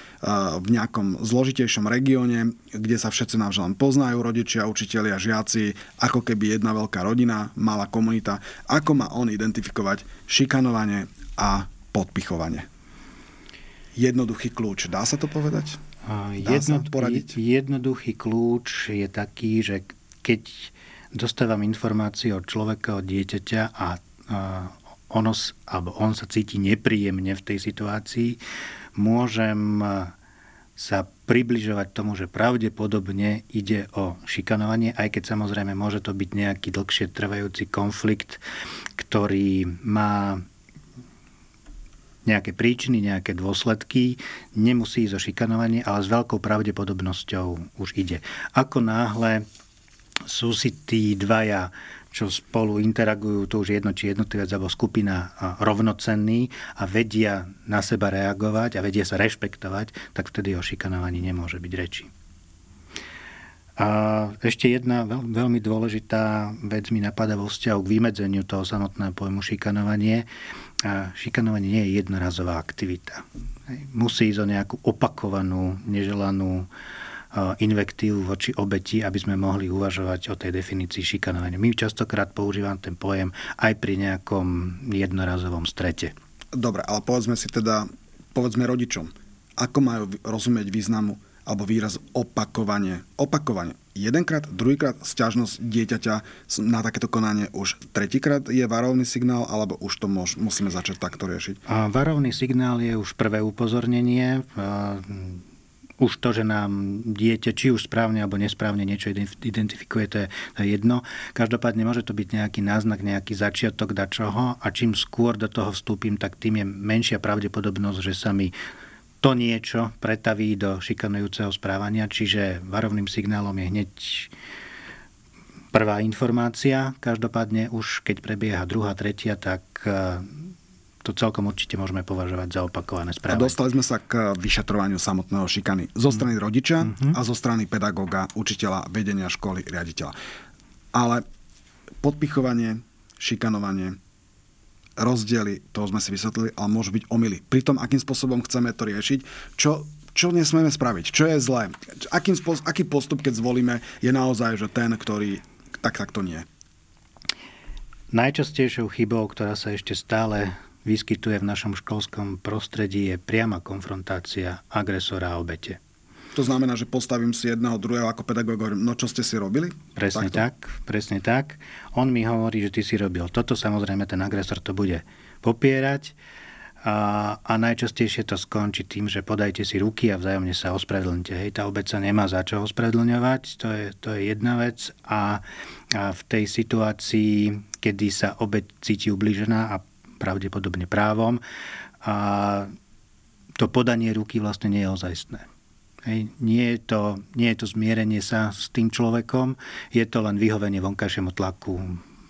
v 0.63 0.67
nejakom 0.71 1.19
zložitejšom 1.19 1.91
regióne, 1.91 2.55
kde 2.71 2.95
sa 2.95 3.11
všetci 3.11 3.35
navzájom 3.35 3.75
poznajú, 3.75 4.23
rodičia, 4.23 4.65
učitelia, 4.65 5.19
žiaci, 5.19 5.75
ako 5.99 6.23
keby 6.23 6.55
jedna 6.55 6.71
veľká 6.71 7.03
rodina, 7.03 7.51
malá 7.59 7.85
komunita. 7.91 8.39
Ako 8.71 8.95
má 8.95 9.11
on 9.11 9.27
identifikovať 9.27 10.07
šikanovanie 10.25 11.11
a 11.35 11.67
podpichovanie? 11.91 12.63
Jednoduchý 13.99 14.55
kľúč, 14.55 14.87
dá 14.87 15.03
sa 15.03 15.19
to 15.19 15.27
povedať? 15.27 15.75
Dá 16.07 16.31
Jedno, 16.55 16.79
sa 16.79 16.87
poradiť? 16.87 17.35
Jednoduchý 17.35 18.15
kľúč 18.15 18.95
je 18.95 19.07
taký, 19.11 19.59
že 19.59 19.83
keď 20.23 20.47
dostávam 21.11 21.61
informáciu 21.65 22.39
od 22.39 22.47
človeka, 22.47 23.01
od 23.01 23.05
dieťaťa 23.05 23.61
a, 23.75 23.75
a 23.75 23.87
ono, 25.09 25.33
alebo 25.65 25.89
on 25.97 26.13
sa 26.13 26.29
cíti 26.29 26.61
nepríjemne 26.61 27.33
v 27.33 27.45
tej 27.45 27.57
situácii, 27.59 28.37
môžem 28.95 29.83
eh, 29.83 30.09
sa 30.79 31.03
približovať 31.27 31.87
tomu, 31.91 32.15
že 32.15 32.31
pravdepodobne 32.31 33.43
ide 33.51 33.91
o 33.99 34.15
šikanovanie, 34.23 34.95
aj 34.95 35.19
keď 35.19 35.35
samozrejme 35.35 35.75
môže 35.75 35.99
to 35.99 36.15
byť 36.15 36.29
nejaký 36.31 36.71
dlhšie 36.71 37.11
trvajúci 37.11 37.67
konflikt, 37.67 38.39
ktorý 38.95 39.67
má 39.83 40.39
nejaké 42.23 42.55
príčiny, 42.55 43.03
nejaké 43.03 43.35
dôsledky, 43.35 44.15
nemusí 44.55 45.03
ísť 45.03 45.15
o 45.17 45.23
šikanovanie, 45.23 45.81
ale 45.83 45.99
s 45.99 46.07
veľkou 46.07 46.37
pravdepodobnosťou 46.39 47.77
už 47.81 47.89
ide. 47.97 48.21
Ako 48.53 48.79
náhle 48.79 49.43
sú 50.29 50.51
si 50.51 50.71
tí 50.71 51.17
dvaja 51.19 51.71
čo 52.09 52.25
spolu 52.29 52.81
interagujú, 52.81 53.45
to 53.45 53.61
už 53.61 53.77
jedno, 53.77 53.93
či 53.93 54.11
jednotlivec 54.11 54.49
alebo 54.49 54.69
skupina 54.69 55.33
rovnocenní 55.61 56.49
a 56.81 56.89
vedia 56.89 57.45
na 57.69 57.85
seba 57.85 58.09
reagovať 58.09 58.77
a 58.77 58.83
vedia 58.83 59.05
sa 59.05 59.21
rešpektovať, 59.21 60.17
tak 60.17 60.33
vtedy 60.33 60.57
o 60.57 60.61
šikanovaní 60.65 61.21
nemôže 61.21 61.61
byť 61.61 61.73
reči. 61.77 62.05
A 63.79 63.87
ešte 64.43 64.67
jedna 64.67 65.07
veľ, 65.07 65.23
veľmi 65.31 65.63
dôležitá 65.63 66.51
vec 66.67 66.91
mi 66.91 66.99
napadá 66.99 67.39
vo 67.39 67.47
vzťahu 67.47 67.79
k 67.79 67.91
vymedzeniu 67.95 68.43
toho 68.43 68.67
samotného 68.67 69.15
pojmu 69.15 69.39
šikanovanie. 69.39 70.27
A 70.83 71.15
šikanovanie 71.15 71.79
nie 71.79 71.83
je 71.87 72.03
jednorazová 72.03 72.59
aktivita. 72.59 73.23
Musí 73.95 74.35
ísť 74.35 74.39
o 74.43 74.51
nejakú 74.51 74.75
opakovanú, 74.83 75.79
neželanú 75.87 76.67
invektívu 77.37 78.25
voči 78.25 78.49
obeti, 78.57 79.05
aby 79.05 79.17
sme 79.21 79.37
mohli 79.37 79.69
uvažovať 79.69 80.33
o 80.33 80.35
tej 80.35 80.49
definícii 80.49 81.05
šikanovania. 81.05 81.61
My 81.61 81.69
častokrát 81.77 82.33
používam 82.33 82.81
ten 82.81 82.97
pojem 82.97 83.29
aj 83.61 83.77
pri 83.77 84.01
nejakom 84.01 84.47
jednorazovom 84.89 85.69
strete. 85.69 86.17
Dobre, 86.49 86.81
ale 86.81 87.05
povedzme 87.05 87.37
si 87.37 87.45
teda, 87.45 87.85
povedzme 88.33 88.65
rodičom, 88.65 89.05
ako 89.61 89.77
majú 89.77 90.03
rozumieť 90.25 90.73
významu 90.73 91.21
alebo 91.45 91.65
výraz 91.65 91.97
opakovanie. 92.13 93.01
Opakovanie. 93.17 93.73
Jedenkrát, 93.97 94.45
druhýkrát 94.45 95.01
sťažnosť 95.01 95.57
dieťaťa 95.59 96.15
na 96.65 96.79
takéto 96.85 97.09
konanie 97.09 97.49
už 97.57 97.81
tretíkrát 97.89 98.45
je 98.47 98.61
varovný 98.69 99.01
signál, 99.01 99.49
alebo 99.49 99.75
už 99.81 99.97
to 99.97 100.05
môž, 100.05 100.37
musíme 100.37 100.69
začať 100.69 101.01
takto 101.01 101.25
riešiť? 101.25 101.65
A 101.65 101.89
varovný 101.89 102.29
signál 102.29 102.77
je 102.79 102.93
už 102.93 103.17
prvé 103.17 103.41
upozornenie 103.41 104.45
už 105.99 106.23
to, 106.23 106.31
že 106.31 106.47
nám 106.47 107.03
dieťa 107.03 107.51
či 107.53 107.71
už 107.75 107.91
správne 107.91 108.23
alebo 108.23 108.39
nesprávne 108.39 108.87
niečo 108.87 109.11
identifikuje, 109.43 110.05
to 110.07 110.17
je, 110.23 110.27
jedno. 110.63 111.03
Každopádne 111.35 111.83
môže 111.83 112.07
to 112.07 112.15
byť 112.15 112.27
nejaký 112.39 112.59
náznak, 112.63 113.03
nejaký 113.03 113.35
začiatok 113.35 113.91
dačoho 113.91 114.57
a 114.59 114.67
čím 114.71 114.95
skôr 114.95 115.35
do 115.35 115.51
toho 115.51 115.75
vstúpim, 115.75 116.15
tak 116.15 116.39
tým 116.39 116.63
je 116.63 116.65
menšia 116.65 117.19
pravdepodobnosť, 117.19 117.99
že 117.99 118.13
sa 118.15 118.31
mi 118.31 118.49
to 119.19 119.35
niečo 119.35 119.91
pretaví 119.99 120.55
do 120.55 120.79
šikanujúceho 120.79 121.51
správania, 121.51 122.07
čiže 122.07 122.63
varovným 122.63 123.11
signálom 123.11 123.51
je 123.59 123.65
hneď 123.67 123.91
prvá 125.75 125.99
informácia. 125.99 126.95
Každopádne 127.03 127.69
už 127.69 128.07
keď 128.07 128.23
prebieha 128.23 128.63
druhá, 128.63 128.95
tretia, 128.95 129.35
tak 129.35 129.61
to 131.09 131.17
celkom 131.17 131.49
určite 131.49 131.73
môžeme 131.73 132.05
považovať 132.05 132.47
za 132.53 132.61
opakované 132.69 133.09
správy. 133.17 133.41
A 133.41 133.41
dostali 133.41 133.73
sme 133.73 133.81
sa 133.81 133.97
k 133.97 134.37
vyšetrovaniu 134.37 135.01
samotného 135.01 135.49
šikany 135.49 135.89
zo 135.97 136.13
strany 136.13 136.37
mm. 136.37 136.41
rodiča 136.45 136.77
mm-hmm. 136.85 137.13
a 137.17 137.19
zo 137.25 137.33
strany 137.33 137.65
pedagóga, 137.65 138.29
učiteľa, 138.37 138.93
vedenia 138.93 139.25
školy, 139.25 139.65
riaditeľa. 139.65 140.13
Ale 140.93 141.25
podpichovanie, 142.05 142.77
šikanovanie, 143.17 143.97
rozdiely, 144.93 145.65
to 145.73 145.89
sme 145.89 145.97
si 145.97 146.13
vysvetlili, 146.13 146.53
ale 146.53 146.69
môžu 146.69 146.93
byť 146.93 147.09
omily. 147.09 147.41
Pri 147.49 147.65
tom, 147.65 147.81
akým 147.81 147.97
spôsobom 147.97 148.45
chceme 148.45 148.69
to 148.75 148.85
riešiť, 148.85 149.19
čo, 149.57 149.87
čo 150.13 150.29
nesmieme 150.29 150.69
spraviť, 150.69 151.05
čo 151.09 151.25
je 151.25 151.41
zlé, 151.41 151.73
akým 152.13 152.37
spôsob, 152.37 152.67
aký 152.69 152.85
postup, 152.85 153.25
keď 153.25 153.39
zvolíme, 153.39 153.81
je 154.03 154.11
naozaj, 154.13 154.61
že 154.61 154.67
ten, 154.69 154.93
ktorý 154.93 155.41
tak, 155.81 155.97
tak 155.97 156.11
to 156.13 156.21
nie. 156.21 156.43
Najčastejšou 158.09 158.89
chybou, 158.89 159.29
ktorá 159.29 159.53
sa 159.53 159.71
ešte 159.71 159.93
stále 159.93 160.53
vyskytuje 160.87 161.39
v 161.39 161.49
našom 161.49 161.73
školskom 161.75 162.39
prostredí, 162.39 163.11
je 163.11 163.17
priama 163.19 163.59
konfrontácia 163.59 164.63
agresora 164.71 165.35
a 165.35 165.39
obete. 165.39 165.83
To 166.37 166.45
znamená, 166.45 166.77
že 166.77 166.85
postavím 166.85 167.33
si 167.33 167.49
jedného, 167.49 167.81
druhého 167.81 168.05
ako 168.05 168.21
pedagóg, 168.21 168.77
no 168.77 168.93
čo 168.93 169.09
ste 169.09 169.25
si 169.25 169.35
robili? 169.35 169.73
Presne 169.97 170.29
Takto? 170.29 170.37
tak, 170.37 170.55
presne 170.85 171.17
tak. 171.19 171.57
On 171.97 172.05
mi 172.05 172.21
hovorí, 172.21 172.61
že 172.61 172.69
ty 172.69 172.81
si 172.85 172.95
robil 173.01 173.25
toto, 173.33 173.57
samozrejme 173.57 174.05
ten 174.05 174.21
agresor 174.21 174.61
to 174.61 174.77
bude 174.77 175.01
popierať 175.41 176.13
a, 176.85 176.97
a 177.43 177.53
najčastejšie 177.59 178.23
to 178.23 178.39
skončí 178.39 178.87
tým, 178.87 179.11
že 179.11 179.19
podajte 179.19 179.67
si 179.67 179.83
ruky 179.83 180.15
a 180.15 180.19
vzájomne 180.21 180.55
sa 180.55 180.71
ospravedlňte. 180.71 181.33
Hej, 181.35 181.59
tá 181.59 181.67
obec 181.67 181.91
sa 181.91 181.99
nemá 181.99 182.23
za 182.31 182.39
čo 182.47 182.63
ospravedlňovať, 182.63 183.41
to 183.59 183.67
je, 183.67 183.85
to 183.99 184.07
je 184.15 184.31
jedna 184.31 184.55
vec 184.55 184.95
a, 185.03 185.43
a 185.91 186.03
v 186.15 186.21
tej 186.31 186.47
situácii, 186.47 187.51
kedy 187.83 188.07
sa 188.07 188.39
obec 188.39 188.69
cíti 188.79 189.11
ubližená 189.11 189.75
a 189.75 189.83
pravdepodobne 190.19 190.85
právom, 190.85 191.39
a 192.03 192.67
to 193.59 193.67
podanie 193.67 194.15
ruky 194.15 194.39
vlastne 194.39 194.71
nie 194.71 194.83
je 194.83 194.91
ozajstné. 194.91 195.41
Hej. 196.07 196.31
Nie, 196.39 196.79
je 196.79 196.95
to, 196.95 197.01
nie 197.35 197.51
je 197.51 197.59
to 197.59 197.67
zmierenie 197.67 198.23
sa 198.23 198.55
s 198.55 198.71
tým 198.71 198.87
človekom, 198.87 199.59
je 199.91 200.07
to 200.07 200.23
len 200.23 200.39
vyhovenie 200.39 200.79
vonkajšiemu 200.79 201.35
tlaku 201.35 201.75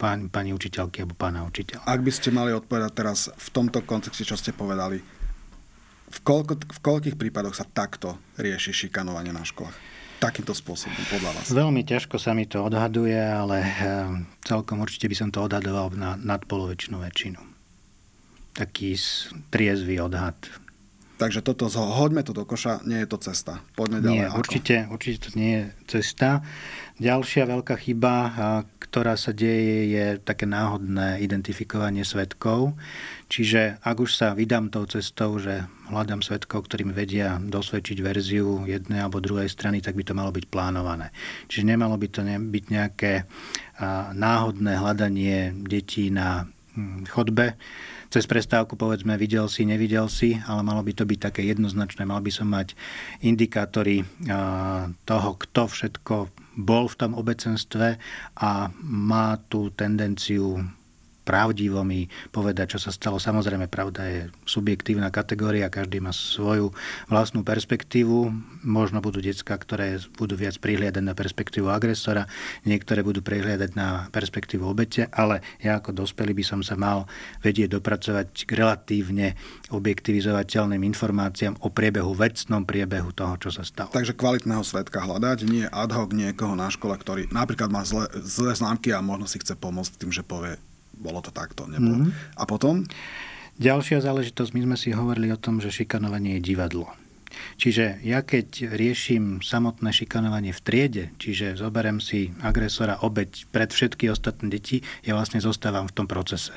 pán, 0.02 0.34
pani 0.34 0.50
učiteľky 0.58 1.06
alebo 1.06 1.14
pána 1.14 1.46
učiteľa. 1.46 1.86
Ak 1.86 2.02
by 2.02 2.10
ste 2.10 2.34
mali 2.34 2.50
odpovedať 2.50 2.92
teraz 2.98 3.30
v 3.30 3.50
tomto 3.54 3.86
kontexte, 3.86 4.26
čo 4.26 4.34
ste 4.34 4.58
povedali, 4.58 4.98
v, 6.10 6.20
koľko, 6.26 6.66
v 6.66 6.80
koľkých 6.82 7.16
prípadoch 7.22 7.54
sa 7.54 7.70
takto 7.70 8.18
rieši 8.42 8.74
šikanovanie 8.74 9.30
na 9.30 9.46
školách? 9.46 9.78
Takýmto 10.18 10.58
spôsobom, 10.58 10.98
podľa 11.06 11.32
vás? 11.32 11.46
Veľmi 11.54 11.86
ťažko 11.86 12.18
sa 12.18 12.34
mi 12.34 12.50
to 12.50 12.66
odhaduje, 12.66 13.16
ale 13.16 13.62
eh, 13.62 13.72
celkom 14.44 14.82
určite 14.82 15.06
by 15.06 15.16
som 15.16 15.30
to 15.30 15.46
odhadoval 15.46 15.94
na 15.94 16.18
nadpolovičnú 16.18 16.98
väčšinu 16.98 17.49
taký 18.54 18.98
triezvý 19.54 20.02
odhad. 20.02 20.36
Takže 21.20 21.44
toto, 21.44 21.68
hoďme 21.68 22.24
to 22.24 22.32
do 22.32 22.48
koša, 22.48 22.80
nie 22.88 23.04
je 23.04 23.08
to 23.12 23.20
cesta. 23.20 23.60
Poďme 23.76 24.00
ďalej. 24.00 24.16
Nie, 24.16 24.26
určite, 24.32 24.76
určite 24.88 25.28
to 25.28 25.30
nie 25.36 25.52
je 25.52 25.64
cesta. 26.00 26.40
Ďalšia 26.96 27.44
veľká 27.44 27.76
chyba, 27.76 28.16
ktorá 28.80 29.20
sa 29.20 29.36
deje, 29.36 29.92
je 29.92 30.06
také 30.24 30.48
náhodné 30.48 31.20
identifikovanie 31.20 32.08
svetkov. 32.08 32.80
Čiže 33.28 33.84
ak 33.84 34.00
už 34.00 34.16
sa 34.16 34.32
vydám 34.32 34.72
tou 34.72 34.88
cestou, 34.88 35.36
že 35.44 35.68
hľadám 35.92 36.24
svetkov, 36.24 36.72
ktorí 36.72 36.88
mi 36.88 36.96
vedia 36.96 37.36
dosvedčiť 37.36 38.00
verziu 38.00 38.64
jednej 38.64 39.04
alebo 39.04 39.20
druhej 39.20 39.52
strany, 39.52 39.84
tak 39.84 40.00
by 40.00 40.08
to 40.08 40.16
malo 40.16 40.32
byť 40.32 40.48
plánované. 40.48 41.12
Čiže 41.52 41.68
nemalo 41.68 42.00
by 42.00 42.08
to 42.16 42.24
byť 42.24 42.64
nejaké 42.72 43.28
náhodné 44.16 44.72
hľadanie 44.80 45.52
detí 45.68 46.16
na 46.16 46.48
hm, 46.80 47.12
chodbe, 47.12 47.60
cez 48.10 48.26
prestávku 48.26 48.74
povedzme 48.74 49.14
videl 49.16 49.46
si, 49.46 49.66
nevidel 49.70 50.10
si, 50.10 50.38
ale 50.50 50.66
malo 50.66 50.82
by 50.82 50.94
to 50.98 51.06
byť 51.06 51.20
také 51.30 51.42
jednoznačné. 51.46 52.10
Mal 52.10 52.26
by 52.26 52.32
som 52.34 52.50
mať 52.50 52.74
indikátory 53.22 54.02
toho, 55.06 55.30
kto 55.38 55.62
všetko 55.70 56.16
bol 56.60 56.90
v 56.90 56.98
tom 56.98 57.14
obecenstve 57.16 58.02
a 58.42 58.52
má 58.82 59.38
tú 59.48 59.70
tendenciu 59.72 60.60
pravdivo 61.30 61.86
mi 61.86 62.10
povedať, 62.34 62.74
čo 62.74 62.80
sa 62.82 62.90
stalo. 62.90 63.22
Samozrejme, 63.22 63.70
pravda 63.70 64.10
je 64.10 64.22
subjektívna 64.50 65.14
kategória, 65.14 65.70
každý 65.70 66.02
má 66.02 66.10
svoju 66.10 66.74
vlastnú 67.06 67.46
perspektívu. 67.46 68.34
Možno 68.66 68.98
budú 68.98 69.22
decka, 69.22 69.54
ktoré 69.54 70.02
budú 70.18 70.34
viac 70.34 70.58
prihliadať 70.58 71.06
na 71.06 71.14
perspektívu 71.14 71.70
agresora, 71.70 72.26
niektoré 72.66 73.06
budú 73.06 73.22
prihliadať 73.22 73.78
na 73.78 74.10
perspektívu 74.10 74.66
obete, 74.66 75.06
ale 75.14 75.46
ja 75.62 75.78
ako 75.78 76.02
dospelý 76.02 76.34
by 76.34 76.44
som 76.44 76.60
sa 76.66 76.74
mal 76.74 77.06
vedieť 77.46 77.78
dopracovať 77.78 78.50
k 78.50 78.52
relatívne 78.58 79.38
objektivizovateľným 79.70 80.82
informáciám 80.82 81.62
o 81.62 81.70
priebehu, 81.70 82.18
vecnom 82.18 82.66
priebehu 82.66 83.14
toho, 83.14 83.38
čo 83.38 83.54
sa 83.54 83.62
stalo. 83.62 83.94
Takže 83.94 84.18
kvalitného 84.18 84.66
svetka 84.66 85.06
hľadať, 85.06 85.46
nie 85.46 85.70
ad 85.70 85.94
hoc 85.94 86.10
niekoho 86.10 86.58
na 86.58 86.74
škole, 86.74 86.98
ktorý 86.98 87.30
napríklad 87.30 87.70
má 87.70 87.86
zlé, 87.86 88.10
zlé 88.26 88.58
známky 88.58 88.90
a 88.90 89.06
možno 89.06 89.30
si 89.30 89.38
chce 89.38 89.54
pomôcť 89.54 90.02
tým, 90.02 90.10
že 90.10 90.26
povie, 90.26 90.58
bolo 91.00 91.24
to 91.24 91.32
takto. 91.32 91.66
Nebolo. 91.66 92.06
Mm-hmm. 92.06 92.38
A 92.38 92.44
potom? 92.44 92.84
Ďalšia 93.60 94.00
záležitosť, 94.04 94.52
my 94.56 94.62
sme 94.72 94.78
si 94.80 94.96
hovorili 94.96 95.32
o 95.32 95.40
tom, 95.40 95.60
že 95.60 95.72
šikanovanie 95.72 96.40
je 96.40 96.56
divadlo. 96.56 96.92
Čiže 97.60 98.02
ja 98.02 98.26
keď 98.26 98.74
riešim 98.74 99.44
samotné 99.44 99.94
šikanovanie 99.94 100.56
v 100.56 100.62
triede, 100.64 101.06
čiže 101.22 101.60
zoberem 101.60 102.02
si 102.02 102.34
agresora, 102.42 103.04
obeď 103.06 103.52
pred 103.54 103.70
všetky 103.70 104.10
ostatné 104.10 104.50
deti, 104.50 104.82
ja 105.06 105.14
vlastne 105.14 105.44
zostávam 105.44 105.86
v 105.86 105.96
tom 105.96 106.08
procese. 106.10 106.56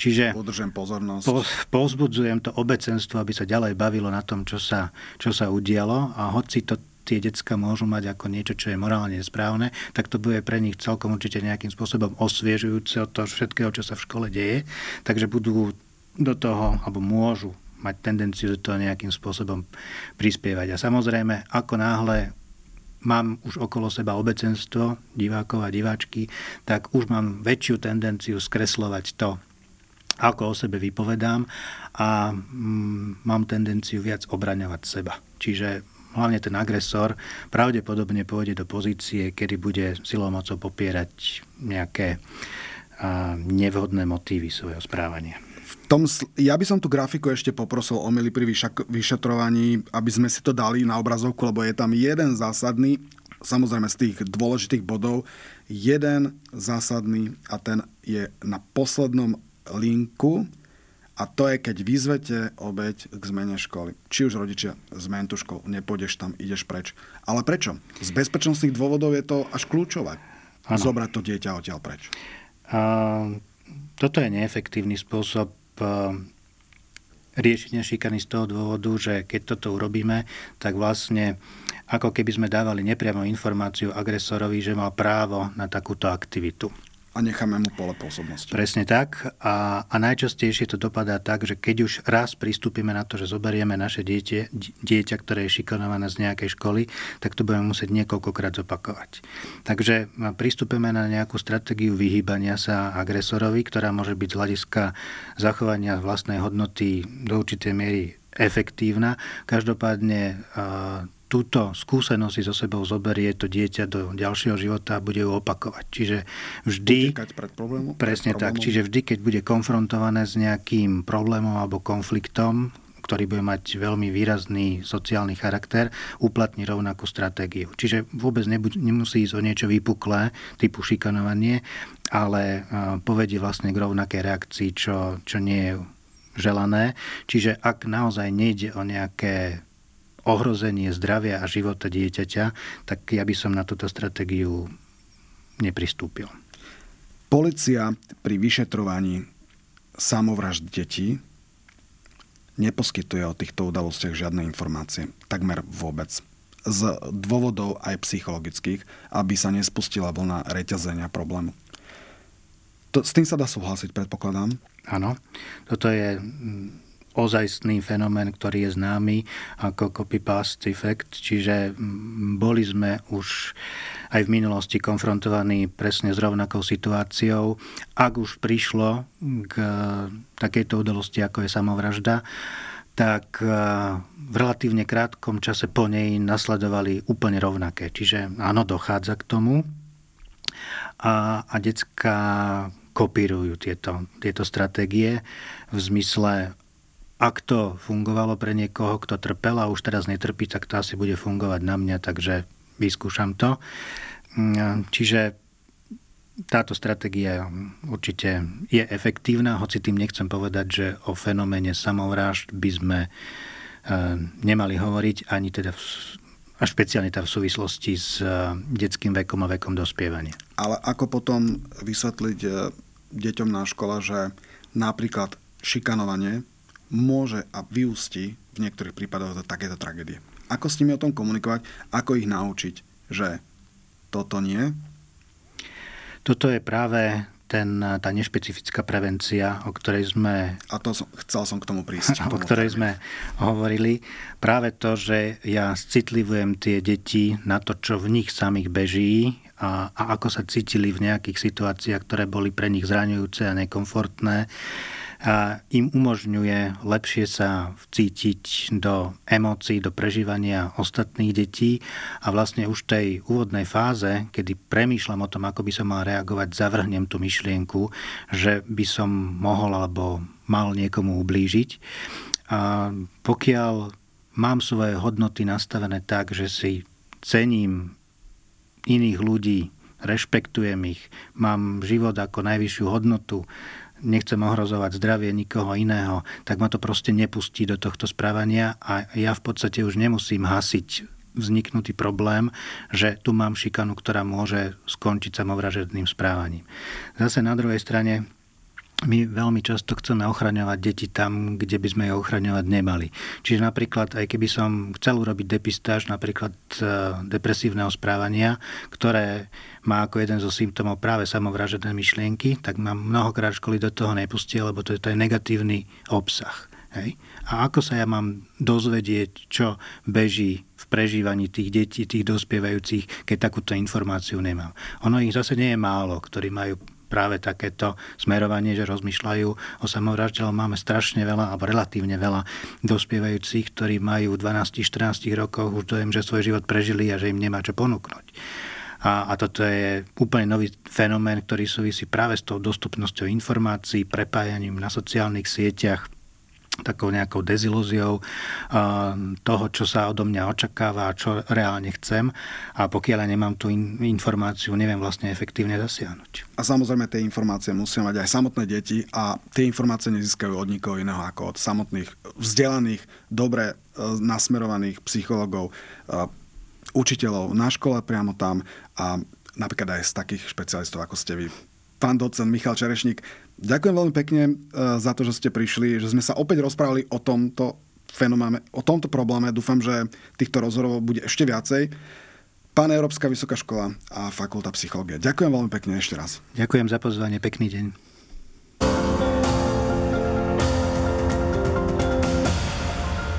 Čiže 0.00 0.32
Udržem 0.32 0.72
pozornosť. 0.72 1.24
Po, 1.28 1.44
pozbudzujem 1.68 2.40
to 2.40 2.50
obecenstvo, 2.56 3.20
aby 3.20 3.36
sa 3.36 3.44
ďalej 3.44 3.76
bavilo 3.76 4.08
na 4.08 4.24
tom, 4.24 4.48
čo 4.48 4.56
sa, 4.56 4.88
čo 5.20 5.28
sa 5.28 5.52
udialo 5.52 6.16
a 6.16 6.32
hoci 6.32 6.64
to 6.64 6.80
tie 7.10 7.18
decka 7.18 7.58
môžu 7.58 7.90
mať 7.90 8.14
ako 8.14 8.30
niečo, 8.30 8.54
čo 8.54 8.70
je 8.70 8.78
morálne 8.78 9.18
správne, 9.18 9.74
tak 9.90 10.06
to 10.06 10.22
bude 10.22 10.46
pre 10.46 10.62
nich 10.62 10.78
celkom 10.78 11.18
určite 11.18 11.42
nejakým 11.42 11.74
spôsobom 11.74 12.14
osviežujúce 12.22 13.02
od 13.02 13.10
toho 13.10 13.26
všetkého, 13.26 13.74
čo 13.74 13.82
sa 13.82 13.98
v 13.98 14.04
škole 14.06 14.26
deje. 14.30 14.62
Takže 15.02 15.26
budú 15.26 15.74
do 16.14 16.34
toho, 16.38 16.78
alebo 16.86 17.02
môžu 17.02 17.50
mať 17.82 17.94
tendenciu 17.98 18.54
do 18.54 18.58
toho 18.62 18.78
nejakým 18.78 19.10
spôsobom 19.10 19.66
prispievať. 20.14 20.76
A 20.76 20.78
samozrejme, 20.78 21.50
ako 21.50 21.74
náhle 21.80 22.30
mám 23.02 23.40
už 23.42 23.58
okolo 23.58 23.88
seba 23.88 24.14
obecenstvo 24.14 25.00
divákov 25.16 25.64
a 25.64 25.72
diváčky, 25.72 26.28
tak 26.68 26.92
už 26.92 27.08
mám 27.08 27.40
väčšiu 27.40 27.80
tendenciu 27.80 28.36
skreslovať 28.36 29.16
to, 29.16 29.40
ako 30.20 30.52
o 30.52 30.54
sebe 30.54 30.76
vypovedám 30.76 31.48
a 31.96 32.36
mm, 32.36 33.24
mám 33.24 33.48
tendenciu 33.48 34.04
viac 34.04 34.28
obraňovať 34.28 34.82
seba. 34.84 35.16
Čiže 35.40 35.80
hlavne 36.14 36.38
ten 36.42 36.54
agresor, 36.58 37.14
pravdepodobne 37.50 38.26
pôjde 38.26 38.58
do 38.58 38.66
pozície, 38.66 39.30
kedy 39.30 39.54
bude 39.56 39.86
silou 40.02 40.30
mocou 40.30 40.58
popierať 40.58 41.42
nejaké 41.62 42.18
nevhodné 43.48 44.04
motívy 44.04 44.52
svojho 44.52 44.80
správania. 44.82 45.40
V 45.40 45.74
tom, 45.88 46.04
ja 46.38 46.54
by 46.54 46.64
som 46.66 46.78
tú 46.78 46.86
grafiku 46.86 47.30
ešte 47.34 47.50
poprosil 47.50 47.98
o 47.98 48.10
milý 48.10 48.30
pri 48.30 48.46
vyšetrovaní, 48.86 49.86
aby 49.90 50.10
sme 50.10 50.28
si 50.30 50.42
to 50.42 50.54
dali 50.54 50.86
na 50.86 50.98
obrazovku, 50.98 51.50
lebo 51.50 51.64
je 51.66 51.74
tam 51.74 51.90
jeden 51.94 52.36
zásadný, 52.36 53.00
samozrejme 53.40 53.88
z 53.88 53.96
tých 53.96 54.16
dôležitých 54.22 54.84
bodov, 54.84 55.24
jeden 55.66 56.36
zásadný 56.52 57.34
a 57.48 57.56
ten 57.58 57.82
je 58.04 58.28
na 58.44 58.60
poslednom 58.74 59.38
linku 59.78 60.46
a 61.20 61.28
to 61.28 61.52
je, 61.52 61.60
keď 61.60 61.76
vyzvete 61.84 62.38
obeď 62.56 63.12
k 63.12 63.22
zmene 63.28 63.60
školy. 63.60 63.92
Či 64.08 64.32
už 64.32 64.40
rodičia, 64.40 64.72
zmen 64.88 65.28
tú 65.28 65.36
školu, 65.36 65.68
nepôjdeš 65.68 66.16
tam, 66.16 66.32
ideš 66.40 66.64
preč. 66.64 66.96
Ale 67.28 67.44
prečo? 67.44 67.76
Z 68.00 68.16
bezpečnostných 68.16 68.72
dôvodov 68.72 69.12
je 69.12 69.20
to 69.20 69.44
až 69.52 69.68
kľúčové. 69.68 70.16
Ano. 70.64 70.80
Zobrať 70.80 71.10
to 71.12 71.20
dieťa 71.20 71.60
odtiaľ 71.60 71.78
preč. 71.84 72.08
A, 72.72 73.36
toto 74.00 74.16
je 74.24 74.32
neefektívny 74.32 74.96
spôsob 74.96 75.52
riešenia 77.36 77.84
šikany 77.84 78.16
z 78.16 78.26
toho 78.26 78.44
dôvodu, 78.48 78.90
že 78.96 79.14
keď 79.28 79.56
toto 79.56 79.76
urobíme, 79.76 80.24
tak 80.56 80.76
vlastne 80.76 81.36
ako 81.88 82.16
keby 82.16 82.32
sme 82.32 82.48
dávali 82.48 82.80
nepriamo 82.80 83.28
informáciu 83.28 83.92
agresorovi, 83.92 84.64
že 84.64 84.72
má 84.72 84.88
právo 84.88 85.52
na 85.52 85.68
takúto 85.68 86.08
aktivitu 86.08 86.72
a 87.10 87.18
necháme 87.18 87.58
mu 87.58 87.66
pole 87.74 87.90
pôsobnosti. 87.98 88.54
Presne 88.54 88.86
tak. 88.86 89.34
A, 89.42 89.82
a 89.82 89.96
najčastejšie 89.98 90.70
to 90.70 90.78
dopadá 90.78 91.18
tak, 91.18 91.42
že 91.42 91.58
keď 91.58 91.76
už 91.82 91.92
raz 92.06 92.38
pristúpime 92.38 92.94
na 92.94 93.02
to, 93.02 93.18
že 93.18 93.34
zoberieme 93.34 93.74
naše 93.74 94.06
dieťa, 94.06 94.54
dieťa, 94.86 95.16
ktoré 95.18 95.50
je 95.50 95.60
šikanované 95.62 96.06
z 96.06 96.22
nejakej 96.22 96.54
školy, 96.54 96.86
tak 97.18 97.34
to 97.34 97.42
budeme 97.42 97.74
musieť 97.74 97.90
niekoľkokrát 97.90 98.54
zopakovať. 98.62 99.26
Takže 99.66 100.06
pristúpime 100.38 100.94
na 100.94 101.10
nejakú 101.10 101.34
stratégiu 101.34 101.98
vyhýbania 101.98 102.54
sa 102.54 102.94
agresorovi, 102.94 103.66
ktorá 103.66 103.90
môže 103.90 104.14
byť 104.14 104.30
z 104.30 104.38
hľadiska 104.38 104.82
zachovania 105.34 105.98
vlastnej 105.98 106.38
hodnoty 106.38 107.02
do 107.26 107.42
určitej 107.42 107.74
miery 107.74 108.02
efektívna. 108.38 109.18
Každopádne 109.50 110.46
túto 111.30 111.70
skúsenosť 111.70 112.34
si 112.34 112.42
so 112.42 112.50
sebou 112.50 112.82
zoberie 112.82 113.30
to 113.38 113.46
dieťa 113.46 113.86
do 113.86 114.10
ďalšieho 114.18 114.58
života 114.58 114.98
a 114.98 115.04
bude 115.04 115.22
ju 115.22 115.30
opakovať. 115.30 115.84
Čiže 115.94 116.18
vždy... 116.66 117.14
pred 117.14 117.54
problémom? 117.54 117.94
Presne 117.94 118.34
pred 118.34 118.42
tak. 118.42 118.58
Čiže 118.58 118.90
vždy, 118.90 119.00
keď 119.06 119.18
bude 119.22 119.40
konfrontované 119.46 120.26
s 120.26 120.34
nejakým 120.34 121.06
problémom 121.06 121.54
alebo 121.54 121.78
konfliktom, 121.78 122.74
ktorý 123.00 123.26
bude 123.26 123.42
mať 123.42 123.78
veľmi 123.78 124.10
výrazný 124.10 124.86
sociálny 124.86 125.34
charakter, 125.34 125.90
uplatní 126.22 126.62
rovnakú 126.62 127.10
stratégiu. 127.10 127.70
Čiže 127.74 128.06
vôbec 128.14 128.46
nebuď, 128.46 128.78
nemusí 128.78 129.26
ísť 129.26 129.34
o 129.34 129.42
niečo 129.42 129.66
vypuklé, 129.66 130.30
typu 130.62 130.82
šikanovanie, 130.82 131.62
ale 132.14 132.66
povedie 133.02 133.42
vlastne 133.42 133.74
k 133.74 133.82
rovnakej 133.82 134.20
reakcii, 134.22 134.70
čo, 134.74 135.18
čo 135.26 135.42
nie 135.42 135.58
je 135.58 135.74
želané. 136.38 136.94
Čiže 137.26 137.58
ak 137.58 137.90
naozaj 137.90 138.30
nejde 138.30 138.78
o 138.78 138.86
nejaké 138.86 139.66
ohrozenie 140.24 140.92
zdravia 140.92 141.40
a 141.40 141.46
života 141.48 141.88
dieťaťa, 141.88 142.44
tak 142.84 142.98
ja 143.12 143.24
by 143.24 143.34
som 143.36 143.52
na 143.52 143.64
túto 143.64 143.88
stratégiu 143.88 144.68
nepristúpil. 145.60 146.28
Polícia 147.30 147.94
pri 148.26 148.36
vyšetrovaní 148.42 149.22
samovražd 149.94 150.66
detí 150.66 151.22
neposkytuje 152.58 153.24
o 153.24 153.36
týchto 153.36 153.70
udalostiach 153.70 154.12
žiadne 154.12 154.44
informácie. 154.44 155.08
Takmer 155.30 155.64
vôbec. 155.64 156.10
Z 156.60 157.00
dôvodov 157.08 157.80
aj 157.80 158.04
psychologických, 158.04 158.84
aby 159.14 159.32
sa 159.32 159.48
nespustila 159.48 160.12
vlna 160.12 160.44
reťazenia 160.52 161.08
problému. 161.08 161.56
To, 162.90 163.00
s 163.06 163.14
tým 163.16 163.24
sa 163.24 163.38
dá 163.38 163.46
súhlasiť, 163.46 163.94
predpokladám. 163.94 164.58
Áno, 164.90 165.14
toto 165.70 165.86
je 165.88 166.18
mm, 166.18 166.89
ozajstný 167.26 167.84
fenomén, 167.84 168.32
ktorý 168.32 168.68
je 168.68 168.80
známy 168.80 169.24
ako 169.60 169.92
copy-paste 169.92 170.70
effect, 170.72 171.12
čiže 171.12 171.76
mm, 171.76 172.40
boli 172.40 172.64
sme 172.64 173.00
už 173.12 173.52
aj 174.10 174.26
v 174.26 174.32
minulosti 174.32 174.80
konfrontovaní 174.80 175.68
presne 175.68 176.10
s 176.10 176.18
rovnakou 176.18 176.64
situáciou. 176.64 177.60
Ak 177.94 178.16
už 178.16 178.40
prišlo 178.42 179.04
k 179.46 179.54
takejto 180.40 180.80
udalosti, 180.80 181.20
ako 181.22 181.44
je 181.46 181.50
samovražda, 181.52 182.24
tak 182.98 183.40
e, 183.40 183.48
v 184.04 184.34
relatívne 184.36 184.84
krátkom 184.84 185.40
čase 185.40 185.70
po 185.70 185.88
nej 185.88 186.20
nasledovali 186.20 187.06
úplne 187.08 187.40
rovnaké. 187.40 187.88
Čiže 187.88 188.36
áno, 188.36 188.66
dochádza 188.68 189.16
k 189.16 189.24
tomu. 189.24 189.64
A, 191.00 191.40
a 191.48 191.56
detská 191.56 192.18
kopírujú 192.92 193.56
tieto, 193.56 194.04
tieto 194.20 194.44
stratégie 194.44 195.24
v 195.72 195.78
zmysle 195.78 196.52
ak 197.20 197.44
to 197.44 197.76
fungovalo 197.76 198.40
pre 198.40 198.56
niekoho, 198.56 198.96
kto 198.96 199.20
trpel 199.20 199.60
a 199.60 199.68
už 199.68 199.84
teraz 199.84 200.08
netrpí, 200.08 200.48
tak 200.48 200.64
to 200.64 200.80
asi 200.80 200.96
bude 200.96 201.20
fungovať 201.20 201.60
na 201.60 201.76
mňa, 201.76 202.00
takže 202.00 202.48
vyskúšam 202.80 203.36
to. 203.36 203.60
Mm, 204.40 204.88
čiže 204.88 205.36
táto 206.48 206.72
stratégia 206.72 207.44
určite 207.84 208.40
je 208.72 208.80
efektívna, 208.80 209.60
hoci 209.60 209.84
tým 209.84 210.00
nechcem 210.00 210.24
povedať, 210.32 210.66
že 210.72 210.86
o 211.04 211.12
fenoméne 211.12 211.76
samovrážd 211.76 212.56
by 212.56 212.70
sme 212.72 212.98
e, 213.04 213.08
nemali 214.40 214.80
hovoriť 214.80 215.28
ani 215.28 215.52
teda 215.52 215.76
v, 215.76 215.82
a 216.60 216.64
špeciálne 216.64 217.12
tá 217.12 217.20
v 217.20 217.28
súvislosti 217.28 217.92
s 217.92 218.24
e, 218.24 218.56
detským 218.72 219.12
vekom 219.12 219.44
a 219.44 219.52
vekom 219.52 219.76
dospievania. 219.76 220.32
Ale 220.56 220.80
ako 220.80 221.20
potom 221.20 221.60
vysvetliť 221.84 222.38
e, 222.48 222.50
deťom 223.12 223.48
na 223.52 223.68
škole, 223.68 224.00
že 224.00 224.32
napríklad 224.72 225.36
šikanovanie 225.60 226.40
môže 226.90 227.46
a 227.54 227.62
vyústi 227.62 228.34
v 228.54 228.58
niektorých 228.58 228.94
prípadoch 228.94 229.38
do 229.38 229.42
takéto 229.46 229.78
tragédie. 229.78 230.18
Ako 230.50 230.66
s 230.66 230.82
nimi 230.82 230.92
o 230.92 231.00
tom 231.00 231.14
komunikovať, 231.14 231.62
ako 231.94 232.18
ich 232.18 232.26
naučiť, 232.26 232.74
že 233.08 233.38
toto 234.10 234.42
nie? 234.42 234.74
Toto 236.26 236.50
je 236.50 236.58
práve 236.58 237.22
ten, 237.50 237.82
tá 237.82 238.10
nešpecifická 238.14 238.86
prevencia, 238.86 239.58
o 239.66 239.74
ktorej 239.74 240.14
sme... 240.14 240.54
A 240.70 240.78
to 240.78 240.94
som, 240.94 241.10
chcel 241.26 241.42
som 241.42 241.58
k 241.58 241.66
tomu 241.66 241.82
prísť. 241.82 242.22
O 242.30 242.38
ktorej 242.38 242.78
sme 242.78 242.98
hovorili. 243.42 244.02
Práve 244.38 244.70
to, 244.70 244.94
že 244.94 245.42
ja 245.42 245.74
citlivujem 245.74 246.54
tie 246.54 246.78
deti 246.78 247.34
na 247.42 247.58
to, 247.58 247.74
čo 247.74 247.98
v 247.98 248.22
nich 248.22 248.30
samých 248.30 248.70
beží 248.70 249.42
a, 249.58 249.90
a 249.90 250.02
ako 250.14 250.30
sa 250.30 250.42
cítili 250.46 250.94
v 250.94 251.10
nejakých 251.10 251.50
situáciách, 251.50 252.06
ktoré 252.06 252.30
boli 252.30 252.54
pre 252.54 252.70
nich 252.70 252.86
zraňujúce 252.86 253.50
a 253.50 253.58
nekomfortné 253.58 254.46
im 255.68 255.92
umožňuje 255.92 256.80
lepšie 256.80 257.28
sa 257.28 257.76
vcítiť 257.76 258.72
do 258.80 259.12
emócií, 259.28 259.76
do 259.76 259.92
prežívania 259.92 260.72
ostatných 260.80 261.36
detí 261.36 261.84
a 262.24 262.32
vlastne 262.32 262.64
už 262.64 262.88
v 262.88 262.88
tej 262.88 263.06
úvodnej 263.28 263.68
fáze, 263.68 264.24
kedy 264.32 264.56
premýšľam 264.72 265.20
o 265.20 265.28
tom, 265.28 265.44
ako 265.44 265.60
by 265.60 265.72
som 265.76 265.92
mal 265.92 266.08
reagovať, 266.08 266.56
zavrhnem 266.56 267.04
tú 267.04 267.20
myšlienku, 267.20 267.92
že 268.32 268.64
by 268.64 268.84
som 268.88 269.12
mohol 269.36 269.76
alebo 269.76 270.24
mal 270.48 270.72
niekomu 270.72 271.20
ublížiť. 271.20 271.70
A 272.48 272.88
pokiaľ 273.20 273.92
mám 274.40 274.64
svoje 274.64 274.96
hodnoty 274.96 275.44
nastavené 275.44 276.00
tak, 276.00 276.32
že 276.32 276.48
si 276.48 276.72
cením 277.20 277.92
iných 278.88 279.18
ľudí, 279.20 279.60
rešpektujem 280.00 280.80
ich, 280.96 281.12
mám 281.36 281.84
život 281.84 282.16
ako 282.16 282.40
najvyššiu 282.40 282.86
hodnotu, 282.88 283.44
nechcem 284.02 284.40
ohrozovať 284.40 284.96
zdravie 284.96 285.30
nikoho 285.32 285.72
iného, 285.76 286.26
tak 286.44 286.58
ma 286.58 286.68
to 286.68 286.80
proste 286.80 287.12
nepustí 287.12 287.64
do 287.68 287.76
tohto 287.76 288.08
správania 288.08 288.80
a 288.80 289.08
ja 289.16 289.32
v 289.36 289.42
podstate 289.44 289.84
už 289.84 290.00
nemusím 290.00 290.44
hasiť 290.48 291.20
vzniknutý 291.34 291.94
problém, 291.94 292.50
že 292.90 293.14
tu 293.22 293.30
mám 293.30 293.54
šikanu, 293.54 293.94
ktorá 293.94 294.26
môže 294.26 294.74
skončiť 294.90 295.30
samovražedným 295.30 296.06
správaním. 296.10 296.66
Zase 297.14 297.38
na 297.38 297.54
druhej 297.54 297.78
strane 297.78 298.26
my 299.08 299.24
veľmi 299.32 299.64
často 299.64 299.96
chceme 299.96 300.28
ochraňovať 300.28 300.78
deti 300.80 301.06
tam, 301.08 301.56
kde 301.56 301.80
by 301.80 301.88
sme 301.88 302.02
ich 302.12 302.16
ochraňovať 302.16 302.64
nemali. 302.68 303.08
Čiže 303.40 303.64
napríklad, 303.64 304.12
aj 304.12 304.28
keby 304.28 304.44
som 304.44 304.92
chcel 305.00 305.16
urobiť 305.16 305.46
depistáž 305.48 306.12
napríklad 306.12 306.52
e, 306.52 306.84
depresívneho 307.24 307.88
správania, 307.88 308.60
ktoré 308.92 309.48
má 309.88 310.04
ako 310.04 310.20
jeden 310.20 310.36
zo 310.44 310.52
symptómov 310.52 311.00
práve 311.00 311.24
samovražené 311.24 311.96
myšlienky, 311.96 312.60
tak 312.60 312.76
ma 312.76 312.92
mnohokrát 312.92 313.56
školy 313.56 313.80
do 313.80 313.88
toho 313.88 314.12
nepustia, 314.12 314.68
lebo 314.68 314.84
to 314.84 314.92
je, 314.92 315.00
to 315.00 315.08
je 315.08 315.16
negatívny 315.16 315.88
obsah. 316.12 316.68
Hej? 316.92 317.16
A 317.48 317.70
ako 317.70 317.80
sa 317.80 317.96
ja 317.96 318.06
mám 318.06 318.44
dozvedieť, 318.60 319.48
čo 319.48 319.80
beží 320.04 320.68
v 320.76 320.84
prežívaní 320.90 321.48
tých 321.48 321.72
detí, 321.72 322.02
tých 322.04 322.26
dospievajúcich, 322.26 323.24
keď 323.24 323.48
takúto 323.48 323.72
informáciu 323.72 324.42
nemám. 324.42 324.76
Ono 325.08 325.22
ich 325.22 325.32
zase 325.32 325.56
nie 325.56 325.72
je 325.72 325.78
málo, 325.80 326.18
ktorí 326.20 326.50
majú 326.52 326.76
práve 327.10 327.42
takéto 327.42 327.98
smerovanie, 328.14 328.78
že 328.78 328.86
rozmýšľajú 328.86 329.48
o 329.82 329.86
samovražde, 329.90 330.46
máme 330.46 330.78
strašne 330.78 331.26
veľa, 331.26 331.50
alebo 331.50 331.66
relatívne 331.66 332.14
veľa 332.14 332.46
dospievajúcich, 332.86 333.74
ktorí 333.74 333.98
majú 333.98 334.38
v 334.38 334.46
12-14 334.46 335.26
rokoch 335.34 335.74
už 335.74 335.84
dojem, 335.90 336.14
že 336.14 336.22
svoj 336.22 336.46
život 336.46 336.64
prežili 336.70 337.10
a 337.10 337.18
že 337.18 337.34
im 337.34 337.42
nemá 337.42 337.58
čo 337.66 337.74
ponúknuť. 337.74 338.26
A, 339.00 339.32
a 339.32 339.34
toto 339.40 339.64
je 339.64 340.04
úplne 340.20 340.44
nový 340.44 340.68
fenomén, 340.84 341.40
ktorý 341.40 341.64
súvisí 341.64 342.04
práve 342.04 342.36
s 342.36 342.44
tou 342.44 342.60
dostupnosťou 342.60 343.26
informácií, 343.32 344.04
prepájaním 344.04 344.76
na 344.76 344.92
sociálnych 344.92 345.48
sieťach, 345.48 346.06
takou 346.82 347.12
nejakou 347.12 347.44
dezilúziou 347.44 348.20
toho, 349.42 349.64
čo 349.72 349.84
sa 349.84 350.10
odo 350.10 350.26
mňa 350.26 350.50
očakáva 350.50 351.10
a 351.10 351.16
čo 351.16 351.40
reálne 351.50 351.92
chcem. 351.96 352.32
A 352.76 352.86
pokiaľ 352.88 353.18
ja 353.24 353.28
nemám 353.28 353.54
tú 353.56 353.68
informáciu, 354.04 354.74
neviem 354.74 354.98
vlastne 354.98 355.30
efektívne 355.32 355.78
zasiahnuť. 355.78 356.56
A 356.56 356.62
samozrejme 356.64 357.08
tie 357.08 357.24
informácie 357.24 357.72
musia 357.72 358.04
mať 358.04 358.24
aj 358.24 358.28
samotné 358.28 358.64
deti 358.68 359.04
a 359.14 359.36
tie 359.52 359.64
informácie 359.64 360.12
nezískajú 360.12 360.54
od 360.56 360.68
nikoho 360.68 361.00
iného 361.00 361.20
ako 361.20 361.54
od 361.54 361.56
samotných 361.56 362.10
vzdelaných, 362.36 363.02
dobre 363.30 363.72
e, 363.72 363.74
nasmerovaných 364.20 365.00
psychologov, 365.04 365.70
e, 365.70 365.72
učiteľov 366.92 367.54
na 367.54 367.70
škole 367.70 368.02
priamo 368.02 368.34
tam 368.34 368.66
a 368.98 369.20
napríklad 369.54 370.00
aj 370.00 370.10
z 370.10 370.12
takých 370.16 370.42
špecialistov, 370.50 371.02
ako 371.04 371.14
ste 371.14 371.36
vy. 371.36 371.69
Pán 372.00 372.16
docent 372.16 372.48
Michal 372.48 372.74
Čerešník, 372.74 373.20
Ďakujem 373.60 373.94
veľmi 373.94 374.14
pekne 374.16 374.42
e, 374.48 374.52
za 374.96 375.12
to, 375.12 375.20
že 375.20 375.36
ste 375.36 375.48
prišli, 375.52 376.00
že 376.00 376.08
sme 376.08 376.24
sa 376.24 376.32
opäť 376.40 376.64
rozprávali 376.64 377.04
o 377.12 377.20
tomto 377.20 377.76
fenoméne, 378.08 378.64
o 378.72 378.80
tomto 378.80 379.12
probléme. 379.12 379.52
Dúfam, 379.52 379.78
že 379.84 380.08
týchto 380.40 380.64
rozhovorov 380.64 381.04
bude 381.04 381.20
ešte 381.20 381.44
viacej. 381.44 381.92
Pán 382.72 382.88
Európska 382.88 383.28
vysoká 383.28 383.60
škola 383.60 383.92
a 384.08 384.32
Fakulta 384.32 384.72
psychológie. 384.72 385.20
Ďakujem 385.20 385.52
veľmi 385.52 385.70
pekne 385.70 386.00
ešte 386.00 386.16
raz. 386.16 386.40
Ďakujem 386.56 386.88
za 386.88 386.96
pozvanie, 386.96 387.36
pekný 387.36 387.68
deň. 387.68 388.09